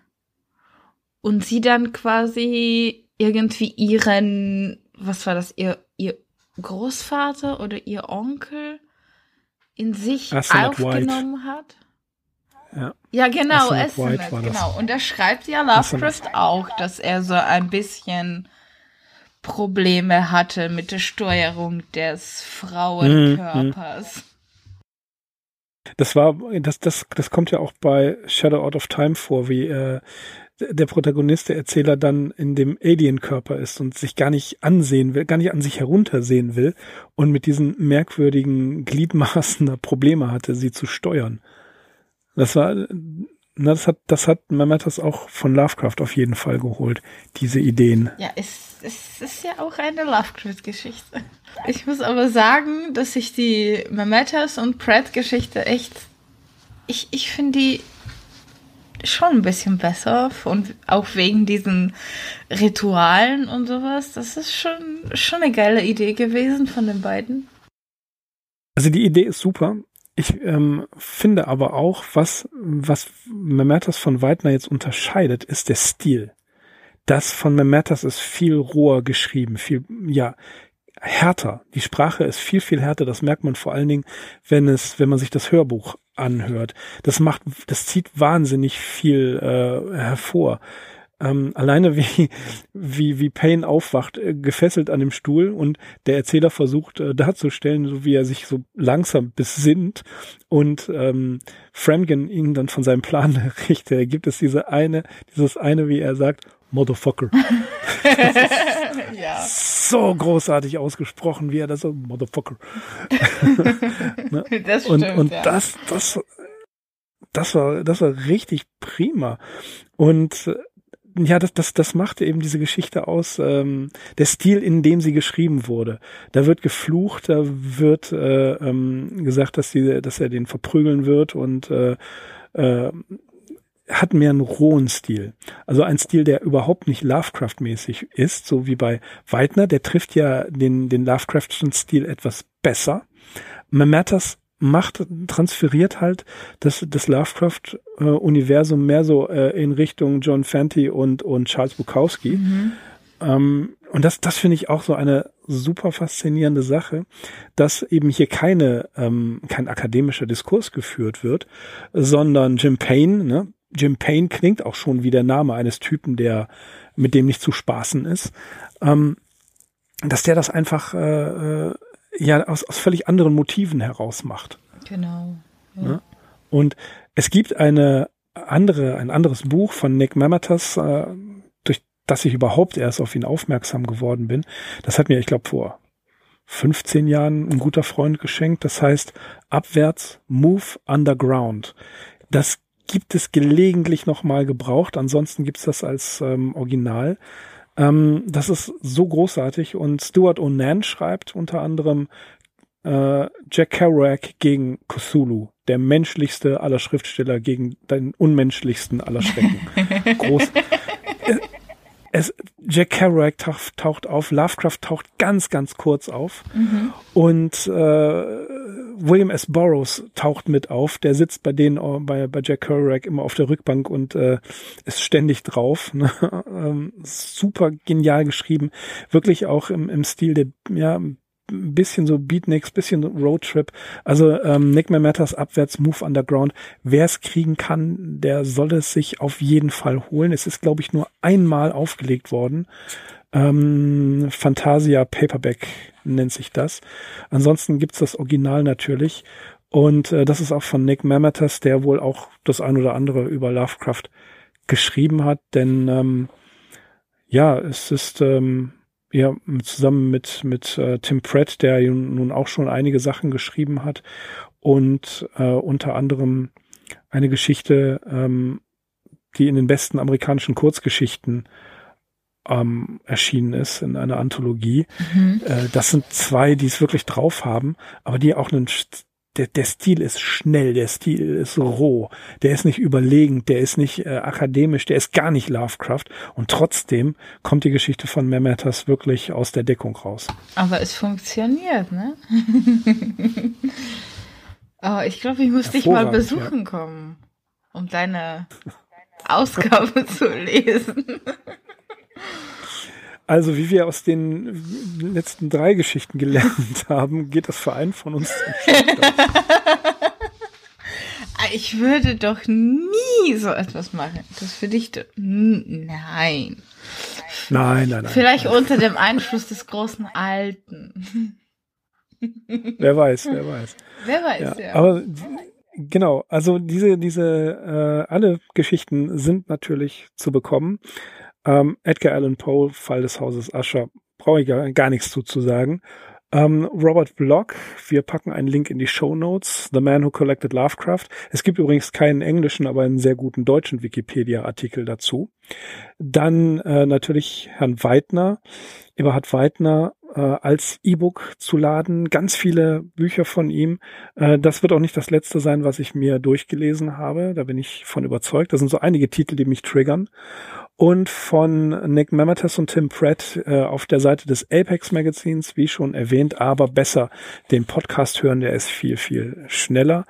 und 1.23 1.45
sie 1.45 1.61
dann 1.61 1.93
quasi 1.93 3.09
irgendwie 3.17 3.73
ihren, 3.77 4.83
was 4.95 5.27
war 5.27 5.35
das, 5.35 5.55
ihr, 5.57 5.79
ihr 5.97 6.19
Großvater 6.61 7.61
oder 7.61 7.87
ihr 7.87 8.11
Onkel 8.11 8.81
in 9.75 9.95
sich 9.95 10.35
aufgenommen 10.35 11.35
White. 11.37 11.45
hat. 11.45 11.77
Ja, 12.75 12.95
ja 13.11 13.29
genau, 13.29 13.71
Asenath, 13.71 14.31
genau. 14.31 14.79
Und 14.79 14.89
er 14.89 15.01
schreibt 15.01 15.47
ja 15.47 15.63
Lovecraft 15.63 16.35
auch, 16.35 16.69
dass 16.77 16.99
er 16.99 17.23
so 17.23 17.35
ein 17.35 17.69
bisschen 17.69 18.49
Probleme 19.43 20.31
hatte 20.31 20.69
mit 20.69 20.93
der 20.93 21.01
Steuerung 21.01 21.83
des 21.93 22.43
Frauenkörpers. 22.43 24.17
Mhm. 24.17 24.23
Das 25.97 26.15
war, 26.15 26.37
das, 26.61 26.79
das, 26.79 27.07
das 27.15 27.31
kommt 27.31 27.51
ja 27.51 27.59
auch 27.59 27.73
bei 27.81 28.17
Shadow 28.27 28.63
Out 28.63 28.77
of 28.77 28.87
Time 28.87 29.17
vor, 29.17 29.49
wie 29.49 29.67
äh, 29.67 30.01
der 30.61 30.87
Protagonist, 30.87 31.49
der 31.49 31.57
Erzähler 31.57 31.97
dann 31.97 32.31
in 32.37 32.55
dem 32.55 32.79
Alien-Körper 32.83 33.57
ist 33.57 33.81
und 33.81 33.99
sich 33.99 34.15
gar 34.15 34.31
nicht 34.31 34.63
ansehen 34.63 35.15
will, 35.15 35.25
gar 35.25 35.39
nicht 35.39 35.53
an 35.53 35.61
sich 35.61 35.81
heruntersehen 35.81 36.55
will 36.55 36.75
und 37.17 37.33
mit 37.33 37.47
diesen 37.47 37.75
merkwürdigen 37.79 38.85
Gliedmaßen 38.85 39.67
da 39.67 39.77
Probleme 39.77 40.31
hatte, 40.31 40.55
sie 40.55 40.71
zu 40.71 40.87
steuern. 40.87 41.41
Das 42.35 42.57
war, 42.57 42.75
na, 43.55 43.71
das 43.71 43.87
hat, 43.87 43.99
das 44.07 44.29
hat 44.29 44.51
Mametas 44.51 44.99
auch 44.99 45.29
von 45.29 45.55
Lovecraft 45.55 46.01
auf 46.01 46.17
jeden 46.17 46.35
Fall 46.35 46.59
geholt, 46.59 47.03
diese 47.37 47.61
Ideen. 47.61 48.11
Ja, 48.19 48.31
es, 48.37 48.77
es 48.83 49.21
ist 49.21 49.45
ja 49.45 49.59
auch 49.59 49.79
eine 49.79 50.05
Lovecraft-Geschichte. 50.05 51.23
Ich 51.67 51.87
muss 51.87 52.01
aber 52.01 52.29
sagen, 52.29 52.95
dass 52.95 53.15
ich 53.15 53.35
die 53.35 53.85
Mametas 53.91 54.57
und 54.57 54.79
Pratt-Geschichte 54.79 55.67
echt, 55.67 55.93
ich, 56.87 57.09
ich 57.11 57.31
finde 57.31 57.59
die 57.59 57.81
schon 59.05 59.29
ein 59.29 59.43
bisschen 59.43 59.79
besser 59.79 60.31
und 60.45 60.75
auch 60.87 61.15
wegen 61.15 61.45
diesen 61.45 61.95
Ritualen 62.51 63.49
und 63.49 63.67
sowas. 63.67 64.13
Das 64.13 64.37
ist 64.37 64.55
schon, 64.55 65.11
schon 65.15 65.43
eine 65.43 65.53
geile 65.53 65.85
Idee 65.85 66.15
gewesen 66.15 66.67
von 66.67 66.87
den 66.87 67.01
beiden. 67.01 67.49
Also 68.77 68.91
die 68.91 69.05
Idee 69.05 69.25
ist 69.25 69.41
super. 69.41 69.77
Ich 70.15 70.43
ähm, 70.43 70.87
finde 70.97 71.49
aber 71.49 71.73
auch, 71.73 72.05
was, 72.13 72.49
was 72.53 73.11
Memertas 73.33 73.97
von 73.97 74.21
Weidner 74.21 74.51
jetzt 74.51 74.69
unterscheidet, 74.69 75.45
ist 75.45 75.69
der 75.69 75.75
Stil. 75.75 76.33
Das 77.07 77.33
von 77.33 77.55
Memertas 77.55 78.05
ist 78.05 78.21
viel 78.21 78.57
roher 78.57 79.03
geschrieben, 79.03 79.57
viel, 79.57 79.85
ja, 80.07 80.37
härter. 81.01 81.65
Die 81.75 81.81
Sprache 81.81 82.25
ist 82.25 82.39
viel, 82.39 82.61
viel 82.61 82.81
härter. 82.81 83.05
Das 83.05 83.23
merkt 83.23 83.43
man 83.43 83.57
vor 83.57 83.73
allen 83.73 83.89
Dingen, 83.89 84.05
wenn 84.49 84.69
es, 84.69 85.01
wenn 85.01 85.09
man 85.09 85.19
sich 85.19 85.31
das 85.31 85.51
Hörbuch 85.51 85.97
anhört. 86.15 86.75
Das 87.03 87.19
macht, 87.19 87.43
das 87.67 87.87
zieht 87.87 88.11
wahnsinnig 88.15 88.79
viel 88.79 89.39
äh, 89.43 89.97
hervor. 89.97 90.61
Ähm, 91.23 91.53
alleine 91.55 91.97
wie, 91.97 92.29
wie, 92.73 93.19
wie 93.21 93.31
Payne 93.31 93.67
aufwacht, 93.67 94.19
äh, 94.19 94.35
gefesselt 94.35 94.91
an 94.91 95.01
dem 95.01 95.13
Stuhl 95.13 95.51
und 95.51 95.79
der 96.07 96.17
Erzähler 96.17 96.51
versucht 96.51 97.01
äh, 97.01 97.15
darzustellen, 97.15 97.87
so 97.87 98.05
wie 98.05 98.15
er 98.15 98.25
sich 98.25 98.47
so 98.47 98.61
langsam 98.75 99.33
besinnt 99.35 100.03
und 100.49 100.91
ähm, 100.93 101.39
Franken 101.73 102.29
ihn 102.29 102.55
dann 102.55 102.69
von 102.69 102.83
seinem 102.83 103.03
Plan 103.03 103.37
richtet. 103.69 103.99
Da 104.01 104.05
gibt 104.05 104.27
es 104.27 104.39
diese 104.39 104.69
eine, 104.69 105.05
dieses 105.35 105.57
eine, 105.57 105.89
wie 105.89 106.01
er 106.01 106.17
sagt, 106.17 106.47
Motherfucker. 106.73 107.31
ja. 109.13 109.41
So 109.43 110.15
großartig 110.15 110.79
ausgesprochen, 110.79 111.53
wie 111.53 111.59
er 111.59 111.67
das 111.67 111.81
so, 111.81 111.93
Motherfucker. 111.93 112.57
ne? 114.31 114.45
Das 114.65 114.85
stimmt, 114.85 115.05
und 115.05 115.19
und 115.19 115.33
ja. 115.33 115.43
das, 115.43 115.75
das, 115.89 116.19
das 117.33 117.55
war, 117.55 117.85
das 117.85 118.01
war 118.01 118.17
richtig 118.27 118.63
prima. 118.81 119.39
Und 119.97 120.47
äh, 120.47 120.55
ja, 121.19 121.39
das, 121.39 121.53
das, 121.53 121.75
das 121.75 121.95
machte 121.95 122.25
eben 122.25 122.41
diese 122.41 122.59
Geschichte 122.59 123.07
aus, 123.09 123.39
ähm, 123.39 123.91
der 124.19 124.25
Stil, 124.25 124.63
in 124.63 124.83
dem 124.83 125.01
sie 125.01 125.13
geschrieben 125.13 125.67
wurde. 125.67 126.01
Da 126.33 126.47
wird 126.47 126.63
geflucht, 126.63 127.29
da 127.29 127.43
wird 127.45 128.13
äh, 128.13 128.53
ähm, 128.55 129.25
gesagt, 129.25 129.59
dass, 129.59 129.71
sie, 129.71 130.01
dass 130.01 130.21
er 130.21 130.29
den 130.29 130.47
verprügeln 130.47 131.05
wird 131.07 131.35
und 131.35 131.71
äh, 131.71 131.97
äh, 132.55 132.93
hat 133.89 134.15
mehr 134.15 134.31
einen 134.31 134.41
rohen 134.41 134.89
Stil. 134.89 135.35
Also 135.67 135.83
ein 135.83 135.99
Stil, 135.99 136.25
der 136.25 136.43
überhaupt 136.43 136.87
nicht 136.87 137.03
Lovecraft-mäßig 137.03 138.09
ist, 138.15 138.47
so 138.47 138.67
wie 138.67 138.77
bei 138.77 139.01
Weidner. 139.29 139.67
Der 139.67 139.83
trifft 139.83 140.15
ja 140.15 140.45
den, 140.45 140.89
den 140.89 141.05
Lovecraftschen 141.05 141.73
Stil 141.73 142.07
etwas 142.07 142.45
besser. 142.63 143.07
Matters 143.71 144.39
macht, 144.63 145.05
transferiert 145.27 146.01
halt 146.01 146.25
das, 146.61 146.87
das 146.89 147.09
Lovecraft-Universum 147.09 148.87
mehr 148.87 149.03
so 149.03 149.29
äh, 149.29 149.61
in 149.61 149.73
Richtung 149.73 150.21
John 150.21 150.45
Fenty 150.45 150.89
und, 150.89 151.25
und 151.25 151.49
Charles 151.49 151.75
Bukowski. 151.75 152.37
Mhm. 152.37 152.73
Ähm, 153.21 153.71
und 153.91 154.05
das, 154.05 154.21
das 154.21 154.39
finde 154.39 154.55
ich 154.55 154.71
auch 154.71 154.83
so 154.83 154.95
eine 154.95 155.31
super 155.49 155.91
faszinierende 155.91 156.63
Sache, 156.63 157.05
dass 157.57 157.83
eben 157.83 158.09
hier 158.09 158.29
keine, 158.29 158.89
ähm, 158.97 159.43
kein 159.49 159.67
akademischer 159.67 160.27
Diskurs 160.27 160.71
geführt 160.71 161.25
wird, 161.25 161.49
sondern 161.93 162.57
Jim 162.57 162.79
Payne, 162.79 163.25
ne? 163.25 163.49
Jim 163.75 163.97
Payne 163.97 164.29
klingt 164.29 164.65
auch 164.65 164.75
schon 164.75 165.03
wie 165.03 165.11
der 165.11 165.25
Name 165.25 165.55
eines 165.55 165.81
Typen, 165.81 166.15
der 166.15 166.47
mit 166.95 167.15
dem 167.15 167.27
nicht 167.27 167.41
zu 167.41 167.53
spaßen 167.53 168.05
ist, 168.05 168.33
ähm, 168.81 169.17
dass 170.03 170.23
der 170.23 170.35
das 170.35 170.51
einfach 170.51 170.95
äh, 170.95 171.69
äh 171.69 171.75
ja 172.19 172.47
aus, 172.47 172.65
aus 172.65 172.79
völlig 172.79 173.09
anderen 173.09 173.35
Motiven 173.35 173.81
heraus 173.81 174.25
macht. 174.25 174.59
Genau. 174.89 175.37
Ja. 175.75 175.83
Ne? 175.83 176.03
Und 176.51 176.77
es 177.15 177.31
gibt 177.31 177.57
eine 177.57 178.11
andere, 178.35 178.97
ein 178.97 179.11
anderes 179.11 179.43
Buch 179.43 179.73
von 179.73 179.97
Nick 179.97 180.17
Mamatas, 180.17 180.77
äh, 180.77 181.07
durch 181.65 181.83
das 182.07 182.25
ich 182.25 182.35
überhaupt 182.35 182.77
erst 182.77 183.01
auf 183.01 183.15
ihn 183.15 183.25
aufmerksam 183.25 183.87
geworden 183.87 184.29
bin. 184.29 184.45
Das 184.83 184.99
hat 184.99 185.09
mir, 185.09 185.19
ich 185.19 185.27
glaube, 185.27 185.49
vor 185.49 185.79
15 186.47 187.07
Jahren 187.07 187.49
ein 187.49 187.59
guter 187.59 187.83
Freund 187.83 188.19
geschenkt. 188.19 188.65
Das 188.65 188.83
heißt 188.83 189.13
Abwärts 189.49 190.21
Move 190.29 190.79
Underground. 190.87 191.75
Das 192.31 192.59
gibt 192.87 193.15
es 193.15 193.33
gelegentlich 193.33 194.07
nochmal 194.07 194.45
gebraucht. 194.45 194.97
Ansonsten 194.97 195.45
gibt's 195.45 195.65
das 195.65 195.85
als 195.85 196.21
ähm, 196.21 196.55
Original. 196.55 197.19
Ähm, 197.77 198.25
das 198.27 198.49
ist 198.49 198.73
so 198.83 199.07
großartig 199.07 199.77
und 199.77 200.03
Stuart 200.03 200.39
Onan 200.39 200.83
schreibt 200.83 201.35
unter 201.35 201.63
anderem 201.63 202.09
äh, 202.85 203.27
Jack 203.51 203.71
Kerouac 203.71 204.39
gegen 204.39 204.79
Cthulhu, 204.89 205.49
der 205.69 205.79
menschlichste 205.79 206.61
aller 206.61 206.79
Schriftsteller 206.79 207.41
gegen 207.41 207.77
den 207.91 208.15
unmenschlichsten 208.15 209.01
aller 209.01 209.23
Schrecken. 209.23 209.61
Groß. 210.19 210.51
Es, 212.13 212.33
Jack 212.69 212.91
Kerouac 212.91 213.39
taucht, 213.39 213.77
taucht 213.77 214.07
auf, 214.07 214.31
Lovecraft 214.31 214.79
taucht 214.83 215.19
ganz, 215.19 215.49
ganz 215.49 215.77
kurz 215.77 216.09
auf 216.09 216.45
mhm. 216.55 216.93
und 217.15 217.67
äh, 217.67 217.71
William 217.71 219.31
S. 219.31 219.47
Burroughs 219.47 220.05
taucht 220.15 220.49
mit 220.49 220.71
auf. 220.71 220.99
Der 220.99 221.15
sitzt 221.15 221.43
bei 221.43 221.53
denen 221.53 221.79
äh, 221.79 222.01
bei, 222.01 222.27
bei 222.27 222.41
Jack 222.45 222.63
Kerouac 222.63 223.07
immer 223.07 223.23
auf 223.23 223.35
der 223.35 223.49
Rückbank 223.49 223.89
und 223.89 224.15
äh, 224.15 224.39
ist 224.85 225.03
ständig 225.03 225.43
drauf. 225.43 225.93
Ne? 225.95 226.11
ähm, 226.47 226.93
super 227.03 227.71
genial 227.85 228.25
geschrieben, 228.25 228.71
wirklich 229.11 229.47
auch 229.47 229.71
im, 229.71 229.89
im 229.89 230.05
Stil 230.05 230.35
der 230.35 230.47
ja 230.71 231.01
ein 231.53 231.75
bisschen 231.75 232.07
so 232.07 232.19
Beatniks, 232.19 232.71
bisschen 232.71 233.05
Roadtrip. 233.05 233.73
Also 234.05 234.41
ähm, 234.43 234.71
Nick 234.71 234.91
Matters 234.91 235.35
abwärts 235.35 235.79
Move 235.79 236.05
Underground. 236.05 236.53
Wer 236.83 237.05
es 237.05 237.21
kriegen 237.21 237.57
kann, 237.57 238.21
der 238.21 238.45
soll 238.45 238.73
es 238.73 238.93
sich 238.93 239.21
auf 239.21 239.41
jeden 239.41 239.71
Fall 239.71 240.11
holen. 240.11 240.33
Es 240.33 240.47
ist, 240.47 240.61
glaube 240.63 240.83
ich, 240.83 240.93
nur 240.93 241.09
einmal 241.21 241.73
aufgelegt 241.73 242.33
worden. 242.33 242.67
Ähm, 243.33 244.29
Fantasia 244.31 245.05
Paperback 245.05 245.67
nennt 246.05 246.33
sich 246.33 246.51
das. 246.53 246.81
Ansonsten 247.31 247.79
gibt's 247.79 247.99
das 247.99 248.17
Original 248.17 248.63
natürlich. 248.63 249.25
Und 249.71 250.13
äh, 250.13 250.25
das 250.25 250.41
ist 250.41 250.53
auch 250.53 250.63
von 250.63 250.85
Nick 250.85 251.03
Mameters, 251.05 251.61
der 251.61 251.83
wohl 251.83 251.99
auch 251.99 252.29
das 252.45 252.61
ein 252.61 252.77
oder 252.77 252.95
andere 252.95 253.23
über 253.25 253.51
Lovecraft 253.51 254.03
geschrieben 254.67 255.25
hat. 255.25 255.41
Denn 255.55 255.89
ähm, 255.89 256.29
ja, 257.27 257.59
es 257.59 257.91
ist 257.91 258.21
ähm, 258.21 258.73
ja, 259.13 259.35
zusammen 259.63 260.11
mit, 260.11 260.43
mit 260.43 260.79
äh, 260.79 260.99
Tim 260.99 261.21
Pratt, 261.21 261.63
der 261.63 261.81
nun 261.91 262.33
auch 262.33 262.49
schon 262.49 262.69
einige 262.69 262.99
Sachen 262.99 263.31
geschrieben 263.31 263.85
hat 263.85 264.03
und 264.61 265.29
äh, 265.37 265.45
unter 265.45 265.95
anderem 265.95 266.51
eine 267.11 267.29
Geschichte, 267.29 268.01
ähm, 268.07 268.63
die 269.37 269.49
in 269.49 269.55
den 269.55 269.67
besten 269.67 269.99
amerikanischen 269.99 270.55
Kurzgeschichten 270.55 271.49
ähm, 272.49 273.01
erschienen 273.05 273.53
ist, 273.53 273.83
in 273.83 273.97
einer 273.97 274.17
Anthologie. 274.17 274.87
Mhm. 275.15 275.43
Äh, 275.45 275.69
das 275.73 275.91
sind 275.91 276.07
zwei, 276.11 276.55
die 276.55 276.67
es 276.67 276.81
wirklich 276.81 277.05
drauf 277.05 277.45
haben, 277.45 277.77
aber 278.05 278.19
die 278.19 278.35
auch 278.35 278.51
einen 278.51 278.67
der, 279.37 279.47
der 279.47 279.65
Stil 279.65 280.01
ist 280.03 280.21
schnell, 280.21 280.75
der 280.75 280.89
Stil 280.89 281.37
ist 281.37 281.59
roh, 281.59 282.11
der 282.43 282.53
ist 282.53 282.65
nicht 282.65 282.79
überlegend, 282.79 283.49
der 283.49 283.61
ist 283.61 283.79
nicht 283.79 284.05
äh, 284.05 284.19
akademisch, 284.19 284.85
der 284.85 284.97
ist 284.97 285.13
gar 285.13 285.31
nicht 285.31 285.49
Lovecraft 285.49 286.05
und 286.35 286.49
trotzdem 286.49 287.17
kommt 287.43 287.65
die 287.65 287.71
Geschichte 287.71 288.07
von 288.07 288.27
Memetas 288.27 288.89
wirklich 288.89 289.33
aus 289.33 289.53
der 289.53 289.63
Deckung 289.63 289.97
raus. 289.97 290.27
Aber 290.55 290.81
es 290.81 290.95
funktioniert, 290.95 291.91
ne? 291.93 292.15
oh, 294.83 295.01
ich 295.07 295.21
glaube, 295.21 295.43
ich 295.43 295.51
muss 295.51 295.71
dich 295.71 295.87
mal 295.87 296.07
besuchen 296.07 296.59
ja. 296.59 296.65
kommen, 296.65 297.17
um 297.73 297.89
deine 297.89 298.47
Ausgabe 299.27 300.05
zu 300.19 300.29
lesen. 300.29 301.07
Also, 303.33 303.57
wie 303.57 303.71
wir 303.71 303.87
aus 303.87 304.03
den 304.03 304.63
letzten 305.01 305.49
drei 305.49 305.73
Geschichten 305.73 306.19
gelernt 306.19 306.53
haben, 306.91 307.31
geht 307.31 307.49
das 307.49 307.57
für 307.57 307.73
einen 307.73 307.95
von 307.95 308.13
uns 308.13 308.31
Ich 311.55 311.79
würde 311.79 312.17
doch 312.17 312.47
nie 312.47 313.35
so 313.37 313.49
etwas 313.49 313.95
machen. 313.95 314.21
Das 314.39 314.53
für 314.53 314.69
dich. 314.69 314.93
Nein. 315.17 315.87
Nein, 315.87 316.63
nein, 317.49 317.89
nein. 317.89 318.07
Vielleicht 318.09 318.45
nein. 318.45 318.55
unter 318.55 318.77
dem 318.77 318.99
Einfluss 318.99 319.49
des 319.49 319.67
großen 319.67 320.07
Alten. 320.13 321.41
Wer 322.21 322.97
weiß, 322.99 323.29
wer 323.33 323.49
weiß. 323.49 323.77
Wer 324.05 324.23
weiß, 324.23 324.59
ja. 324.59 324.61
ja. 324.61 324.75
Aber 324.75 325.03
genau, 325.75 326.27
also 326.29 326.59
diese, 326.59 326.99
diese, 326.99 328.07
äh, 328.09 328.13
alle 328.13 328.41
Geschichten 328.53 329.17
sind 329.17 329.49
natürlich 329.49 330.09
zu 330.17 330.33
bekommen. 330.33 330.81
Ähm, 331.45 331.77
Edgar 331.83 332.15
Allan 332.15 332.37
Poe, 332.37 332.71
Fall 332.71 333.03
des 333.03 333.21
Hauses 333.21 333.53
Usher, 333.53 333.89
brauche 334.19 334.41
ich 334.41 334.47
gar, 334.47 334.71
gar 334.73 334.91
nichts 334.91 335.11
zu, 335.11 335.23
zu 335.23 335.41
sagen. 335.41 335.83
Ähm, 336.35 336.65
Robert 336.65 337.15
Block, 337.17 337.55
wir 337.89 338.01
packen 338.01 338.33
einen 338.33 338.49
Link 338.49 338.71
in 338.71 338.79
die 338.79 338.87
Show 338.87 339.15
Notes. 339.15 339.69
The 339.71 339.83
Man 339.83 340.03
Who 340.03 340.11
Collected 340.11 340.55
Lovecraft. 340.55 341.05
Es 341.31 341.43
gibt 341.43 341.59
übrigens 341.59 341.93
keinen 341.93 342.23
englischen, 342.23 342.67
aber 342.67 342.85
einen 342.85 342.99
sehr 342.99 343.17
guten 343.17 343.45
deutschen 343.45 343.83
Wikipedia-Artikel 343.83 344.87
dazu. 344.87 345.31
Dann 345.99 346.59
äh, 346.61 346.87
natürlich 346.87 347.51
Herrn 347.53 347.83
Weidner, 347.85 348.41
Eberhard 348.97 349.31
Weidner 349.35 349.93
äh, 350.15 350.21
als 350.21 350.79
E-Book 350.83 351.35
zu 351.39 351.57
laden. 351.57 352.11
Ganz 352.11 352.37
viele 352.37 352.83
Bücher 352.83 353.25
von 353.25 353.51
ihm. 353.51 353.79
Äh, 354.15 354.39
das 354.39 354.63
wird 354.63 354.73
auch 354.73 354.79
nicht 354.79 354.97
das 354.97 355.11
letzte 355.11 355.41
sein, 355.41 355.65
was 355.65 355.79
ich 355.79 355.95
mir 355.95 356.19
durchgelesen 356.19 356.99
habe. 356.99 357.33
Da 357.35 357.45
bin 357.45 357.59
ich 357.59 357.85
von 357.85 358.05
überzeugt. 358.05 358.53
Das 358.53 358.61
sind 358.61 358.69
so 358.69 358.81
einige 358.81 359.11
Titel, 359.11 359.37
die 359.37 359.45
mich 359.45 359.63
triggern 359.63 360.09
und 360.77 361.09
von 361.09 361.93
Nick 361.93 362.13
Mametas 362.13 362.59
und 362.59 362.71
Tim 362.71 362.89
Pratt 362.89 363.41
äh, 363.47 363.61
auf 363.61 363.87
der 363.87 364.01
Seite 364.01 364.27
des 364.27 364.51
Apex 364.51 364.91
Magazins, 364.91 365.57
wie 365.57 365.69
schon 365.69 365.95
erwähnt, 365.95 366.41
aber 366.41 366.67
besser 366.67 367.11
den 367.51 367.67
Podcast 367.67 368.23
hören, 368.23 368.41
der 368.41 368.53
ist 368.53 368.69
viel, 368.69 368.97
viel 368.97 369.45
schneller. 369.49 370.07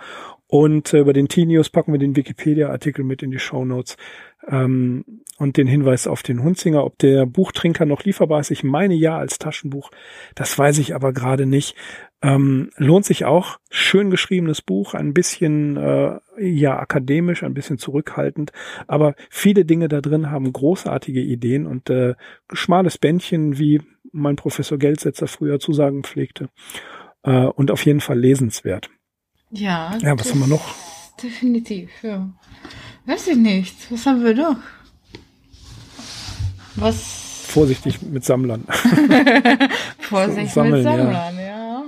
Und 0.47 0.93
äh, 0.95 1.01
über 1.01 1.13
den 1.13 1.29
T-News 1.29 1.71
packen 1.71 1.93
wir 1.93 1.99
den 1.99 2.17
Wikipedia-Artikel 2.17 3.05
mit 3.05 3.23
in 3.23 3.31
die 3.31 3.39
Show 3.39 3.65
Notes 3.65 3.97
ähm, 4.49 5.23
und 5.43 5.57
den 5.57 5.66
Hinweis 5.66 6.07
auf 6.07 6.22
den 6.22 6.43
Hunzinger. 6.43 6.84
Ob 6.84 6.99
der 6.99 7.26
Buchtrinker 7.26 7.84
noch 7.84 8.05
lieferbar 8.05 8.40
ist, 8.40 8.53
ich 8.53 8.62
meine 8.62 8.95
ja 8.95 9.18
als 9.18 9.38
Taschenbuch, 9.38 9.90
das 10.36 10.57
weiß 10.57 10.78
ich 10.78 10.95
aber 10.95 11.12
gerade 11.12 11.47
nicht. 11.47 11.74
Ähm, 12.22 12.70
lohnt 12.76 13.05
sich 13.05 13.24
auch. 13.24 13.59
Schön 13.68 14.11
geschriebenes 14.11 14.62
Buch, 14.62 14.95
ein 14.95 15.12
bisschen 15.12 15.76
äh, 15.76 16.20
ja 16.38 16.78
akademisch, 16.78 17.43
ein 17.43 17.55
bisschen 17.55 17.78
zurückhaltend, 17.78 18.53
aber 18.86 19.16
viele 19.28 19.64
Dinge 19.64 19.88
da 19.88 20.01
drin 20.01 20.30
haben 20.30 20.53
großartige 20.53 21.20
Ideen 21.20 21.66
und 21.66 21.90
äh, 21.90 22.14
schmales 22.53 22.97
Bändchen, 22.97 23.59
wie 23.59 23.82
mein 24.12 24.36
Professor 24.36 24.78
Geldsetzer 24.78 25.26
früher 25.26 25.59
zu 25.59 25.72
sagen 25.72 26.05
pflegte. 26.05 26.49
Äh, 27.24 27.47
und 27.47 27.72
auf 27.72 27.84
jeden 27.84 28.01
Fall 28.01 28.18
lesenswert. 28.18 28.88
Ja. 29.51 29.99
Ja, 30.01 30.18
was 30.18 30.30
haben 30.30 30.40
wir 30.40 30.47
noch? 30.47 30.74
Definitiv, 31.20 31.90
ja. 32.03 32.32
Weiß 33.07 33.26
ich 33.26 33.36
nicht. 33.36 33.90
Was 33.90 34.07
haben 34.07 34.24
wir 34.24 34.34
noch? 34.34 34.57
Was? 36.77 37.23
Vorsichtig 37.47 38.01
mit 38.03 38.25
Sammlern. 38.25 38.64
Vorsichtig 39.99 40.53
Sammeln, 40.53 40.75
mit 40.75 40.83
Sammlern, 40.85 41.37
ja. 41.37 41.43
ja. 41.43 41.83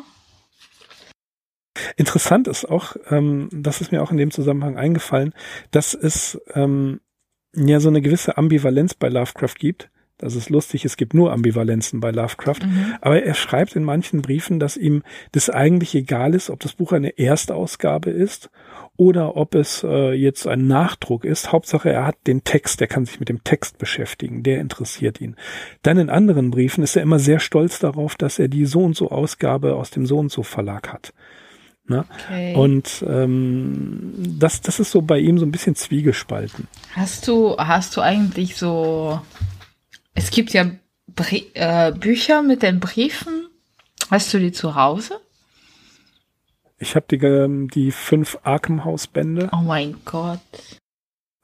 Interessant 1.97 2.49
ist 2.49 2.65
auch, 2.67 2.97
ähm, 3.11 3.49
das 3.53 3.81
ist 3.81 3.93
mir 3.93 4.03
auch 4.03 4.11
in 4.11 4.17
dem 4.17 4.31
Zusammenhang 4.31 4.77
eingefallen, 4.77 5.33
dass 5.71 5.95
es 5.95 6.41
ähm, 6.55 7.01
ja 7.55 7.81
so 7.81 7.89
eine 7.89 8.03
gewisse 8.03 8.37
Ambivalenz 8.37 8.95
bei 8.95 9.09
Lovecraft 9.09 9.55
gibt. 9.59 9.91
Das 10.19 10.37
ist 10.37 10.49
lustig, 10.49 10.85
es 10.85 10.97
gibt 10.97 11.13
nur 11.13 11.33
Ambivalenzen 11.33 11.99
bei 11.99 12.13
Lovecraft. 12.13 12.61
Mhm. 12.65 12.95
Aber 13.01 13.23
er 13.23 13.35
schreibt 13.35 13.75
in 13.75 13.83
manchen 13.83 14.23
Briefen, 14.23 14.61
dass 14.61 14.77
ihm 14.77 15.03
das 15.33 15.51
eigentlich 15.51 15.95
egal 15.95 16.35
ist, 16.35 16.51
ob 16.51 16.61
das 16.61 16.75
Buch 16.75 16.93
eine 16.93 17.19
Erstausgabe 17.19 18.11
ist 18.11 18.51
oder 18.97 19.37
ob 19.37 19.57
es 19.57 19.83
äh, 19.83 20.13
jetzt 20.13 20.47
ein 20.47 20.69
Nachdruck 20.69 21.25
ist. 21.25 21.51
Hauptsache, 21.51 21.91
er 21.91 22.07
hat 22.07 22.17
den 22.29 22.45
Text, 22.45 22.81
er 22.81 22.87
kann 22.87 23.07
sich 23.07 23.19
mit 23.19 23.29
dem 23.29 23.43
Text 23.43 23.79
beschäftigen, 23.79 24.45
der 24.45 24.61
interessiert 24.61 25.21
ihn. 25.21 25.35
Dann 25.83 25.99
in 25.99 26.11
anderen 26.11 26.53
Briefen 26.53 26.85
ist 26.85 26.95
er 26.95 27.03
immer 27.03 27.19
sehr 27.19 27.41
stolz 27.41 27.81
darauf, 27.81 28.15
dass 28.15 28.39
er 28.39 28.47
die 28.47 28.67
so 28.67 28.85
und 28.85 28.95
so 28.95 29.11
Ausgabe 29.11 29.75
aus 29.75 29.91
dem 29.91 30.07
so 30.07 30.19
und 30.19 30.31
so 30.31 30.45
Verlag 30.45 30.93
hat. 30.93 31.13
Ne? 31.87 32.05
Okay. 32.25 32.55
Und 32.55 33.05
ähm, 33.07 34.15
das, 34.39 34.63
das 34.63 34.81
ist 34.81 34.91
so 34.91 35.03
bei 35.03 35.19
ihm 35.19 35.39
so 35.39 35.45
ein 35.45 35.53
bisschen 35.53 35.75
zwiegespalten. 35.75 36.67
Hast 36.95 37.29
du, 37.29 37.57
hast 37.59 37.97
du 37.97 38.01
eigentlich 38.01 38.57
so, 38.57 39.21
es 40.15 40.31
gibt 40.31 40.53
ja 40.53 40.71
Brie 41.07 41.51
äh, 41.55 41.93
Bücher 41.93 42.43
mit 42.43 42.63
den 42.63 42.81
Briefen. 42.81 43.49
Hast 44.11 44.33
du 44.33 44.39
die 44.39 44.53
zu 44.53 44.75
Hause? 44.75 45.21
Ich 46.79 46.97
habe 46.97 47.07
die, 47.11 47.17
ähm, 47.25 47.69
die 47.69 47.91
fünf 47.93 48.39
Arkham 48.43 48.85
House 48.85 49.07
Bände. 49.07 49.49
Oh 49.53 49.63
mein 49.63 49.97
Gott. 50.05 50.41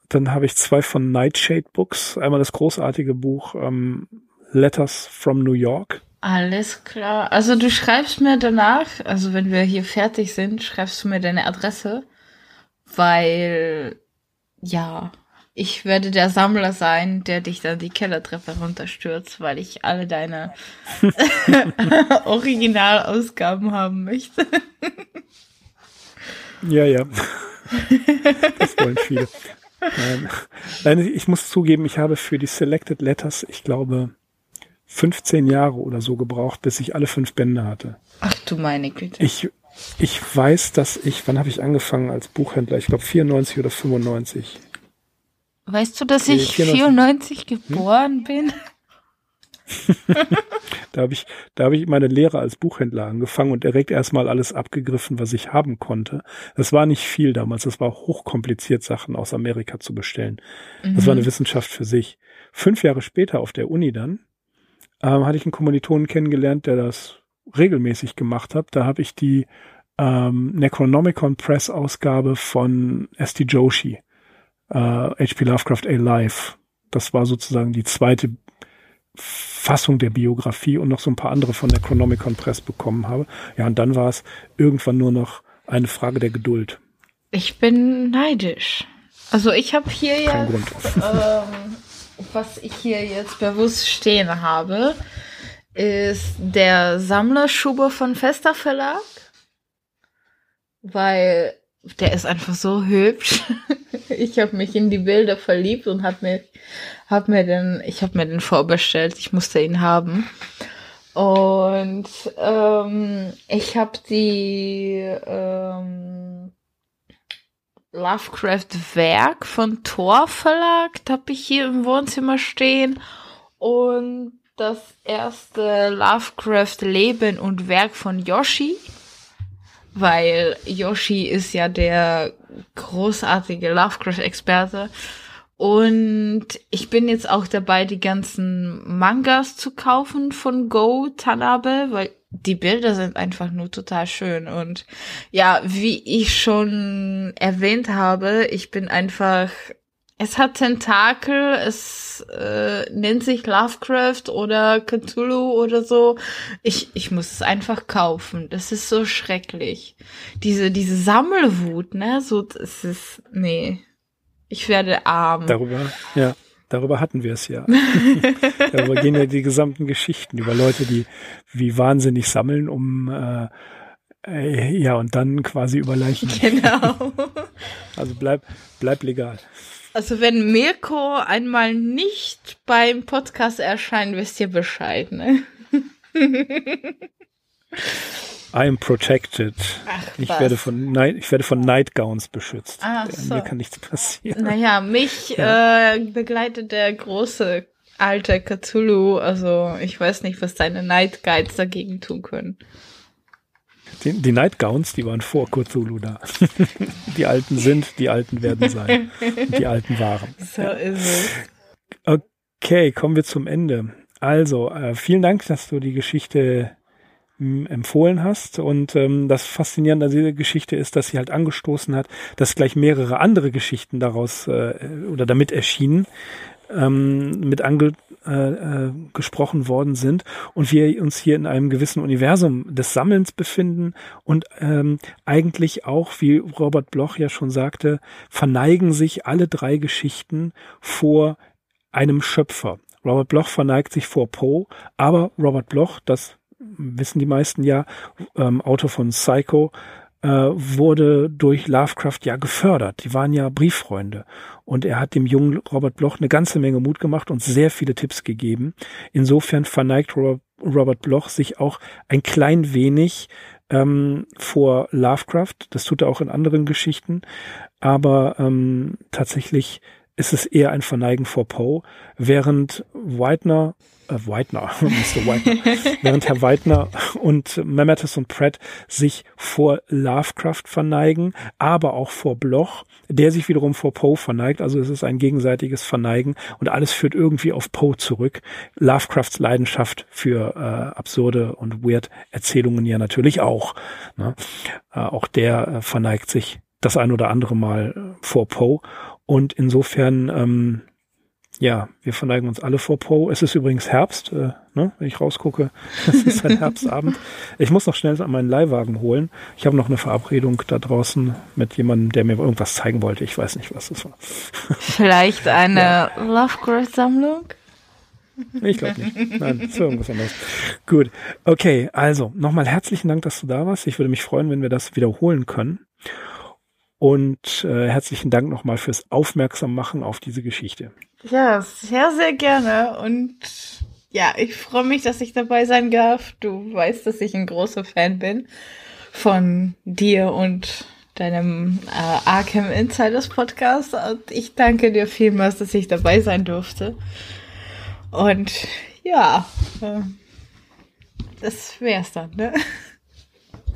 Dann 0.09 0.31
habe 0.31 0.45
ich 0.45 0.55
zwei 0.55 0.81
von 0.81 1.11
Nightshade 1.11 1.65
Books. 1.73 2.17
Einmal 2.17 2.39
das 2.39 2.51
großartige 2.51 3.13
Buch 3.13 3.55
ähm, 3.55 4.07
Letters 4.51 5.07
from 5.07 5.39
New 5.43 5.53
York. 5.53 6.01
Alles 6.19 6.83
klar. 6.83 7.31
Also 7.31 7.55
du 7.55 7.69
schreibst 7.71 8.21
mir 8.21 8.37
danach, 8.37 8.87
also 9.05 9.33
wenn 9.33 9.51
wir 9.51 9.61
hier 9.61 9.83
fertig 9.83 10.33
sind, 10.33 10.61
schreibst 10.61 11.03
du 11.03 11.07
mir 11.07 11.19
deine 11.19 11.47
Adresse, 11.47 12.03
weil 12.95 13.99
ja, 14.61 15.11
ich 15.53 15.83
werde 15.83 16.11
der 16.11 16.29
Sammler 16.29 16.71
sein, 16.71 17.23
der 17.23 17.41
dich 17.41 17.61
dann 17.61 17.79
die 17.79 17.89
Kellertreppe 17.89 18.55
runterstürzt, 18.59 19.41
weil 19.41 19.59
ich 19.59 19.83
alle 19.83 20.07
deine 20.07 20.53
Originalausgaben 22.25 23.71
haben 23.71 24.03
möchte. 24.03 24.47
ja, 26.67 26.85
ja. 26.85 27.05
Das 28.59 28.77
wollen 28.77 28.97
viele. 28.97 29.27
Nein. 30.83 30.99
Ich 31.13 31.27
muss 31.27 31.49
zugeben, 31.49 31.85
ich 31.85 31.97
habe 31.97 32.15
für 32.15 32.37
die 32.37 32.47
Selected 32.47 33.01
Letters, 33.01 33.45
ich 33.49 33.63
glaube, 33.63 34.11
15 34.85 35.47
Jahre 35.47 35.75
oder 35.75 36.01
so 36.01 36.15
gebraucht, 36.15 36.61
bis 36.61 36.79
ich 36.79 36.95
alle 36.95 37.07
fünf 37.07 37.33
Bände 37.33 37.63
hatte. 37.65 37.97
Ach 38.19 38.33
du 38.45 38.57
meine 38.57 38.91
Güte. 38.91 39.23
Ich, 39.23 39.49
ich 39.97 40.19
weiß, 40.35 40.73
dass 40.73 40.97
ich, 40.97 41.27
wann 41.27 41.39
habe 41.39 41.49
ich 41.49 41.63
angefangen 41.63 42.09
als 42.09 42.27
Buchhändler? 42.27 42.77
Ich 42.77 42.87
glaube 42.87 43.03
94 43.03 43.59
oder 43.59 43.69
95. 43.69 44.59
Weißt 45.65 45.99
du, 45.99 46.05
dass 46.05 46.27
ich 46.27 46.55
94, 46.55 47.45
94 47.45 47.45
geboren 47.45 48.17
hm? 48.19 48.23
bin? 48.23 48.53
da 50.91 51.01
habe 51.01 51.13
ich, 51.13 51.25
da 51.55 51.65
habe 51.65 51.77
ich 51.77 51.87
meine 51.87 52.07
Lehre 52.07 52.39
als 52.39 52.57
Buchhändler 52.57 53.05
angefangen 53.05 53.51
und 53.51 53.63
direkt 53.63 53.89
erstmal 53.89 54.27
alles 54.27 54.51
abgegriffen, 54.51 55.19
was 55.19 55.31
ich 55.33 55.53
haben 55.53 55.79
konnte. 55.79 56.23
Das 56.55 56.73
war 56.73 56.85
nicht 56.85 57.03
viel 57.03 57.31
damals. 57.31 57.63
Das 57.63 57.79
war 57.79 57.91
hochkompliziert, 57.91 58.83
Sachen 58.83 59.15
aus 59.15 59.33
Amerika 59.33 59.79
zu 59.79 59.95
bestellen. 59.95 60.41
Mhm. 60.83 60.95
Das 60.95 61.05
war 61.05 61.13
eine 61.13 61.21
mhm. 61.21 61.27
Wissenschaft 61.27 61.69
für 61.69 61.85
sich. 61.85 62.17
Fünf 62.51 62.83
Jahre 62.83 63.01
später 63.01 63.39
auf 63.39 63.53
der 63.53 63.71
Uni 63.71 63.91
dann 63.91 64.19
ähm, 65.03 65.25
hatte 65.25 65.37
ich 65.37 65.45
einen 65.45 65.51
Kommilitonen 65.51 66.07
kennengelernt, 66.07 66.65
der 66.65 66.75
das 66.75 67.19
regelmäßig 67.57 68.15
gemacht 68.15 68.55
hat. 68.55 68.67
Da 68.71 68.85
habe 68.85 69.01
ich 69.01 69.15
die 69.15 69.47
ähm, 69.97 70.51
Necronomicon 70.53 71.35
Press 71.35 71.69
Ausgabe 71.69 72.35
von 72.35 73.09
S.T. 73.17 73.45
Joshi, 73.45 73.99
H.P. 74.77 75.45
Lovecraft 75.45 75.85
Alive. 75.85 76.53
Das 76.91 77.13
war 77.13 77.25
sozusagen 77.25 77.73
die 77.73 77.83
zweite 77.83 78.29
Fassung 79.15 79.99
der 79.99 80.09
Biografie 80.09 80.77
und 80.77 80.87
noch 80.87 80.99
so 80.99 81.11
ein 81.11 81.15
paar 81.15 81.31
andere 81.31 81.53
von 81.53 81.69
Necronomicon 81.69 82.35
Press 82.35 82.61
bekommen 82.61 83.07
habe. 83.07 83.27
Ja, 83.57 83.67
und 83.67 83.77
dann 83.77 83.95
war 83.95 84.09
es 84.09 84.23
irgendwann 84.57 84.97
nur 84.97 85.11
noch 85.11 85.43
eine 85.67 85.87
Frage 85.87 86.19
der 86.19 86.29
Geduld. 86.29 86.79
Ich 87.31 87.59
bin 87.59 88.11
neidisch. 88.11 88.85
Also 89.31 89.51
ich 89.51 89.73
habe 89.73 89.89
hier 89.89 90.25
Kein 90.25 90.51
ja 90.99 91.43
ähm, 91.43 91.75
was 92.33 92.57
ich 92.57 92.73
hier 92.75 93.03
jetzt 93.05 93.39
bewusst 93.39 93.89
stehen 93.89 94.41
habe, 94.41 94.95
ist 95.73 96.35
der 96.37 96.99
Sammlerschube 96.99 97.89
von 97.89 98.15
Fester 98.15 98.53
Verlag. 98.53 99.01
Weil 100.81 101.53
der 101.99 102.13
ist 102.13 102.25
einfach 102.25 102.53
so 102.53 102.83
hübsch. 102.83 103.43
ich 104.13 104.39
habe 104.39 104.55
mich 104.55 104.75
in 104.75 104.89
die 104.89 104.99
Bilder 104.99 105.37
verliebt 105.37 105.87
und 105.87 106.03
habe 106.03 106.17
mir, 106.21 106.43
hab 107.07 107.27
mir 107.27 107.43
den, 107.43 107.81
ich 107.85 108.01
habe 108.01 108.17
mir 108.17 108.25
den 108.25 108.41
vorbestellt. 108.41 109.15
Ich 109.17 109.33
musste 109.33 109.61
ihn 109.61 109.81
haben. 109.81 110.29
Und 111.13 112.07
ähm, 112.37 113.33
ich 113.47 113.75
habe 113.75 113.99
die 114.09 115.03
ähm, 115.25 116.53
Lovecraft-Werk 117.91 119.45
von 119.45 119.83
Thor 119.83 120.27
Verlag, 120.27 120.91
habe 121.09 121.33
ich 121.33 121.45
hier 121.45 121.65
im 121.65 121.83
Wohnzimmer 121.83 122.37
stehen. 122.37 122.99
Und 123.57 124.39
das 124.55 124.77
erste 125.03 125.89
Lovecraft-Leben 125.89 127.39
und 127.39 127.67
Werk 127.67 127.95
von 127.95 128.19
Yoshi. 128.19 128.77
Weil 129.93 130.55
Yoshi 130.65 131.25
ist 131.27 131.51
ja 131.53 131.67
der 131.67 132.33
großartige 132.75 133.73
Lovecraft-Experte. 133.73 134.89
Und 135.57 136.47
ich 136.71 136.89
bin 136.89 137.07
jetzt 137.07 137.29
auch 137.29 137.45
dabei, 137.45 137.85
die 137.85 137.99
ganzen 137.99 138.97
Mangas 138.97 139.57
zu 139.57 139.71
kaufen 139.71 140.31
von 140.31 140.69
Go 140.69 141.09
Tanabe, 141.15 141.89
weil 141.91 142.09
die 142.31 142.55
Bilder 142.55 142.95
sind 142.95 143.15
einfach 143.15 143.51
nur 143.51 143.69
total 143.69 144.07
schön. 144.07 144.47
Und 144.47 144.87
ja, 145.29 145.61
wie 145.63 146.01
ich 146.03 146.41
schon 146.41 147.33
erwähnt 147.35 147.89
habe, 147.89 148.47
ich 148.49 148.71
bin 148.71 148.87
einfach, 148.87 149.51
es 150.21 150.37
hat 150.37 150.53
Tentakel, 150.55 151.55
es 151.65 152.23
äh, 152.31 152.87
nennt 152.93 153.23
sich 153.23 153.47
Lovecraft 153.47 154.29
oder 154.29 154.79
Cthulhu 154.79 155.53
oder 155.53 155.83
so. 155.83 156.17
Ich, 156.61 156.89
ich 156.93 157.09
muss 157.09 157.31
es 157.31 157.41
einfach 157.41 157.87
kaufen. 157.87 158.47
Das 158.49 158.71
ist 158.71 158.87
so 158.87 159.03
schrecklich. 159.05 159.95
Diese, 160.43 160.69
diese 160.69 160.95
Sammelwut, 160.95 161.95
ne? 161.95 162.21
So, 162.21 162.43
das 162.43 162.83
ist, 162.83 163.23
nee. 163.33 163.79
Ich 164.47 164.69
werde 164.69 165.07
arm. 165.07 165.47
Darüber, 165.47 165.91
ja. 166.13 166.35
Darüber 166.69 166.99
hatten 166.99 167.23
wir 167.23 167.33
es 167.33 167.47
ja. 167.47 167.65
Darüber 168.71 169.01
gehen 169.01 169.15
ja 169.15 169.25
die 169.25 169.41
gesamten 169.41 169.87
Geschichten 169.87 170.37
über 170.37 170.53
Leute, 170.53 170.85
die 170.85 171.05
wie 171.51 171.77
wahnsinnig 171.77 172.29
sammeln, 172.29 172.69
um 172.69 173.09
äh, 173.09 173.47
äh, 174.25 174.77
ja 174.77 174.95
und 174.95 175.15
dann 175.15 175.41
quasi 175.41 175.79
über 175.79 175.95
Leichen. 175.95 176.29
Genau. 176.39 177.11
Also 177.97 178.15
bleib, 178.15 178.45
bleib 178.79 179.03
legal. 179.03 179.37
Also 179.93 180.21
wenn 180.21 180.51
Mirko 180.51 181.15
einmal 181.15 181.73
nicht 181.73 182.57
beim 182.65 183.05
Podcast 183.05 183.59
erscheint, 183.59 184.15
wisst 184.15 184.39
ihr 184.39 184.47
Bescheid, 184.47 185.11
ne? 185.11 185.43
I 188.53 188.67
am 188.67 188.77
protected. 188.77 189.55
Ach, 189.87 190.03
ich 190.17 190.29
werde 190.29 190.57
von 190.57 190.91
Night, 190.91 191.15
ich 191.17 191.31
werde 191.31 191.43
von 191.43 191.61
Nightgowns 191.61 192.27
beschützt. 192.27 192.81
Ach, 192.83 193.09
so. 193.09 193.33
Mir 193.33 193.41
kann 193.41 193.57
nichts 193.57 193.79
passieren. 193.79 194.43
Naja, 194.43 194.81
mich 194.81 195.29
ja. 195.37 195.95
äh, 195.95 195.99
begleitet 195.99 196.71
der 196.71 196.91
große 196.93 197.65
alte 197.97 198.41
Cthulhu. 198.41 199.17
Also 199.17 199.75
ich 199.81 199.97
weiß 199.99 200.23
nicht, 200.23 200.41
was 200.41 200.55
deine 200.55 200.83
Night 200.83 201.23
Guides 201.23 201.55
dagegen 201.55 202.01
tun 202.01 202.21
können. 202.21 202.57
Die, 204.03 204.13
die 204.13 204.31
Nightgowns, 204.31 204.93
die 204.93 205.05
waren 205.05 205.21
vor 205.21 205.47
Cthulhu 205.49 205.99
da. 205.99 206.19
die 207.17 207.25
Alten 207.25 207.57
sind, 207.57 207.99
die 207.99 208.09
Alten 208.09 208.41
werden 208.41 208.69
sein. 208.69 209.11
Die 209.57 209.65
Alten 209.65 209.99
waren. 209.99 210.33
So 210.39 210.63
ist 210.63 210.99
es. 210.99 211.29
Okay, 212.05 212.91
kommen 212.91 213.15
wir 213.15 213.23
zum 213.23 213.47
Ende. 213.47 213.93
Also, 214.19 214.71
äh, 214.71 214.95
vielen 214.95 215.21
Dank, 215.21 215.45
dass 215.45 215.67
du 215.67 215.79
die 215.79 215.93
Geschichte 215.93 216.77
empfohlen 217.41 218.23
hast. 218.23 218.59
Und 218.59 218.95
ähm, 218.95 219.27
das 219.27 219.47
Faszinierende 219.47 220.05
an 220.05 220.11
dieser 220.11 220.31
Geschichte 220.31 220.75
ist, 220.75 220.95
dass 220.95 221.07
sie 221.07 221.17
halt 221.17 221.31
angestoßen 221.31 221.95
hat, 221.95 222.07
dass 222.35 222.53
gleich 222.53 222.75
mehrere 222.75 223.19
andere 223.19 223.49
Geschichten 223.51 223.99
daraus 223.99 224.47
äh, 224.47 224.75
oder 225.09 225.25
damit 225.25 225.51
erschienen, 225.51 226.05
ähm, 226.73 227.39
mit 227.41 227.61
angesprochen 227.61 229.61
äh, 229.61 229.63
äh, 229.63 229.67
worden 229.67 229.95
sind 229.95 230.23
und 230.53 230.71
wir 230.71 231.01
uns 231.01 231.17
hier 231.17 231.35
in 231.35 231.45
einem 231.45 231.69
gewissen 231.69 232.01
Universum 232.01 232.73
des 232.73 232.93
Sammelns 232.93 233.31
befinden 233.31 233.93
und 234.23 234.45
ähm, 234.59 234.99
eigentlich 235.25 235.85
auch, 235.85 236.11
wie 236.19 236.37
Robert 236.37 236.91
Bloch 236.91 237.17
ja 237.17 237.29
schon 237.29 237.49
sagte, 237.49 237.99
verneigen 238.29 238.93
sich 238.93 239.25
alle 239.25 239.47
drei 239.47 239.77
Geschichten 239.77 240.53
vor 240.79 241.37
einem 241.91 242.21
Schöpfer. 242.21 242.79
Robert 243.03 243.29
Bloch 243.29 243.47
verneigt 243.47 243.93
sich 243.93 244.07
vor 244.07 244.27
Poe, 244.27 244.65
aber 244.97 245.31
Robert 245.37 245.69
Bloch, 245.69 245.99
das 246.05 246.37
wissen 246.59 247.19
die 247.19 247.25
meisten 247.25 247.63
ja, 247.63 247.85
ähm, 248.35 248.61
Autor 248.61 248.89
von 248.89 249.09
Psycho, 249.09 249.71
äh, 250.21 250.29
wurde 250.29 251.29
durch 251.29 251.67
Lovecraft 251.67 252.19
ja 252.23 252.35
gefördert. 252.35 253.03
Die 253.03 253.13
waren 253.13 253.33
ja 253.33 253.49
Brieffreunde. 253.49 254.25
Und 254.65 254.85
er 254.85 254.99
hat 254.99 255.15
dem 255.15 255.25
jungen 255.25 255.57
Robert 255.71 255.95
Bloch 255.95 256.19
eine 256.19 256.29
ganze 256.29 256.59
Menge 256.59 256.79
Mut 256.79 256.99
gemacht 256.99 257.31
und 257.31 257.41
sehr 257.41 257.71
viele 257.71 257.95
Tipps 257.95 258.23
gegeben. 258.23 258.73
Insofern 259.11 259.65
verneigt 259.65 260.15
Robert 260.15 261.01
Bloch 261.01 261.29
sich 261.29 261.59
auch 261.59 261.79
ein 262.07 262.23
klein 262.23 262.73
wenig 262.73 263.29
ähm, 263.69 264.27
vor 264.37 264.87
Lovecraft. 264.91 265.55
Das 265.71 265.85
tut 265.85 266.01
er 266.01 266.07
auch 266.07 266.21
in 266.21 266.29
anderen 266.29 266.65
Geschichten. 266.65 267.21
Aber 267.79 268.35
ähm, 268.37 268.97
tatsächlich 269.09 269.81
ist 270.21 270.33
es 270.33 270.45
eher 270.45 270.71
ein 270.71 270.83
Verneigen 270.83 271.25
vor 271.25 271.47
Poe, 271.47 271.81
während 272.15 272.85
Whitener 272.93 273.73
äh, 274.07 274.27
Whitener, 274.27 274.69
Mr. 274.81 275.25
Whitener, 275.25 275.97
während 276.03 276.29
Herr 276.29 276.43
Whitener 276.43 276.89
und 277.19 277.59
Mametis 277.65 278.17
und 278.17 278.27
Pratt 278.27 278.59
sich 278.87 279.25
vor 279.35 279.81
Lovecraft 279.87 280.63
verneigen, 280.65 281.33
aber 281.57 281.93
auch 281.93 282.11
vor 282.11 282.35
Bloch, 282.35 282.83
der 283.09 283.31
sich 283.31 283.49
wiederum 283.49 283.73
vor 283.73 283.93
Poe 283.93 284.15
verneigt. 284.15 284.61
Also 284.61 284.79
es 284.79 284.89
ist 284.89 285.03
ein 285.03 285.17
gegenseitiges 285.17 285.83
Verneigen 285.83 286.35
und 286.59 286.69
alles 286.69 286.91
führt 286.91 287.15
irgendwie 287.15 287.51
auf 287.51 287.71
Poe 287.71 287.97
zurück. 287.97 288.41
Lovecrafts 288.75 289.39
Leidenschaft 289.39 290.05
für 290.11 290.53
äh, 290.55 290.97
absurde 290.97 291.55
und 291.55 291.83
weird 291.83 292.11
Erzählungen 292.29 292.85
ja 292.85 292.99
natürlich 292.99 293.41
auch. 293.41 293.73
Ne? 294.17 294.35
Äh, 294.93 294.99
auch 294.99 295.25
der 295.25 295.67
äh, 295.67 295.81
verneigt 295.81 296.29
sich 296.29 296.59
das 296.81 296.97
ein 296.97 297.11
oder 297.11 297.29
andere 297.29 297.55
Mal 297.55 297.93
äh, 297.95 298.25
vor 298.25 298.47
Poe 298.47 298.81
und 299.25 299.53
insofern 299.53 300.29
ähm, 300.29 300.81
ja, 301.61 301.89
wir 302.01 302.13
verneigen 302.13 302.47
uns 302.47 302.59
alle 302.59 302.79
vor 302.79 302.97
Poe. 302.97 303.31
Es 303.31 303.43
ist 303.43 303.53
übrigens 303.53 303.89
Herbst, 303.89 304.31
äh, 304.31 304.53
ne, 304.73 304.93
wenn 304.97 305.07
ich 305.07 305.21
rausgucke. 305.21 305.69
Es 306.07 306.23
ist 306.23 306.45
ein 306.45 306.57
Herbstabend. 306.57 307.17
Ich 307.59 307.69
muss 307.69 307.85
noch 307.85 307.93
schnell 307.93 308.15
meinen 308.27 308.49
Leihwagen 308.49 308.99
holen. 308.99 309.29
Ich 309.57 309.67
habe 309.67 309.77
noch 309.77 309.87
eine 309.87 309.97
Verabredung 309.97 310.63
da 310.65 310.79
draußen 310.79 311.35
mit 311.55 311.77
jemandem, 311.77 312.11
der 312.13 312.23
mir 312.23 312.39
irgendwas 312.39 312.73
zeigen 312.73 313.03
wollte. 313.03 313.23
Ich 313.23 313.37
weiß 313.37 313.57
nicht, 313.57 313.75
was 313.75 313.89
das 313.89 314.05
war. 314.05 314.15
Vielleicht 314.79 315.47
eine 315.47 315.79
ja. 315.79 316.11
Lovecraft-Sammlung? 316.17 317.45
Ich 318.63 318.77
glaube 318.77 318.99
nicht. 318.99 319.39
Nein, 319.39 319.59
das 319.59 319.69
ist 319.69 319.79
irgendwas 319.79 320.09
anderes. 320.09 320.33
Gut. 320.87 321.11
Okay, 321.43 321.89
also 321.93 322.31
nochmal 322.35 322.65
herzlichen 322.65 323.09
Dank, 323.09 323.21
dass 323.21 323.41
du 323.41 323.45
da 323.45 323.67
warst. 323.67 323.85
Ich 323.85 323.99
würde 323.99 324.09
mich 324.09 324.23
freuen, 324.23 324.49
wenn 324.49 324.63
wir 324.63 324.69
das 324.69 324.95
wiederholen 324.95 325.45
können. 325.45 325.85
Und 327.01 327.65
äh, 327.67 327.87
herzlichen 327.87 328.29
Dank 328.29 328.47
nochmal 328.47 328.77
fürs 328.77 329.09
Aufmerksam 329.09 329.73
machen 329.73 330.03
auf 330.03 330.19
diese 330.19 330.43
Geschichte. 330.43 330.91
Ja, 331.23 331.59
sehr, 331.59 332.11
sehr 332.11 332.31
gerne. 332.33 332.99
Und 332.99 333.33
ja, 334.11 334.35
ich 334.37 334.55
freue 334.55 334.83
mich, 334.83 335.01
dass 335.01 335.19
ich 335.19 335.33
dabei 335.33 335.65
sein 335.65 335.89
darf. 335.89 336.35
Du 336.41 336.71
weißt, 336.71 337.07
dass 337.07 337.19
ich 337.19 337.33
ein 337.33 337.47
großer 337.47 337.85
Fan 337.85 338.19
bin 338.19 338.47
von 339.11 339.73
dir 339.83 340.31
und 340.31 340.85
deinem 341.15 341.79
äh, 341.87 342.29
Arkham 342.29 342.71
Insiders 342.71 343.29
Podcast. 343.29 343.95
Und 343.95 344.29
ich 344.29 344.53
danke 344.53 344.91
dir 344.91 345.07
vielmals, 345.07 345.57
dass 345.57 345.73
ich 345.73 345.87
dabei 345.87 346.21
sein 346.21 346.45
durfte. 346.45 346.95
Und 348.11 348.51
ja, 349.01 349.49
äh, 349.81 350.01
das 351.41 351.81
wär's 351.81 352.11
dann, 352.11 352.29
ne? 352.35 352.53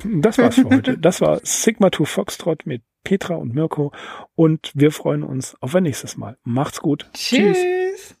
Das 0.04 0.38
war's 0.38 0.54
für 0.56 0.64
heute. 0.64 0.98
Das 1.06 1.20
war 1.20 1.40
Sigma 1.42 1.90
2 1.92 2.04
Foxtrot 2.04 2.66
mit 2.66 2.82
Petra 3.04 3.36
und 3.36 3.54
Mirko 3.54 3.92
und 4.34 4.72
wir 4.74 4.90
freuen 4.90 5.22
uns 5.22 5.56
auf 5.60 5.74
ein 5.74 5.84
nächstes 5.84 6.16
Mal. 6.16 6.36
Macht's 6.42 6.80
gut. 6.80 7.08
Tschüss. 7.12 7.56
Tschüss. 7.56 8.16